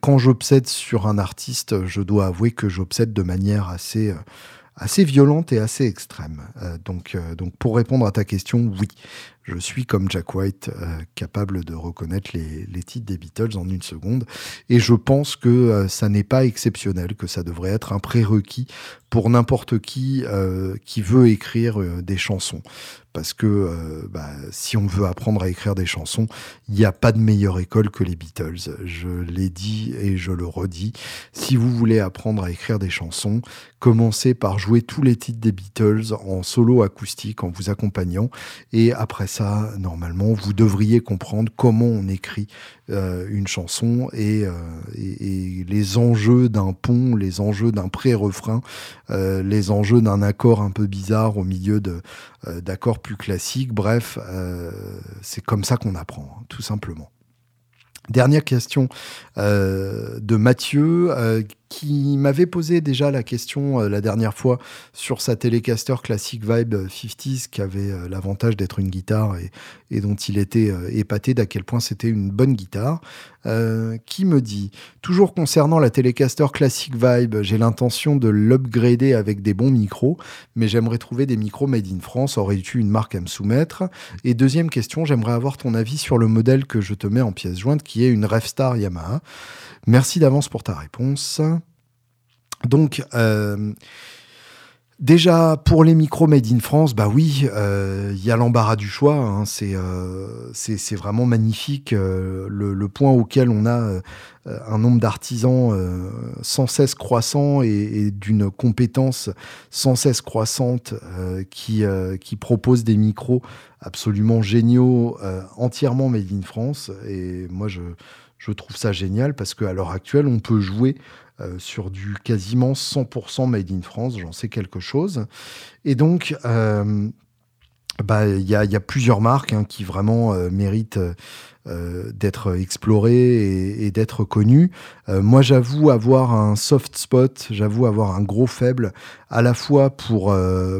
quand 0.00 0.18
j'obsède 0.18 0.66
sur 0.66 1.06
un 1.06 1.18
artiste, 1.18 1.86
je 1.86 2.00
dois 2.00 2.26
avouer 2.26 2.50
que 2.50 2.68
j'obsède 2.68 3.12
de 3.12 3.22
manière 3.22 3.68
assez 3.68 4.14
assez 4.76 5.04
violente 5.04 5.52
et 5.52 5.58
assez 5.58 5.86
extrême. 5.86 6.42
donc, 6.84 7.16
donc, 7.36 7.54
pour 7.56 7.76
répondre 7.76 8.06
à 8.06 8.12
ta 8.12 8.24
question, 8.24 8.72
oui, 8.80 8.88
je 9.50 9.58
suis 9.58 9.84
comme 9.84 10.10
Jack 10.10 10.34
White, 10.34 10.70
euh, 10.80 11.00
capable 11.14 11.64
de 11.64 11.74
reconnaître 11.74 12.30
les, 12.34 12.82
titres 12.82 13.06
des 13.06 13.18
Beatles 13.18 13.56
en 13.56 13.68
une 13.68 13.82
seconde. 13.82 14.24
Et 14.68 14.78
je 14.78 14.94
pense 14.94 15.34
que 15.34 15.48
euh, 15.48 15.88
ça 15.88 16.08
n'est 16.08 16.24
pas 16.24 16.44
exceptionnel, 16.44 17.14
que 17.14 17.26
ça 17.26 17.42
devrait 17.42 17.70
être 17.70 17.92
un 17.92 17.98
prérequis 17.98 18.66
pour 19.08 19.28
n'importe 19.28 19.78
qui 19.80 20.22
euh, 20.24 20.76
qui 20.84 21.02
veut 21.02 21.28
écrire 21.28 21.80
des 22.02 22.16
chansons. 22.16 22.62
Parce 23.12 23.32
que 23.32 24.08
bah, 24.10 24.30
si 24.52 24.76
on 24.76 24.86
veut 24.86 25.06
apprendre 25.06 25.42
à 25.42 25.48
écrire 25.48 25.74
des 25.74 25.86
chansons, 25.86 26.26
il 26.68 26.74
n'y 26.74 26.84
a 26.84 26.92
pas 26.92 27.12
de 27.12 27.18
meilleure 27.18 27.58
école 27.58 27.90
que 27.90 28.04
les 28.04 28.16
Beatles. 28.16 28.76
Je 28.84 29.08
l'ai 29.08 29.50
dit 29.50 29.94
et 30.00 30.16
je 30.16 30.32
le 30.32 30.46
redis. 30.46 30.92
Si 31.32 31.56
vous 31.56 31.70
voulez 31.70 32.00
apprendre 32.00 32.44
à 32.44 32.50
écrire 32.50 32.78
des 32.78 32.90
chansons, 32.90 33.42
commencez 33.80 34.34
par 34.34 34.58
jouer 34.58 34.82
tous 34.82 35.02
les 35.02 35.16
titres 35.16 35.40
des 35.40 35.52
Beatles 35.52 36.12
en 36.12 36.42
solo 36.42 36.82
acoustique, 36.82 37.42
en 37.42 37.50
vous 37.50 37.70
accompagnant. 37.70 38.30
Et 38.72 38.92
après 38.92 39.26
ça, 39.26 39.72
normalement, 39.78 40.34
vous 40.34 40.52
devriez 40.52 41.00
comprendre 41.00 41.50
comment 41.56 41.86
on 41.86 42.06
écrit 42.06 42.46
euh, 42.90 43.26
une 43.30 43.46
chanson 43.46 44.08
euh, 44.14 44.52
et, 44.94 45.64
les 45.66 45.98
enjeux 45.98 46.48
d'un 46.48 46.72
pont, 46.72 47.16
les 47.16 47.40
enjeux 47.40 47.72
d'un 47.72 47.88
pré-refrain, 47.88 48.60
euh, 49.10 49.42
les 49.42 49.70
enjeux 49.70 50.02
d'un 50.02 50.22
accord 50.22 50.60
un 50.60 50.70
peu 50.70 50.86
bizarre 50.86 51.36
au 51.36 51.44
milieu 51.44 51.80
de 51.80 52.00
plus 53.00 53.16
classiques. 53.16 53.72
Bref, 53.72 54.18
c'est 55.22 55.44
comme 55.44 55.64
ça 55.64 55.76
qu'on 55.76 55.94
apprend, 55.94 56.38
hein, 56.38 56.44
tout 56.48 56.62
simplement. 56.62 57.10
Dernière 58.08 58.44
question 58.44 58.88
de 59.36 60.36
Mathieu 60.36 61.12
qui 61.70 62.18
m'avait 62.18 62.46
posé 62.46 62.80
déjà 62.80 63.10
la 63.12 63.22
question 63.22 63.80
euh, 63.80 63.88
la 63.88 64.00
dernière 64.00 64.34
fois 64.34 64.58
sur 64.92 65.22
sa 65.22 65.36
Telecaster 65.36 65.94
Classic 66.02 66.42
Vibe 66.42 66.74
50s, 66.74 67.48
qui 67.48 67.62
avait 67.62 67.92
euh, 67.92 68.08
l'avantage 68.08 68.56
d'être 68.56 68.80
une 68.80 68.90
guitare 68.90 69.36
et, 69.90 70.00
dont 70.00 70.16
il 70.16 70.36
était 70.36 70.70
euh, 70.70 70.90
épaté 70.92 71.32
d'à 71.32 71.46
quel 71.46 71.62
point 71.62 71.78
c'était 71.78 72.08
une 72.08 72.30
bonne 72.30 72.52
guitare, 72.54 73.00
qui 74.04 74.26
me 74.26 74.42
dit, 74.42 74.70
toujours 75.00 75.32
concernant 75.32 75.78
la 75.78 75.88
Telecaster 75.88 76.44
Classic 76.52 76.94
Vibe, 76.94 77.40
j'ai 77.40 77.56
l'intention 77.56 78.16
de 78.16 78.28
l'upgrader 78.28 79.14
avec 79.14 79.40
des 79.40 79.54
bons 79.54 79.70
micros, 79.70 80.18
mais 80.56 80.68
j'aimerais 80.68 80.98
trouver 80.98 81.24
des 81.24 81.38
micros 81.38 81.66
made 81.66 81.86
in 81.86 82.00
France, 82.00 82.36
aurais-tu 82.36 82.80
une 82.80 82.90
marque 82.90 83.14
à 83.14 83.20
me 83.22 83.26
soumettre? 83.26 83.84
Et 84.24 84.34
deuxième 84.34 84.68
question, 84.68 85.06
j'aimerais 85.06 85.32
avoir 85.32 85.56
ton 85.56 85.72
avis 85.72 85.96
sur 85.96 86.18
le 86.18 86.26
modèle 86.26 86.66
que 86.66 86.82
je 86.82 86.92
te 86.92 87.06
mets 87.06 87.22
en 87.22 87.32
pièce 87.32 87.58
jointe, 87.58 87.82
qui 87.82 88.04
est 88.04 88.10
une 88.10 88.26
Revstar 88.26 88.76
Yamaha. 88.76 89.22
Merci 89.86 90.18
d'avance 90.18 90.50
pour 90.50 90.62
ta 90.62 90.74
réponse. 90.74 91.40
Donc, 92.68 93.02
euh, 93.14 93.72
Déjà, 94.98 95.56
pour 95.56 95.82
les 95.82 95.94
micros 95.94 96.26
made 96.26 96.52
in 96.52 96.60
France, 96.60 96.94
bah 96.94 97.08
oui, 97.08 97.48
euh, 97.54 98.12
il 98.14 98.22
y 98.22 98.30
a 98.30 98.36
l'embarras 98.36 98.76
du 98.76 98.86
choix. 98.86 99.14
Hein, 99.14 99.46
c'est 99.46 99.74
c'est 100.52 100.94
vraiment 100.94 101.24
magnifique 101.24 101.92
le, 101.92 102.48
le, 102.50 102.88
point 102.88 103.10
auquel 103.10 103.48
on 103.48 103.64
a 103.64 104.02
un 104.44 104.76
nombre 104.76 105.00
d'artisans 105.00 105.74
sans 106.42 106.66
cesse 106.66 106.94
croissant 106.94 107.62
et, 107.62 107.68
et 107.68 108.10
d'une 108.10 108.50
compétence 108.50 109.30
sans 109.70 109.96
cesse 109.96 110.20
croissante 110.20 110.92
qui, 111.48 111.82
qui 112.20 112.36
propose 112.36 112.84
des 112.84 112.98
micros 112.98 113.40
absolument 113.80 114.42
géniaux, 114.42 115.16
entièrement 115.56 116.10
made 116.10 116.30
in 116.30 116.42
France. 116.42 116.90
Et 117.08 117.46
moi, 117.48 117.68
je, 117.68 117.80
je 118.36 118.52
trouve 118.52 118.76
ça 118.76 118.92
génial 118.92 119.34
parce 119.34 119.54
qu'à 119.54 119.72
l'heure 119.72 119.92
actuelle, 119.92 120.26
on 120.26 120.40
peut 120.40 120.60
jouer 120.60 120.96
euh, 121.40 121.58
sur 121.58 121.90
du 121.90 122.16
quasiment 122.22 122.72
100% 122.72 123.48
made 123.48 123.70
in 123.70 123.82
France, 123.82 124.18
j'en 124.18 124.32
sais 124.32 124.48
quelque 124.48 124.80
chose. 124.80 125.26
Et 125.84 125.94
donc, 125.94 126.36
euh, 126.44 127.08
bah, 128.04 128.28
il 128.28 128.48
y, 128.48 128.54
a, 128.54 128.80
plusieurs 128.80 129.20
marques 129.20 129.52
hein, 129.52 129.64
qui 129.64 129.84
vraiment 129.84 130.34
euh, 130.34 130.50
méritent 130.50 130.98
d'être 131.66 132.58
explorées 132.58 133.84
et, 133.84 133.90
d'être 133.92 134.24
connues. 134.24 134.72
moi, 135.06 135.40
j'avoue 135.40 135.90
avoir 135.90 136.32
un 136.32 136.56
soft 136.56 136.96
spot, 136.96 137.46
j'avoue 137.50 137.86
avoir 137.86 138.16
un 138.16 138.22
gros 138.22 138.48
faible 138.48 138.92
à 139.28 139.40
la 139.40 139.54
fois 139.54 139.90
pour, 139.90 140.34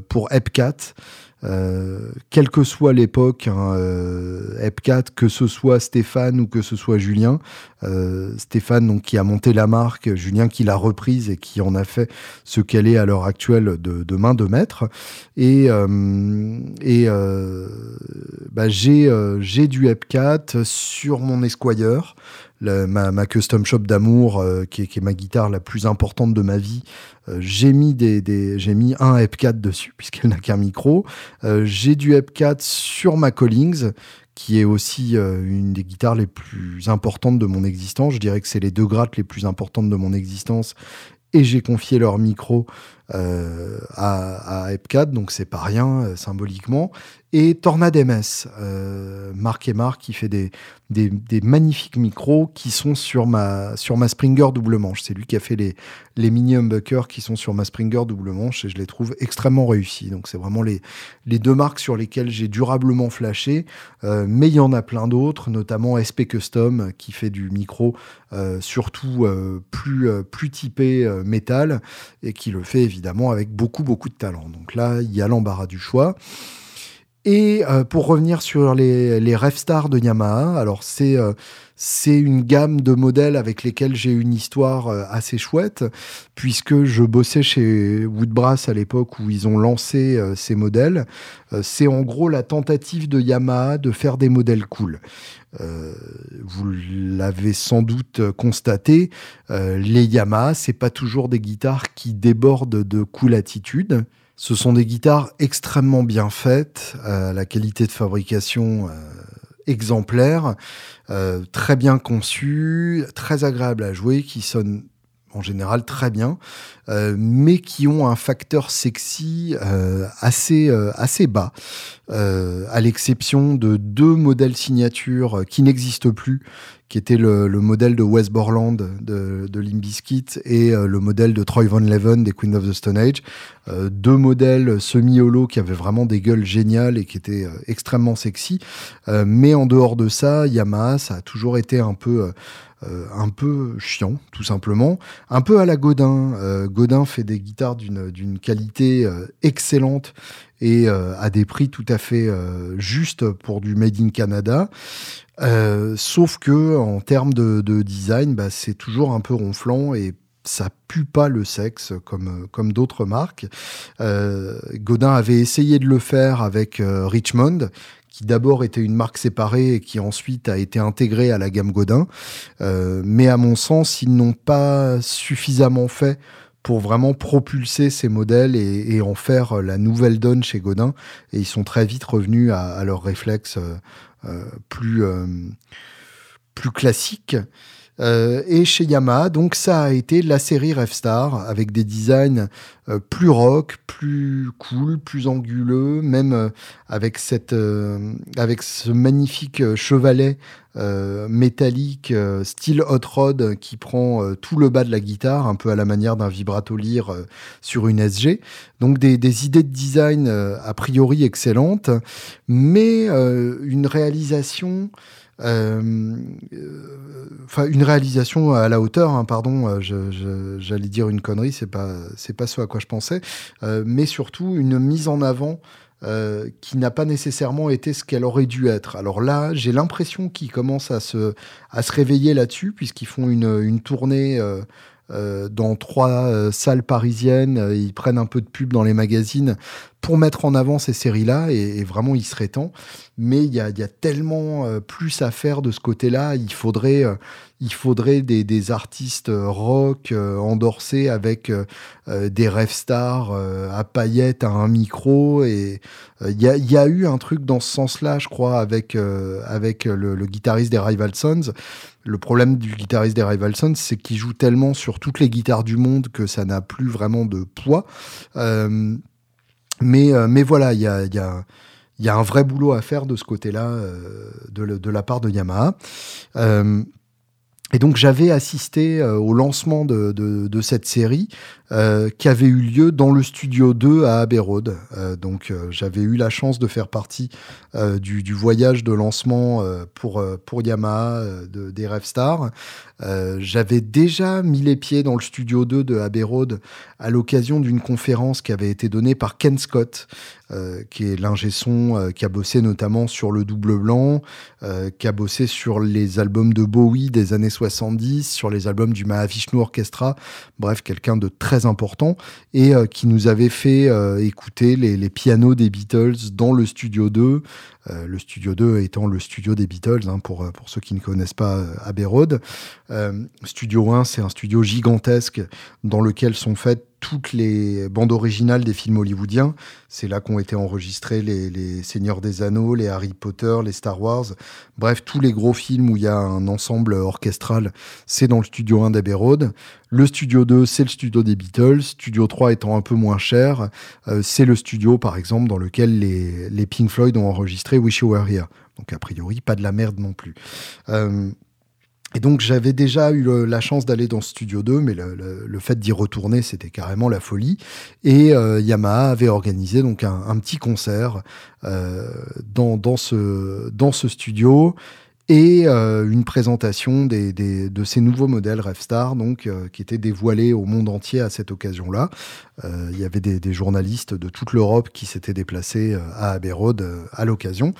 pour 0.08 0.32
Epcat. 0.32 0.94
Euh, 1.42 2.10
quelle 2.28 2.50
que 2.50 2.64
soit 2.64 2.92
l'époque, 2.92 3.48
hein, 3.48 3.72
euh, 3.74 4.58
Epcat, 4.60 5.04
que 5.14 5.28
ce 5.28 5.46
soit 5.46 5.80
Stéphane 5.80 6.38
ou 6.40 6.46
que 6.46 6.60
ce 6.60 6.76
soit 6.76 6.98
Julien, 6.98 7.38
euh, 7.82 8.34
Stéphane 8.36 9.00
qui 9.00 9.16
a 9.16 9.24
monté 9.24 9.52
la 9.52 9.66
marque, 9.66 10.14
Julien 10.14 10.48
qui 10.48 10.64
l'a 10.64 10.76
reprise 10.76 11.30
et 11.30 11.36
qui 11.36 11.60
en 11.60 11.74
a 11.74 11.84
fait 11.84 12.10
ce 12.44 12.60
qu'elle 12.60 12.86
est 12.86 12.98
à 12.98 13.06
l'heure 13.06 13.24
actuelle 13.24 13.76
de, 13.78 14.16
main 14.16 14.34
de 14.34 14.44
maître. 14.44 14.88
Et, 15.36 15.68
et 16.82 17.08
bah, 18.52 18.68
j'ai 18.68 19.68
du 19.68 19.88
Epcat 19.88 20.64
sur 20.64 21.20
mon 21.20 21.42
Esquire 21.42 22.14
ma, 22.60 23.26
custom 23.26 23.64
shop 23.64 23.80
d'amour, 23.80 24.40
euh, 24.40 24.64
qui, 24.64 24.82
est 24.82 25.00
ma 25.00 25.14
guitare 25.14 25.48
la 25.48 25.60
plus 25.60 25.86
importante 25.86 26.34
de 26.34 26.42
ma 26.42 26.58
vie, 26.58 26.82
euh, 27.28 27.38
j'ai 27.40 27.72
mis, 27.72 27.94
des, 27.94 28.22
mis 28.74 28.94
un 29.00 29.18
EP4 29.18 29.60
dessus, 29.60 29.94
puisqu'elle 29.96 30.30
n'a 30.30 30.38
qu'un 30.38 30.56
micro. 30.56 31.04
Euh, 31.44 31.64
j'ai 31.64 31.96
du 31.96 32.14
EP4 32.14 32.60
sur 32.60 33.16
ma 33.16 33.30
Collings, 33.30 33.92
qui 34.34 34.58
est 34.58 34.64
aussi 34.64 35.16
une 35.16 35.74
des 35.74 35.84
guitares 35.84 36.14
les 36.14 36.26
plus 36.26 36.88
importantes 36.88 37.38
de 37.38 37.44
mon 37.44 37.62
existence. 37.62 38.14
Je 38.14 38.18
dirais 38.18 38.40
que 38.40 38.48
c'est 38.48 38.60
les 38.60 38.70
deux 38.70 38.86
grattes 38.86 39.18
les 39.18 39.24
plus 39.24 39.44
importantes 39.44 39.90
de 39.90 39.96
mon 39.96 40.14
existence. 40.14 40.74
Et 41.34 41.44
j'ai 41.44 41.60
confié 41.60 41.98
leur 41.98 42.16
micro 42.18 42.66
à, 43.12 44.64
à 44.64 44.72
Epcat, 44.72 45.06
donc 45.06 45.30
c'est 45.30 45.44
pas 45.44 45.60
rien 45.60 46.14
symboliquement 46.16 46.92
et 47.32 47.54
Tornade 47.54 47.96
MS, 47.96 48.48
euh, 48.58 49.32
Marc 49.36 49.68
et 49.68 49.72
Marc, 49.72 50.00
qui 50.00 50.12
fait 50.12 50.28
des, 50.28 50.50
des, 50.90 51.40
magnifiques 51.40 51.96
micros 51.96 52.48
qui 52.48 52.72
sont 52.72 52.96
sur 52.96 53.28
ma, 53.28 53.76
sur 53.76 53.96
ma 53.96 54.08
Springer 54.08 54.48
double 54.52 54.78
manche. 54.78 55.02
C'est 55.02 55.14
lui 55.14 55.26
qui 55.26 55.36
a 55.36 55.40
fait 55.40 55.54
les, 55.54 55.76
les 56.16 56.30
mini 56.32 56.56
humbuckers 56.56 57.06
qui 57.06 57.20
sont 57.20 57.36
sur 57.36 57.54
ma 57.54 57.64
Springer 57.64 58.02
double 58.06 58.32
manche 58.32 58.64
et 58.64 58.68
je 58.68 58.76
les 58.76 58.86
trouve 58.86 59.14
extrêmement 59.20 59.68
réussis. 59.68 60.10
Donc 60.10 60.26
c'est 60.26 60.38
vraiment 60.38 60.62
les, 60.62 60.82
les 61.24 61.38
deux 61.38 61.54
marques 61.54 61.78
sur 61.78 61.96
lesquelles 61.96 62.30
j'ai 62.30 62.48
durablement 62.48 63.10
flashé, 63.10 63.64
euh, 64.02 64.26
mais 64.28 64.48
il 64.48 64.54
y 64.54 64.60
en 64.60 64.72
a 64.72 64.82
plein 64.82 65.06
d'autres, 65.06 65.50
notamment 65.50 66.02
SP 66.02 66.26
Custom 66.26 66.92
qui 66.98 67.12
fait 67.12 67.30
du 67.30 67.50
micro 67.50 67.96
euh, 68.32 68.60
surtout 68.60 69.24
euh, 69.24 69.62
plus, 69.70 70.10
plus 70.24 70.50
typé 70.50 71.08
métal 71.24 71.80
et 72.24 72.32
qui 72.32 72.50
le 72.50 72.64
fait 72.64 72.82
évidemment 72.82 72.99
avec 73.30 73.50
beaucoup 73.50 73.82
beaucoup 73.82 74.08
de 74.08 74.14
talent. 74.14 74.48
Donc 74.48 74.74
là, 74.74 75.00
il 75.00 75.14
y 75.14 75.22
a 75.22 75.28
l'embarras 75.28 75.66
du 75.66 75.78
choix. 75.78 76.16
Et 77.26 77.62
euh, 77.68 77.84
pour 77.84 78.06
revenir 78.06 78.40
sur 78.40 78.74
les, 78.74 79.20
les 79.20 79.36
Stars 79.54 79.90
de 79.90 79.98
Yamaha, 79.98 80.58
alors 80.58 80.82
c'est 80.82 81.18
euh, 81.18 81.34
c'est 81.76 82.18
une 82.18 82.42
gamme 82.42 82.80
de 82.80 82.92
modèles 82.94 83.36
avec 83.36 83.62
lesquels 83.62 83.94
j'ai 83.94 84.12
une 84.12 84.32
histoire 84.32 84.88
euh, 84.88 85.04
assez 85.10 85.36
chouette, 85.36 85.84
puisque 86.34 86.84
je 86.84 87.02
bossais 87.04 87.42
chez 87.42 88.06
Woodbrass 88.06 88.70
à 88.70 88.74
l'époque 88.74 89.18
où 89.18 89.28
ils 89.28 89.46
ont 89.46 89.58
lancé 89.58 90.18
ces 90.34 90.54
modèles. 90.54 91.06
c'est 91.62 91.86
en 91.86 92.00
gros 92.02 92.28
la 92.30 92.42
tentative 92.42 93.08
de 93.08 93.20
Yamaha 93.20 93.76
de 93.76 93.92
faire 93.92 94.16
des 94.16 94.28
modèles 94.28 94.66
cool. 94.66 95.00
vous 95.58 96.70
l'avez 96.90 97.52
sans 97.52 97.82
doute 97.82 98.30
constaté, 98.32 99.10
les 99.48 100.04
Yamaha, 100.04 100.54
c'est 100.54 100.74
pas 100.74 100.90
toujours 100.90 101.28
des 101.28 101.40
guitares 101.40 101.94
qui 101.94 102.14
débordent 102.14 102.82
de 102.86 103.02
cool 103.02 103.34
attitude. 103.34 104.04
Ce 104.42 104.54
sont 104.54 104.72
des 104.72 104.86
guitares 104.86 105.28
extrêmement 105.38 106.02
bien 106.02 106.30
faites, 106.30 106.94
euh, 107.04 107.34
la 107.34 107.44
qualité 107.44 107.86
de 107.86 107.92
fabrication 107.92 108.88
euh, 108.88 108.92
exemplaire, 109.66 110.54
euh, 111.10 111.44
très 111.52 111.76
bien 111.76 111.98
conçues, 111.98 113.04
très 113.14 113.44
agréables 113.44 113.84
à 113.84 113.92
jouer, 113.92 114.22
qui 114.22 114.40
sonnent 114.40 114.84
en 115.32 115.42
général 115.42 115.84
très 115.84 116.10
bien, 116.10 116.38
mais 116.88 117.58
qui 117.58 117.86
ont 117.86 118.08
un 118.08 118.16
facteur 118.16 118.70
sexy 118.70 119.54
assez, 120.20 120.70
assez 120.94 121.26
bas, 121.26 121.52
à 122.08 122.80
l'exception 122.80 123.54
de 123.54 123.76
deux 123.76 124.16
modèles 124.16 124.56
signature 124.56 125.44
qui 125.48 125.62
n'existent 125.62 126.10
plus, 126.10 126.40
qui 126.90 126.98
était 126.98 127.16
le, 127.16 127.48
modèle 127.48 127.94
de 127.94 128.02
Wes 128.02 128.30
Borland 128.30 128.72
de, 128.72 129.46
de 129.48 129.60
Limbiskit 129.60 130.40
et 130.44 130.74
euh, 130.74 130.86
le 130.86 130.98
modèle 130.98 131.32
de 131.32 131.44
Troy 131.44 131.64
Von 131.64 131.78
Leven 131.78 132.24
des 132.24 132.32
Queen 132.32 132.56
of 132.56 132.68
the 132.68 132.72
Stone 132.72 132.98
Age. 132.98 133.22
Euh, 133.68 133.88
deux 133.90 134.16
modèles 134.16 134.80
semi-holo 134.80 135.46
qui 135.46 135.60
avaient 135.60 135.72
vraiment 135.72 136.04
des 136.04 136.20
gueules 136.20 136.44
géniales 136.44 136.98
et 136.98 137.04
qui 137.04 137.16
étaient 137.16 137.44
euh, 137.44 137.50
extrêmement 137.68 138.16
sexy. 138.16 138.58
mais 139.24 139.54
en 139.54 139.66
dehors 139.66 139.94
de 139.94 140.08
ça, 140.08 140.48
Yamaha, 140.48 140.98
ça 140.98 141.14
a 141.14 141.20
toujours 141.22 141.56
été 141.56 141.78
un 141.78 141.94
peu... 141.94 142.32
un 142.82 143.28
peu 143.28 143.74
chiant, 143.78 144.14
tout 144.32 144.42
simplement. 144.42 144.98
Un 145.28 145.40
peu 145.42 145.60
à 145.60 145.66
la 145.66 145.76
Godin. 145.76 146.66
Godin 146.66 147.04
fait 147.04 147.24
des 147.24 147.38
guitares 147.38 147.76
d'une 147.76 148.38
qualité 148.38 149.08
excellente 149.42 150.14
et 150.60 150.88
à 150.88 151.30
des 151.30 151.44
prix 151.44 151.68
tout 151.68 151.84
à 151.88 151.98
fait 151.98 152.28
justes 152.78 153.30
pour 153.30 153.60
du 153.60 153.74
Made 153.74 154.00
in 154.00 154.08
Canada. 154.08 154.70
Euh, 155.40 155.94
sauf 155.96 156.38
que 156.38 156.76
en 156.76 157.00
termes 157.00 157.32
de, 157.32 157.82
design, 157.82 158.34
bah, 158.34 158.50
c'est 158.50 158.74
toujours 158.74 159.12
un 159.12 159.20
peu 159.20 159.34
ronflant 159.34 159.94
et 159.94 160.14
ça 160.44 160.68
pue 160.88 161.04
pas 161.04 161.28
le 161.28 161.44
sexe 161.44 161.92
comme, 162.04 162.46
comme 162.50 162.72
d'autres 162.72 163.04
marques. 163.04 163.46
Euh, 164.00 164.58
Godin 164.74 165.12
avait 165.12 165.38
essayé 165.38 165.78
de 165.78 165.86
le 165.86 165.98
faire 165.98 166.42
avec 166.42 166.80
euh, 166.80 167.06
Richmond, 167.06 167.68
d'abord 168.24 168.64
était 168.64 168.80
une 168.80 168.94
marque 168.94 169.18
séparée 169.18 169.74
et 169.74 169.80
qui 169.80 170.00
ensuite 170.00 170.48
a 170.48 170.58
été 170.58 170.78
intégrée 170.78 171.32
à 171.32 171.38
la 171.38 171.50
gamme 171.50 171.72
Godin. 171.72 172.06
mais 172.60 173.28
à 173.28 173.36
mon 173.36 173.56
sens, 173.56 174.02
ils 174.02 174.14
n'ont 174.14 174.32
pas 174.32 175.00
suffisamment 175.00 175.88
fait 175.88 176.18
pour 176.62 176.80
vraiment 176.80 177.14
propulser 177.14 177.88
ces 177.88 178.08
modèles 178.08 178.54
et, 178.54 179.00
en 179.00 179.14
faire 179.14 179.62
la 179.62 179.78
nouvelle 179.78 180.18
donne 180.18 180.44
chez 180.44 180.60
Godin. 180.60 180.94
Et 181.32 181.38
ils 181.38 181.46
sont 181.46 181.64
très 181.64 181.86
vite 181.86 182.04
revenus 182.04 182.52
à, 182.52 182.74
à 182.74 182.84
leurs 182.84 183.02
réflexes 183.02 183.58
euh, 184.26 184.44
plus, 184.68 185.02
euh, 185.02 185.26
plus. 186.54 186.70
Euh, 188.00 188.42
et 188.46 188.64
chez 188.64 188.84
Yamaha, 188.84 189.28
donc 189.28 189.54
ça 189.54 189.82
a 189.82 189.92
été 189.92 190.22
la 190.22 190.38
série 190.38 190.72
Revstar 190.72 191.48
avec 191.48 191.72
des 191.72 191.84
designs 191.84 192.48
plus 193.08 193.28
rock, 193.28 193.76
plus 193.86 194.48
cool, 194.58 194.98
plus 194.98 195.28
anguleux, 195.28 196.02
même 196.02 196.50
avec 196.88 197.18
cette, 197.18 197.54
avec 198.36 198.62
ce 198.64 198.90
magnifique 198.90 199.76
chevalet 199.76 200.38
métallique 200.74 202.12
style 202.42 202.82
hot 202.82 203.06
rod 203.06 203.54
qui 203.60 203.76
prend 203.76 204.34
tout 204.34 204.58
le 204.58 204.70
bas 204.70 204.82
de 204.82 204.90
la 204.90 204.98
guitare, 204.98 205.46
un 205.46 205.54
peu 205.54 205.70
à 205.70 205.76
la 205.76 205.84
manière 205.84 206.16
d'un 206.16 206.28
vibrato 206.28 206.76
lyre 206.76 207.14
sur 207.60 207.86
une 207.86 208.00
SG. 208.00 208.40
Donc 208.80 208.98
des, 208.98 209.46
idées 209.46 209.62
de 209.62 209.68
design 209.68 210.26
a 210.26 210.74
priori 210.74 211.22
excellentes, 211.22 211.90
mais 212.48 213.06
une 213.06 213.86
réalisation 213.86 214.90
euh, 214.90 215.19
enfin, 217.44 217.66
une 217.66 217.82
réalisation 217.82 218.52
à 218.52 218.68
la 218.68 218.80
hauteur, 218.80 219.10
hein, 219.10 219.24
pardon, 219.24 219.68
euh, 219.68 220.58
j'allais 220.58 220.88
dire 220.88 221.08
une 221.08 221.20
connerie, 221.20 221.52
c'est 221.52 221.66
pas, 221.66 221.94
c'est 222.16 222.36
pas 222.36 222.46
ce 222.46 222.60
à 222.60 222.66
quoi 222.66 222.80
je 222.80 222.86
pensais, 222.86 223.20
euh, 223.62 223.82
mais 223.86 224.06
surtout 224.06 224.54
une 224.56 224.78
mise 224.78 225.08
en 225.08 225.22
avant 225.22 225.60
qui 226.62 226.78
n'a 226.78 226.90
pas 226.90 227.04
nécessairement 227.04 227.68
été 227.68 227.92
ce 227.92 228.04
qu'elle 228.04 228.24
aurait 228.24 228.46
dû 228.46 228.68
être. 228.68 228.96
Alors 228.96 229.20
là, 229.20 229.52
j'ai 229.52 229.70
l'impression 229.70 230.30
qu'ils 230.30 230.50
commencent 230.50 230.90
à 230.90 230.98
se, 230.98 231.34
à 231.70 231.82
se 231.82 231.92
réveiller 231.92 232.32
là-dessus, 232.32 232.72
puisqu'ils 232.72 233.04
font 233.04 233.28
une, 233.28 233.60
une 233.60 233.82
tournée 233.82 234.40
dans 235.10 235.76
trois 235.76 236.50
salles 236.52 236.84
parisiennes. 236.84 237.70
Ils 237.74 237.92
prennent 237.92 238.16
un 238.16 238.24
peu 238.24 238.40
de 238.40 238.48
pub 238.48 238.72
dans 238.72 238.82
les 238.82 238.94
magazines 238.94 239.58
pour 240.00 240.16
mettre 240.16 240.44
en 240.44 240.54
avant 240.54 240.78
ces 240.78 240.92
séries-là, 240.92 241.50
et, 241.50 241.84
vraiment 241.84 242.14
il 242.14 242.24
serait 242.24 242.48
temps. 242.48 242.72
Mais 243.18 243.44
il 243.44 243.52
y 243.52 243.60
a, 243.60 243.70
tellement 243.88 244.64
euh, 244.64 244.80
plus 244.80 245.20
à 245.20 245.30
faire 245.30 245.60
de 245.60 245.70
ce 245.70 245.80
côté-là. 245.80 246.36
Il 246.36 246.52
faudrait, 246.52 247.04
euh, 247.04 247.16
il 247.60 247.72
faudrait 247.72 248.22
des, 248.22 248.70
artistes 248.70 249.28
euh, 249.28 249.48
rock 249.48 250.14
endorsés 250.16 251.08
avec 251.08 251.52
des 252.06 252.48
rêves 252.48 252.72
stars 252.72 253.32
à 253.32 253.84
paillettes, 253.84 254.42
à 254.42 254.48
un 254.48 254.68
micro. 254.68 255.44
Et 255.44 255.80
il 256.26 256.40
y 256.40 256.76
a, 256.76 256.86
eu 256.86 257.06
un 257.06 257.18
truc 257.18 257.44
dans 257.44 257.60
ce 257.60 257.70
sens-là, 257.70 258.18
je 258.18 258.28
crois, 258.28 258.58
avec, 258.58 258.96
avec 259.46 259.84
le, 259.84 260.14
le, 260.14 260.26
guitariste 260.26 260.72
des 260.72 260.78
Rival 260.78 261.14
Sons. 261.14 261.52
Le 262.04 262.18
problème 262.18 262.56
du 262.56 262.74
guitariste 262.74 263.14
des 263.14 263.22
Rival 263.22 263.54
Sons, 263.54 263.74
c'est 263.76 263.96
qu'il 263.96 264.16
joue 264.16 264.32
tellement 264.32 264.72
sur 264.72 264.98
toutes 264.98 265.20
les 265.20 265.28
guitares 265.28 265.64
du 265.64 265.76
monde 265.76 266.08
que 266.08 266.26
ça 266.26 266.46
n'a 266.46 266.62
plus 266.62 266.88
vraiment 266.88 267.26
de 267.26 267.44
poids. 267.44 267.84
Mais, 269.80 270.12
euh, 270.12 270.28
mais 270.28 270.42
voilà, 270.42 270.72
il 270.72 270.80
y 270.80 270.86
a, 270.86 271.44
un 272.06 272.22
vrai 272.22 272.44
boulot 272.44 272.72
à 272.72 272.82
faire 272.82 273.06
de 273.06 273.16
ce 273.16 273.24
côté-là, 273.24 273.66
euh, 273.66 274.30
de, 274.50 274.90
la 274.90 275.02
part 275.02 275.20
de 275.20 275.30
Yamaha. 275.30 275.76
Euh, 276.36 276.82
et 277.72 277.78
donc 277.78 277.96
j'avais 277.96 278.32
assisté 278.32 279.00
au 279.02 279.32
lancement 279.32 279.84
de, 279.84 280.60
cette 280.60 280.86
série 280.86 281.28
euh, 281.72 282.10
qui 282.18 282.28
avait 282.28 282.46
eu 282.46 282.60
lieu 282.60 282.90
dans 282.90 283.12
le 283.12 283.22
studio 283.22 283.74
2 283.74 284.04
à 284.04 284.22
Abbey 284.22 284.40
Road. 284.40 284.76
Euh, 284.96 285.14
donc 285.14 285.52
euh, 285.52 285.68
j'avais 285.70 286.00
eu 286.00 286.16
la 286.16 286.28
chance 286.28 286.58
de 286.58 286.66
faire 286.66 286.88
partie 286.88 287.30
du, 288.00 288.34
voyage 288.34 288.82
de 288.82 288.92
lancement 288.92 289.62
pour, 289.94 290.20
pour 290.44 290.62
Yamaha 290.62 291.22
de, 291.48 291.70
des 291.70 291.86
Rêve 291.86 292.04
Stars. 292.04 292.50
j'avais 293.38 293.80
déjà 293.80 294.42
mis 294.42 294.60
les 294.60 294.74
pieds 294.74 295.04
dans 295.04 295.14
le 295.14 295.20
studio 295.20 295.64
2 295.64 295.84
de 295.84 295.98
Abbey 296.00 296.24
Road 296.24 296.58
à 296.98 297.10
l'occasion 297.10 297.60
d'une 297.60 297.80
conférence 297.80 298.42
qui 298.42 298.50
avait 298.50 298.70
été 298.70 298.88
donnée 298.88 299.14
par 299.14 299.38
Ken 299.38 299.56
Scott, 299.56 300.08
qui 300.90 301.12
est 301.12 301.16
l'ingé 301.16 301.50
son 301.50 302.10
qui 302.12 302.24
a 302.24 302.28
bossé 302.28 302.60
notamment 302.60 303.06
sur 303.06 303.30
le 303.30 303.44
double 303.44 303.78
blanc, 303.78 304.20
qui 304.98 305.06
a 305.06 305.12
bossé 305.12 305.46
sur 305.46 305.78
les 305.78 306.18
albums 306.18 306.52
de 306.52 306.64
Bowie 306.64 307.10
des 307.10 307.32
années 307.32 307.50
70, 307.50 308.28
sur 308.28 308.50
les 308.50 308.66
albums 308.66 308.92
du 308.92 309.04
Mahavishnu 309.04 309.60
Orchestra. 309.60 310.16
Bref, 310.58 310.82
quelqu'un 310.82 311.16
de 311.16 311.28
très 311.28 311.59
important 311.66 312.16
et 312.54 312.74
euh, 312.74 312.86
qui 312.86 313.06
nous 313.06 313.28
avait 313.28 313.48
fait 313.48 313.88
euh, 313.88 314.24
écouter 314.24 314.76
les, 314.76 315.10
pianos 315.10 315.54
des 315.54 315.70
Beatles 315.70 316.30
dans 316.32 316.52
le 316.52 316.66
studio 316.66 317.10
2. 317.10 317.42
Euh, 317.88 318.06
le 318.06 318.18
studio 318.18 318.54
2 318.54 318.80
étant 318.80 319.06
le 319.06 319.18
studio 319.18 319.54
des 319.54 319.66
Beatles, 319.66 320.08
hein, 320.08 320.18
pour, 320.18 320.50
pour 320.52 320.68
ceux 320.68 320.80
qui 320.80 320.94
ne 320.94 321.00
connaissent 321.00 321.34
pas 321.34 321.64
Abbey 321.84 322.04
Road. 322.04 322.40
studio 323.44 323.92
1, 323.92 324.04
c'est 324.04 324.20
un 324.20 324.28
studio 324.28 324.62
gigantesque 324.62 325.40
dans 325.84 326.00
lequel 326.00 326.34
sont 326.34 326.54
faites 326.54 326.89
toutes 327.00 327.32
les 327.32 327.88
bandes 327.88 328.12
originales 328.12 328.62
des 328.62 328.74
films 328.74 328.98
hollywoodiens. 328.98 329.54
C'est 329.88 330.06
là 330.06 330.20
qu'ont 330.20 330.38
été 330.38 330.54
enregistrés 330.54 331.22
les, 331.22 331.82
Seigneurs 331.82 332.20
des 332.20 332.42
Anneaux, 332.42 332.74
les 332.74 332.88
Harry 332.88 333.12
Potter, 333.12 333.58
les 333.64 333.72
Star 333.72 334.00
Wars. 334.00 334.26
Bref, 334.78 335.04
tous 335.04 335.20
les 335.20 335.32
gros 335.32 335.52
films 335.52 335.90
où 335.90 335.96
il 335.96 336.02
y 336.02 336.06
a 336.06 336.16
un 336.16 336.46
ensemble 336.46 336.94
orchestral, 336.94 337.72
c'est 338.06 338.28
dans 338.28 338.38
le 338.38 338.44
studio 338.44 338.82
1 338.82 338.90
d'Abbey. 338.90 339.14
Le 339.88 340.06
studio 340.06 340.44
2, 340.44 340.66
c'est 340.66 340.84
le 340.84 340.88
studio 340.88 341.22
des 341.22 341.34
Beatles. 341.34 341.82
Studio 341.82 342.26
3 342.26 342.52
étant 342.52 342.76
un 342.76 342.82
peu 342.82 342.94
moins 342.94 343.18
cher, 343.18 343.70
euh, 344.06 344.22
c'est 344.22 344.44
le 344.44 344.54
studio, 344.54 344.98
par 344.98 345.16
exemple, 345.16 345.48
dans 345.48 345.58
lequel 345.58 345.98
les, 345.98 346.48
les 346.50 346.66
Pink 346.66 346.90
Floyd 346.90 347.16
ont 347.16 347.28
enregistré 347.28 347.78
Wish 347.78 347.98
You 347.98 348.10
Were 348.10 348.28
Here. 348.28 348.46
Donc, 348.78 348.92
a 348.92 348.98
priori, 348.98 349.40
pas 349.40 349.56
de 349.56 349.62
la 349.62 349.72
merde 349.72 349.98
non 349.98 350.12
plus. 350.12 350.34
Euh, 350.88 351.30
et 352.14 352.20
donc 352.20 352.40
j'avais 352.40 352.72
déjà 352.72 353.12
eu 353.12 353.46
la 353.46 353.60
chance 353.60 353.86
d'aller 353.86 354.08
dans 354.08 354.20
Studio 354.20 354.62
2, 354.62 354.80
mais 354.80 354.94
le, 354.94 355.58
fait 355.60 355.78
d'y 355.78 355.92
retourner, 355.92 356.42
c'était 356.42 356.70
carrément 356.70 357.08
la 357.08 357.20
folie. 357.20 357.56
Et 358.02 358.34
euh, 358.34 358.60
Yamaha 358.60 359.10
avait 359.10 359.28
organisé 359.28 359.82
donc 359.82 360.02
un, 360.02 360.38
petit 360.40 360.56
concert 360.56 361.22
euh, 361.64 362.08
dans, 362.52 362.76
dans, 362.76 362.96
ce, 362.96 363.70
dans 363.70 363.92
ce 363.92 364.08
studio 364.08 364.74
et 365.28 365.68
euh, 365.68 366.10
une 366.10 366.24
présentation 366.24 367.06
des, 367.06 367.32
des, 367.32 367.70
de 367.70 367.84
ces 367.84 368.00
nouveaux 368.00 368.26
modèles 368.26 368.60
Revstar, 368.60 369.14
donc 369.14 369.48
qui 369.72 369.82
étaient 369.82 369.98
dévoilés 369.98 370.52
au 370.52 370.64
monde 370.64 370.88
entier 370.88 371.20
à 371.20 371.30
cette 371.30 371.52
occasion-là. 371.52 372.10
Il 372.64 372.98
y 372.98 373.04
avait 373.04 373.20
des, 373.20 373.52
journalistes 373.52 374.14
de 374.14 374.28
toute 374.28 374.52
l'Europe 374.52 374.90
qui 374.92 375.06
s'étaient 375.06 375.32
déplacés 375.32 375.94
à 376.16 376.32
Abbey 376.32 376.52
à 377.12 377.24
l'occasion. 377.24 377.72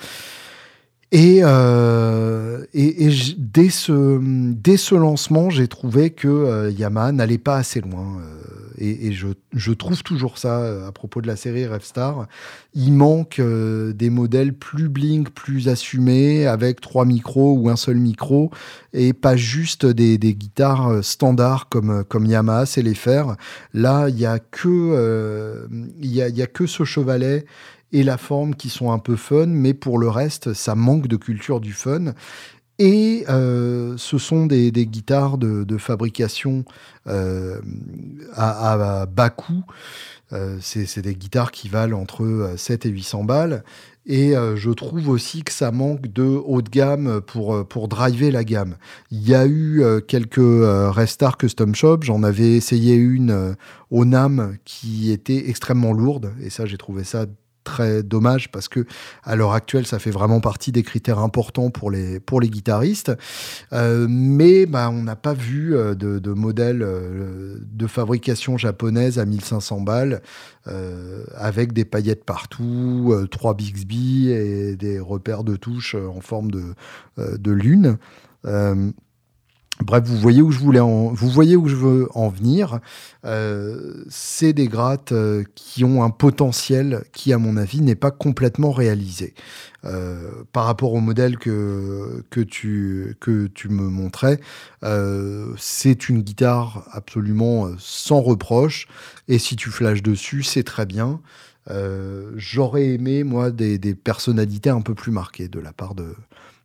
Et, 1.11 1.39
euh, 1.43 2.65
et, 2.73 3.07
et 3.07 3.11
dès, 3.37 3.69
ce, 3.69 4.19
dès 4.53 4.77
ce 4.77 4.95
lancement, 4.95 5.49
j'ai 5.49 5.67
trouvé 5.67 6.09
que 6.11 6.29
euh, 6.29 6.71
Yamaha 6.71 7.11
n'allait 7.11 7.37
pas 7.37 7.57
assez 7.57 7.81
loin. 7.81 8.17
Euh, 8.21 8.37
et, 8.77 9.07
et 9.07 9.11
je, 9.11 9.27
je, 9.51 9.73
trouve 9.73 10.03
toujours 10.03 10.37
ça 10.37 10.61
euh, 10.61 10.87
à 10.87 10.93
propos 10.93 11.21
de 11.21 11.27
la 11.27 11.35
série 11.35 11.67
Revstar. 11.67 12.27
Il 12.73 12.93
manque 12.93 13.39
euh, 13.39 13.91
des 13.91 14.09
modèles 14.09 14.53
plus 14.53 14.87
blink, 14.87 15.31
plus 15.31 15.67
assumés, 15.67 16.47
avec 16.47 16.79
trois 16.79 17.03
micros 17.03 17.57
ou 17.57 17.69
un 17.69 17.75
seul 17.75 17.97
micro, 17.97 18.49
et 18.93 19.11
pas 19.11 19.35
juste 19.35 19.85
des, 19.85 20.17
des 20.17 20.33
guitares 20.33 21.03
standards 21.03 21.67
comme, 21.67 22.05
comme 22.05 22.25
Yamaha 22.25 22.65
sait 22.65 22.83
les 22.83 22.95
faire. 22.95 23.35
Là, 23.73 24.07
il 24.07 24.17
y 24.17 24.25
a 24.25 24.39
que 24.39 25.67
y 25.99 26.21
a, 26.21 26.29
y 26.29 26.41
a 26.41 26.47
que 26.47 26.65
ce 26.65 26.85
chevalet 26.85 27.45
et 27.91 28.03
la 28.03 28.17
forme 28.17 28.55
qui 28.55 28.69
sont 28.69 28.91
un 28.91 28.99
peu 28.99 29.15
fun, 29.15 29.47
mais 29.47 29.73
pour 29.73 29.97
le 29.97 30.09
reste, 30.09 30.53
ça 30.53 30.75
manque 30.75 31.07
de 31.07 31.17
culture 31.17 31.59
du 31.59 31.73
fun. 31.73 32.13
Et 32.79 33.25
euh, 33.29 33.93
ce 33.97 34.17
sont 34.17 34.47
des, 34.47 34.71
guitares 34.71 35.37
de, 35.37 35.77
fabrication 35.77 36.65
euh, 37.07 37.59
à, 38.33 39.05
bas 39.05 39.29
coût. 39.29 39.63
Euh, 40.33 40.57
c'est 40.61 41.01
des 41.01 41.13
guitares 41.13 41.51
qui 41.51 41.69
valent 41.69 41.99
entre 41.99 42.53
7 42.57 42.87
et 42.87 42.89
800 42.89 43.23
balles. 43.25 43.63
Et 44.07 44.33
je 44.55 44.71
trouve 44.71 45.09
aussi 45.09 45.43
que 45.43 45.53
ça 45.53 45.71
manque 45.71 46.07
de 46.07 46.23
haut 46.23 46.63
de 46.63 46.69
gamme 46.71 47.21
pour, 47.21 47.67
pour 47.67 47.87
driver 47.87 48.31
la 48.31 48.43
gamme. 48.43 48.77
Il 49.11 49.29
y 49.29 49.35
a 49.35 49.45
eu 49.45 49.83
quelques 50.07 50.39
Restar 50.39 51.37
Custom 51.37 51.75
Shop. 51.75 51.99
J'en 52.01 52.23
avais 52.23 52.53
essayé 52.53 52.95
une 52.95 53.55
au 53.91 54.05
NAM 54.05 54.57
qui 54.65 55.11
était 55.11 55.49
extrêmement 55.49 55.93
lourde. 55.93 56.33
Et 56.41 56.49
ça, 56.49 56.65
j'ai 56.65 56.79
trouvé 56.79 57.03
ça 57.03 57.27
très 57.63 58.03
dommage 58.03 58.51
parce 58.51 58.67
que 58.67 58.85
à 59.23 59.35
l'heure 59.35 59.53
actuelle 59.53 59.85
ça 59.85 59.99
fait 59.99 60.11
vraiment 60.11 60.39
partie 60.39 60.71
des 60.71 60.83
critères 60.83 61.19
importants 61.19 61.69
pour 61.69 61.91
les 61.91 62.19
pour 62.19 62.41
les 62.41 62.49
guitaristes. 62.49 63.11
Euh, 63.73 64.07
mais 64.09 64.65
bah, 64.65 64.89
on 64.89 65.03
n'a 65.03 65.15
pas 65.15 65.33
vu 65.33 65.75
euh, 65.75 65.95
de, 65.95 66.19
de 66.19 66.31
modèle 66.31 66.81
euh, 66.81 67.57
de 67.61 67.87
fabrication 67.87 68.57
japonaise 68.57 69.19
à 69.19 69.25
1500 69.25 69.81
balles 69.81 70.21
avec 71.35 71.73
des 71.73 71.85
paillettes 71.85 72.23
partout 72.23 73.15
trois 73.31 73.55
Bixby 73.55 74.29
et 74.29 74.75
des 74.75 74.99
repères 74.99 75.43
de 75.43 75.55
touches 75.55 75.95
en 75.95 76.21
forme 76.21 76.51
de 76.51 76.75
de 77.17 77.51
lune 77.51 77.97
Bref, 79.79 80.03
vous 80.05 80.17
voyez 80.17 80.41
où 80.41 80.51
je 80.51 80.59
voulais 80.59 80.79
vous 80.79 81.29
voyez 81.29 81.55
où 81.55 81.67
je 81.67 81.75
veux 81.75 82.07
en 82.13 82.29
venir. 82.29 82.79
Euh, 83.25 84.03
c'est 84.09 84.53
des 84.53 84.67
grattes 84.67 85.11
euh, 85.11 85.43
qui 85.55 85.83
ont 85.83 86.03
un 86.03 86.09
potentiel 86.11 87.03
qui, 87.13 87.33
à 87.33 87.37
mon 87.37 87.57
avis, 87.57 87.81
n'est 87.81 87.95
pas 87.95 88.11
complètement 88.11 88.71
réalisé. 88.71 89.33
Euh, 89.83 90.43
par 90.51 90.65
rapport 90.65 90.93
au 90.93 90.99
modèle 90.99 91.39
que, 91.39 92.23
que, 92.29 92.41
tu, 92.41 93.15
que 93.19 93.47
tu 93.47 93.69
me 93.69 93.89
montrais, 93.89 94.39
c'est 95.57 96.09
une 96.09 96.21
guitare 96.21 96.87
absolument 96.91 97.69
sans 97.79 98.21
reproche. 98.21 98.87
Et 99.27 99.39
si 99.39 99.55
tu 99.55 99.71
flashes 99.71 100.03
dessus, 100.03 100.43
c'est 100.43 100.63
très 100.63 100.85
bien. 100.85 101.21
J'aurais 102.35 102.89
aimé, 102.89 103.23
moi, 103.23 103.49
des, 103.49 103.79
des, 103.79 103.95
personnalités 103.95 104.69
un 104.69 104.81
peu 104.81 104.93
plus 104.93 105.11
marquées 105.11 105.47
de 105.47 105.59
la 105.59 105.73
part 105.73 105.95
de, 105.95 106.13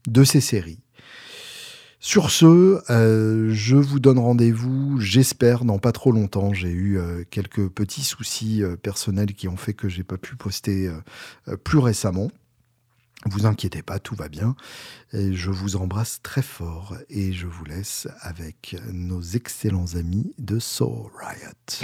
de 0.07 0.24
ces 0.24 0.40
séries. 0.42 0.80
Sur 1.99 2.30
ce, 2.30 2.82
euh, 2.90 3.49
je 3.53 3.76
vous 3.76 3.99
donne 3.99 4.18
rendez-vous, 4.18 5.01
j'espère, 5.01 5.64
dans 5.64 5.78
pas 5.78 5.92
trop 5.92 6.12
longtemps. 6.12 6.53
J'ai 6.53 6.70
eu 6.70 6.99
euh, 6.99 7.24
quelques 7.30 7.68
petits 7.68 8.05
soucis 8.05 8.62
euh, 8.62 8.76
personnels 8.76 9.34
qui 9.34 9.49
ont 9.49 9.57
fait 9.57 9.72
que 9.72 9.88
j'ai 9.88 10.05
pas 10.05 10.18
pu 10.18 10.36
poster 10.36 10.90
plus 11.64 11.78
récemment. 11.78 12.30
Vous 13.24 13.47
inquiétez 13.47 13.82
pas, 13.82 13.99
tout 13.99 14.14
va 14.14 14.28
bien. 14.28 14.55
Je 15.12 15.51
vous 15.51 15.76
embrasse 15.76 16.20
très 16.22 16.42
fort 16.42 16.94
et 17.09 17.32
je 17.32 17.47
vous 17.47 17.64
laisse 17.64 18.07
avec 18.20 18.76
nos 18.92 19.20
excellents 19.20 19.94
amis 19.97 20.32
de 20.38 20.59
Soul 20.59 21.11
Riot. 21.18 21.82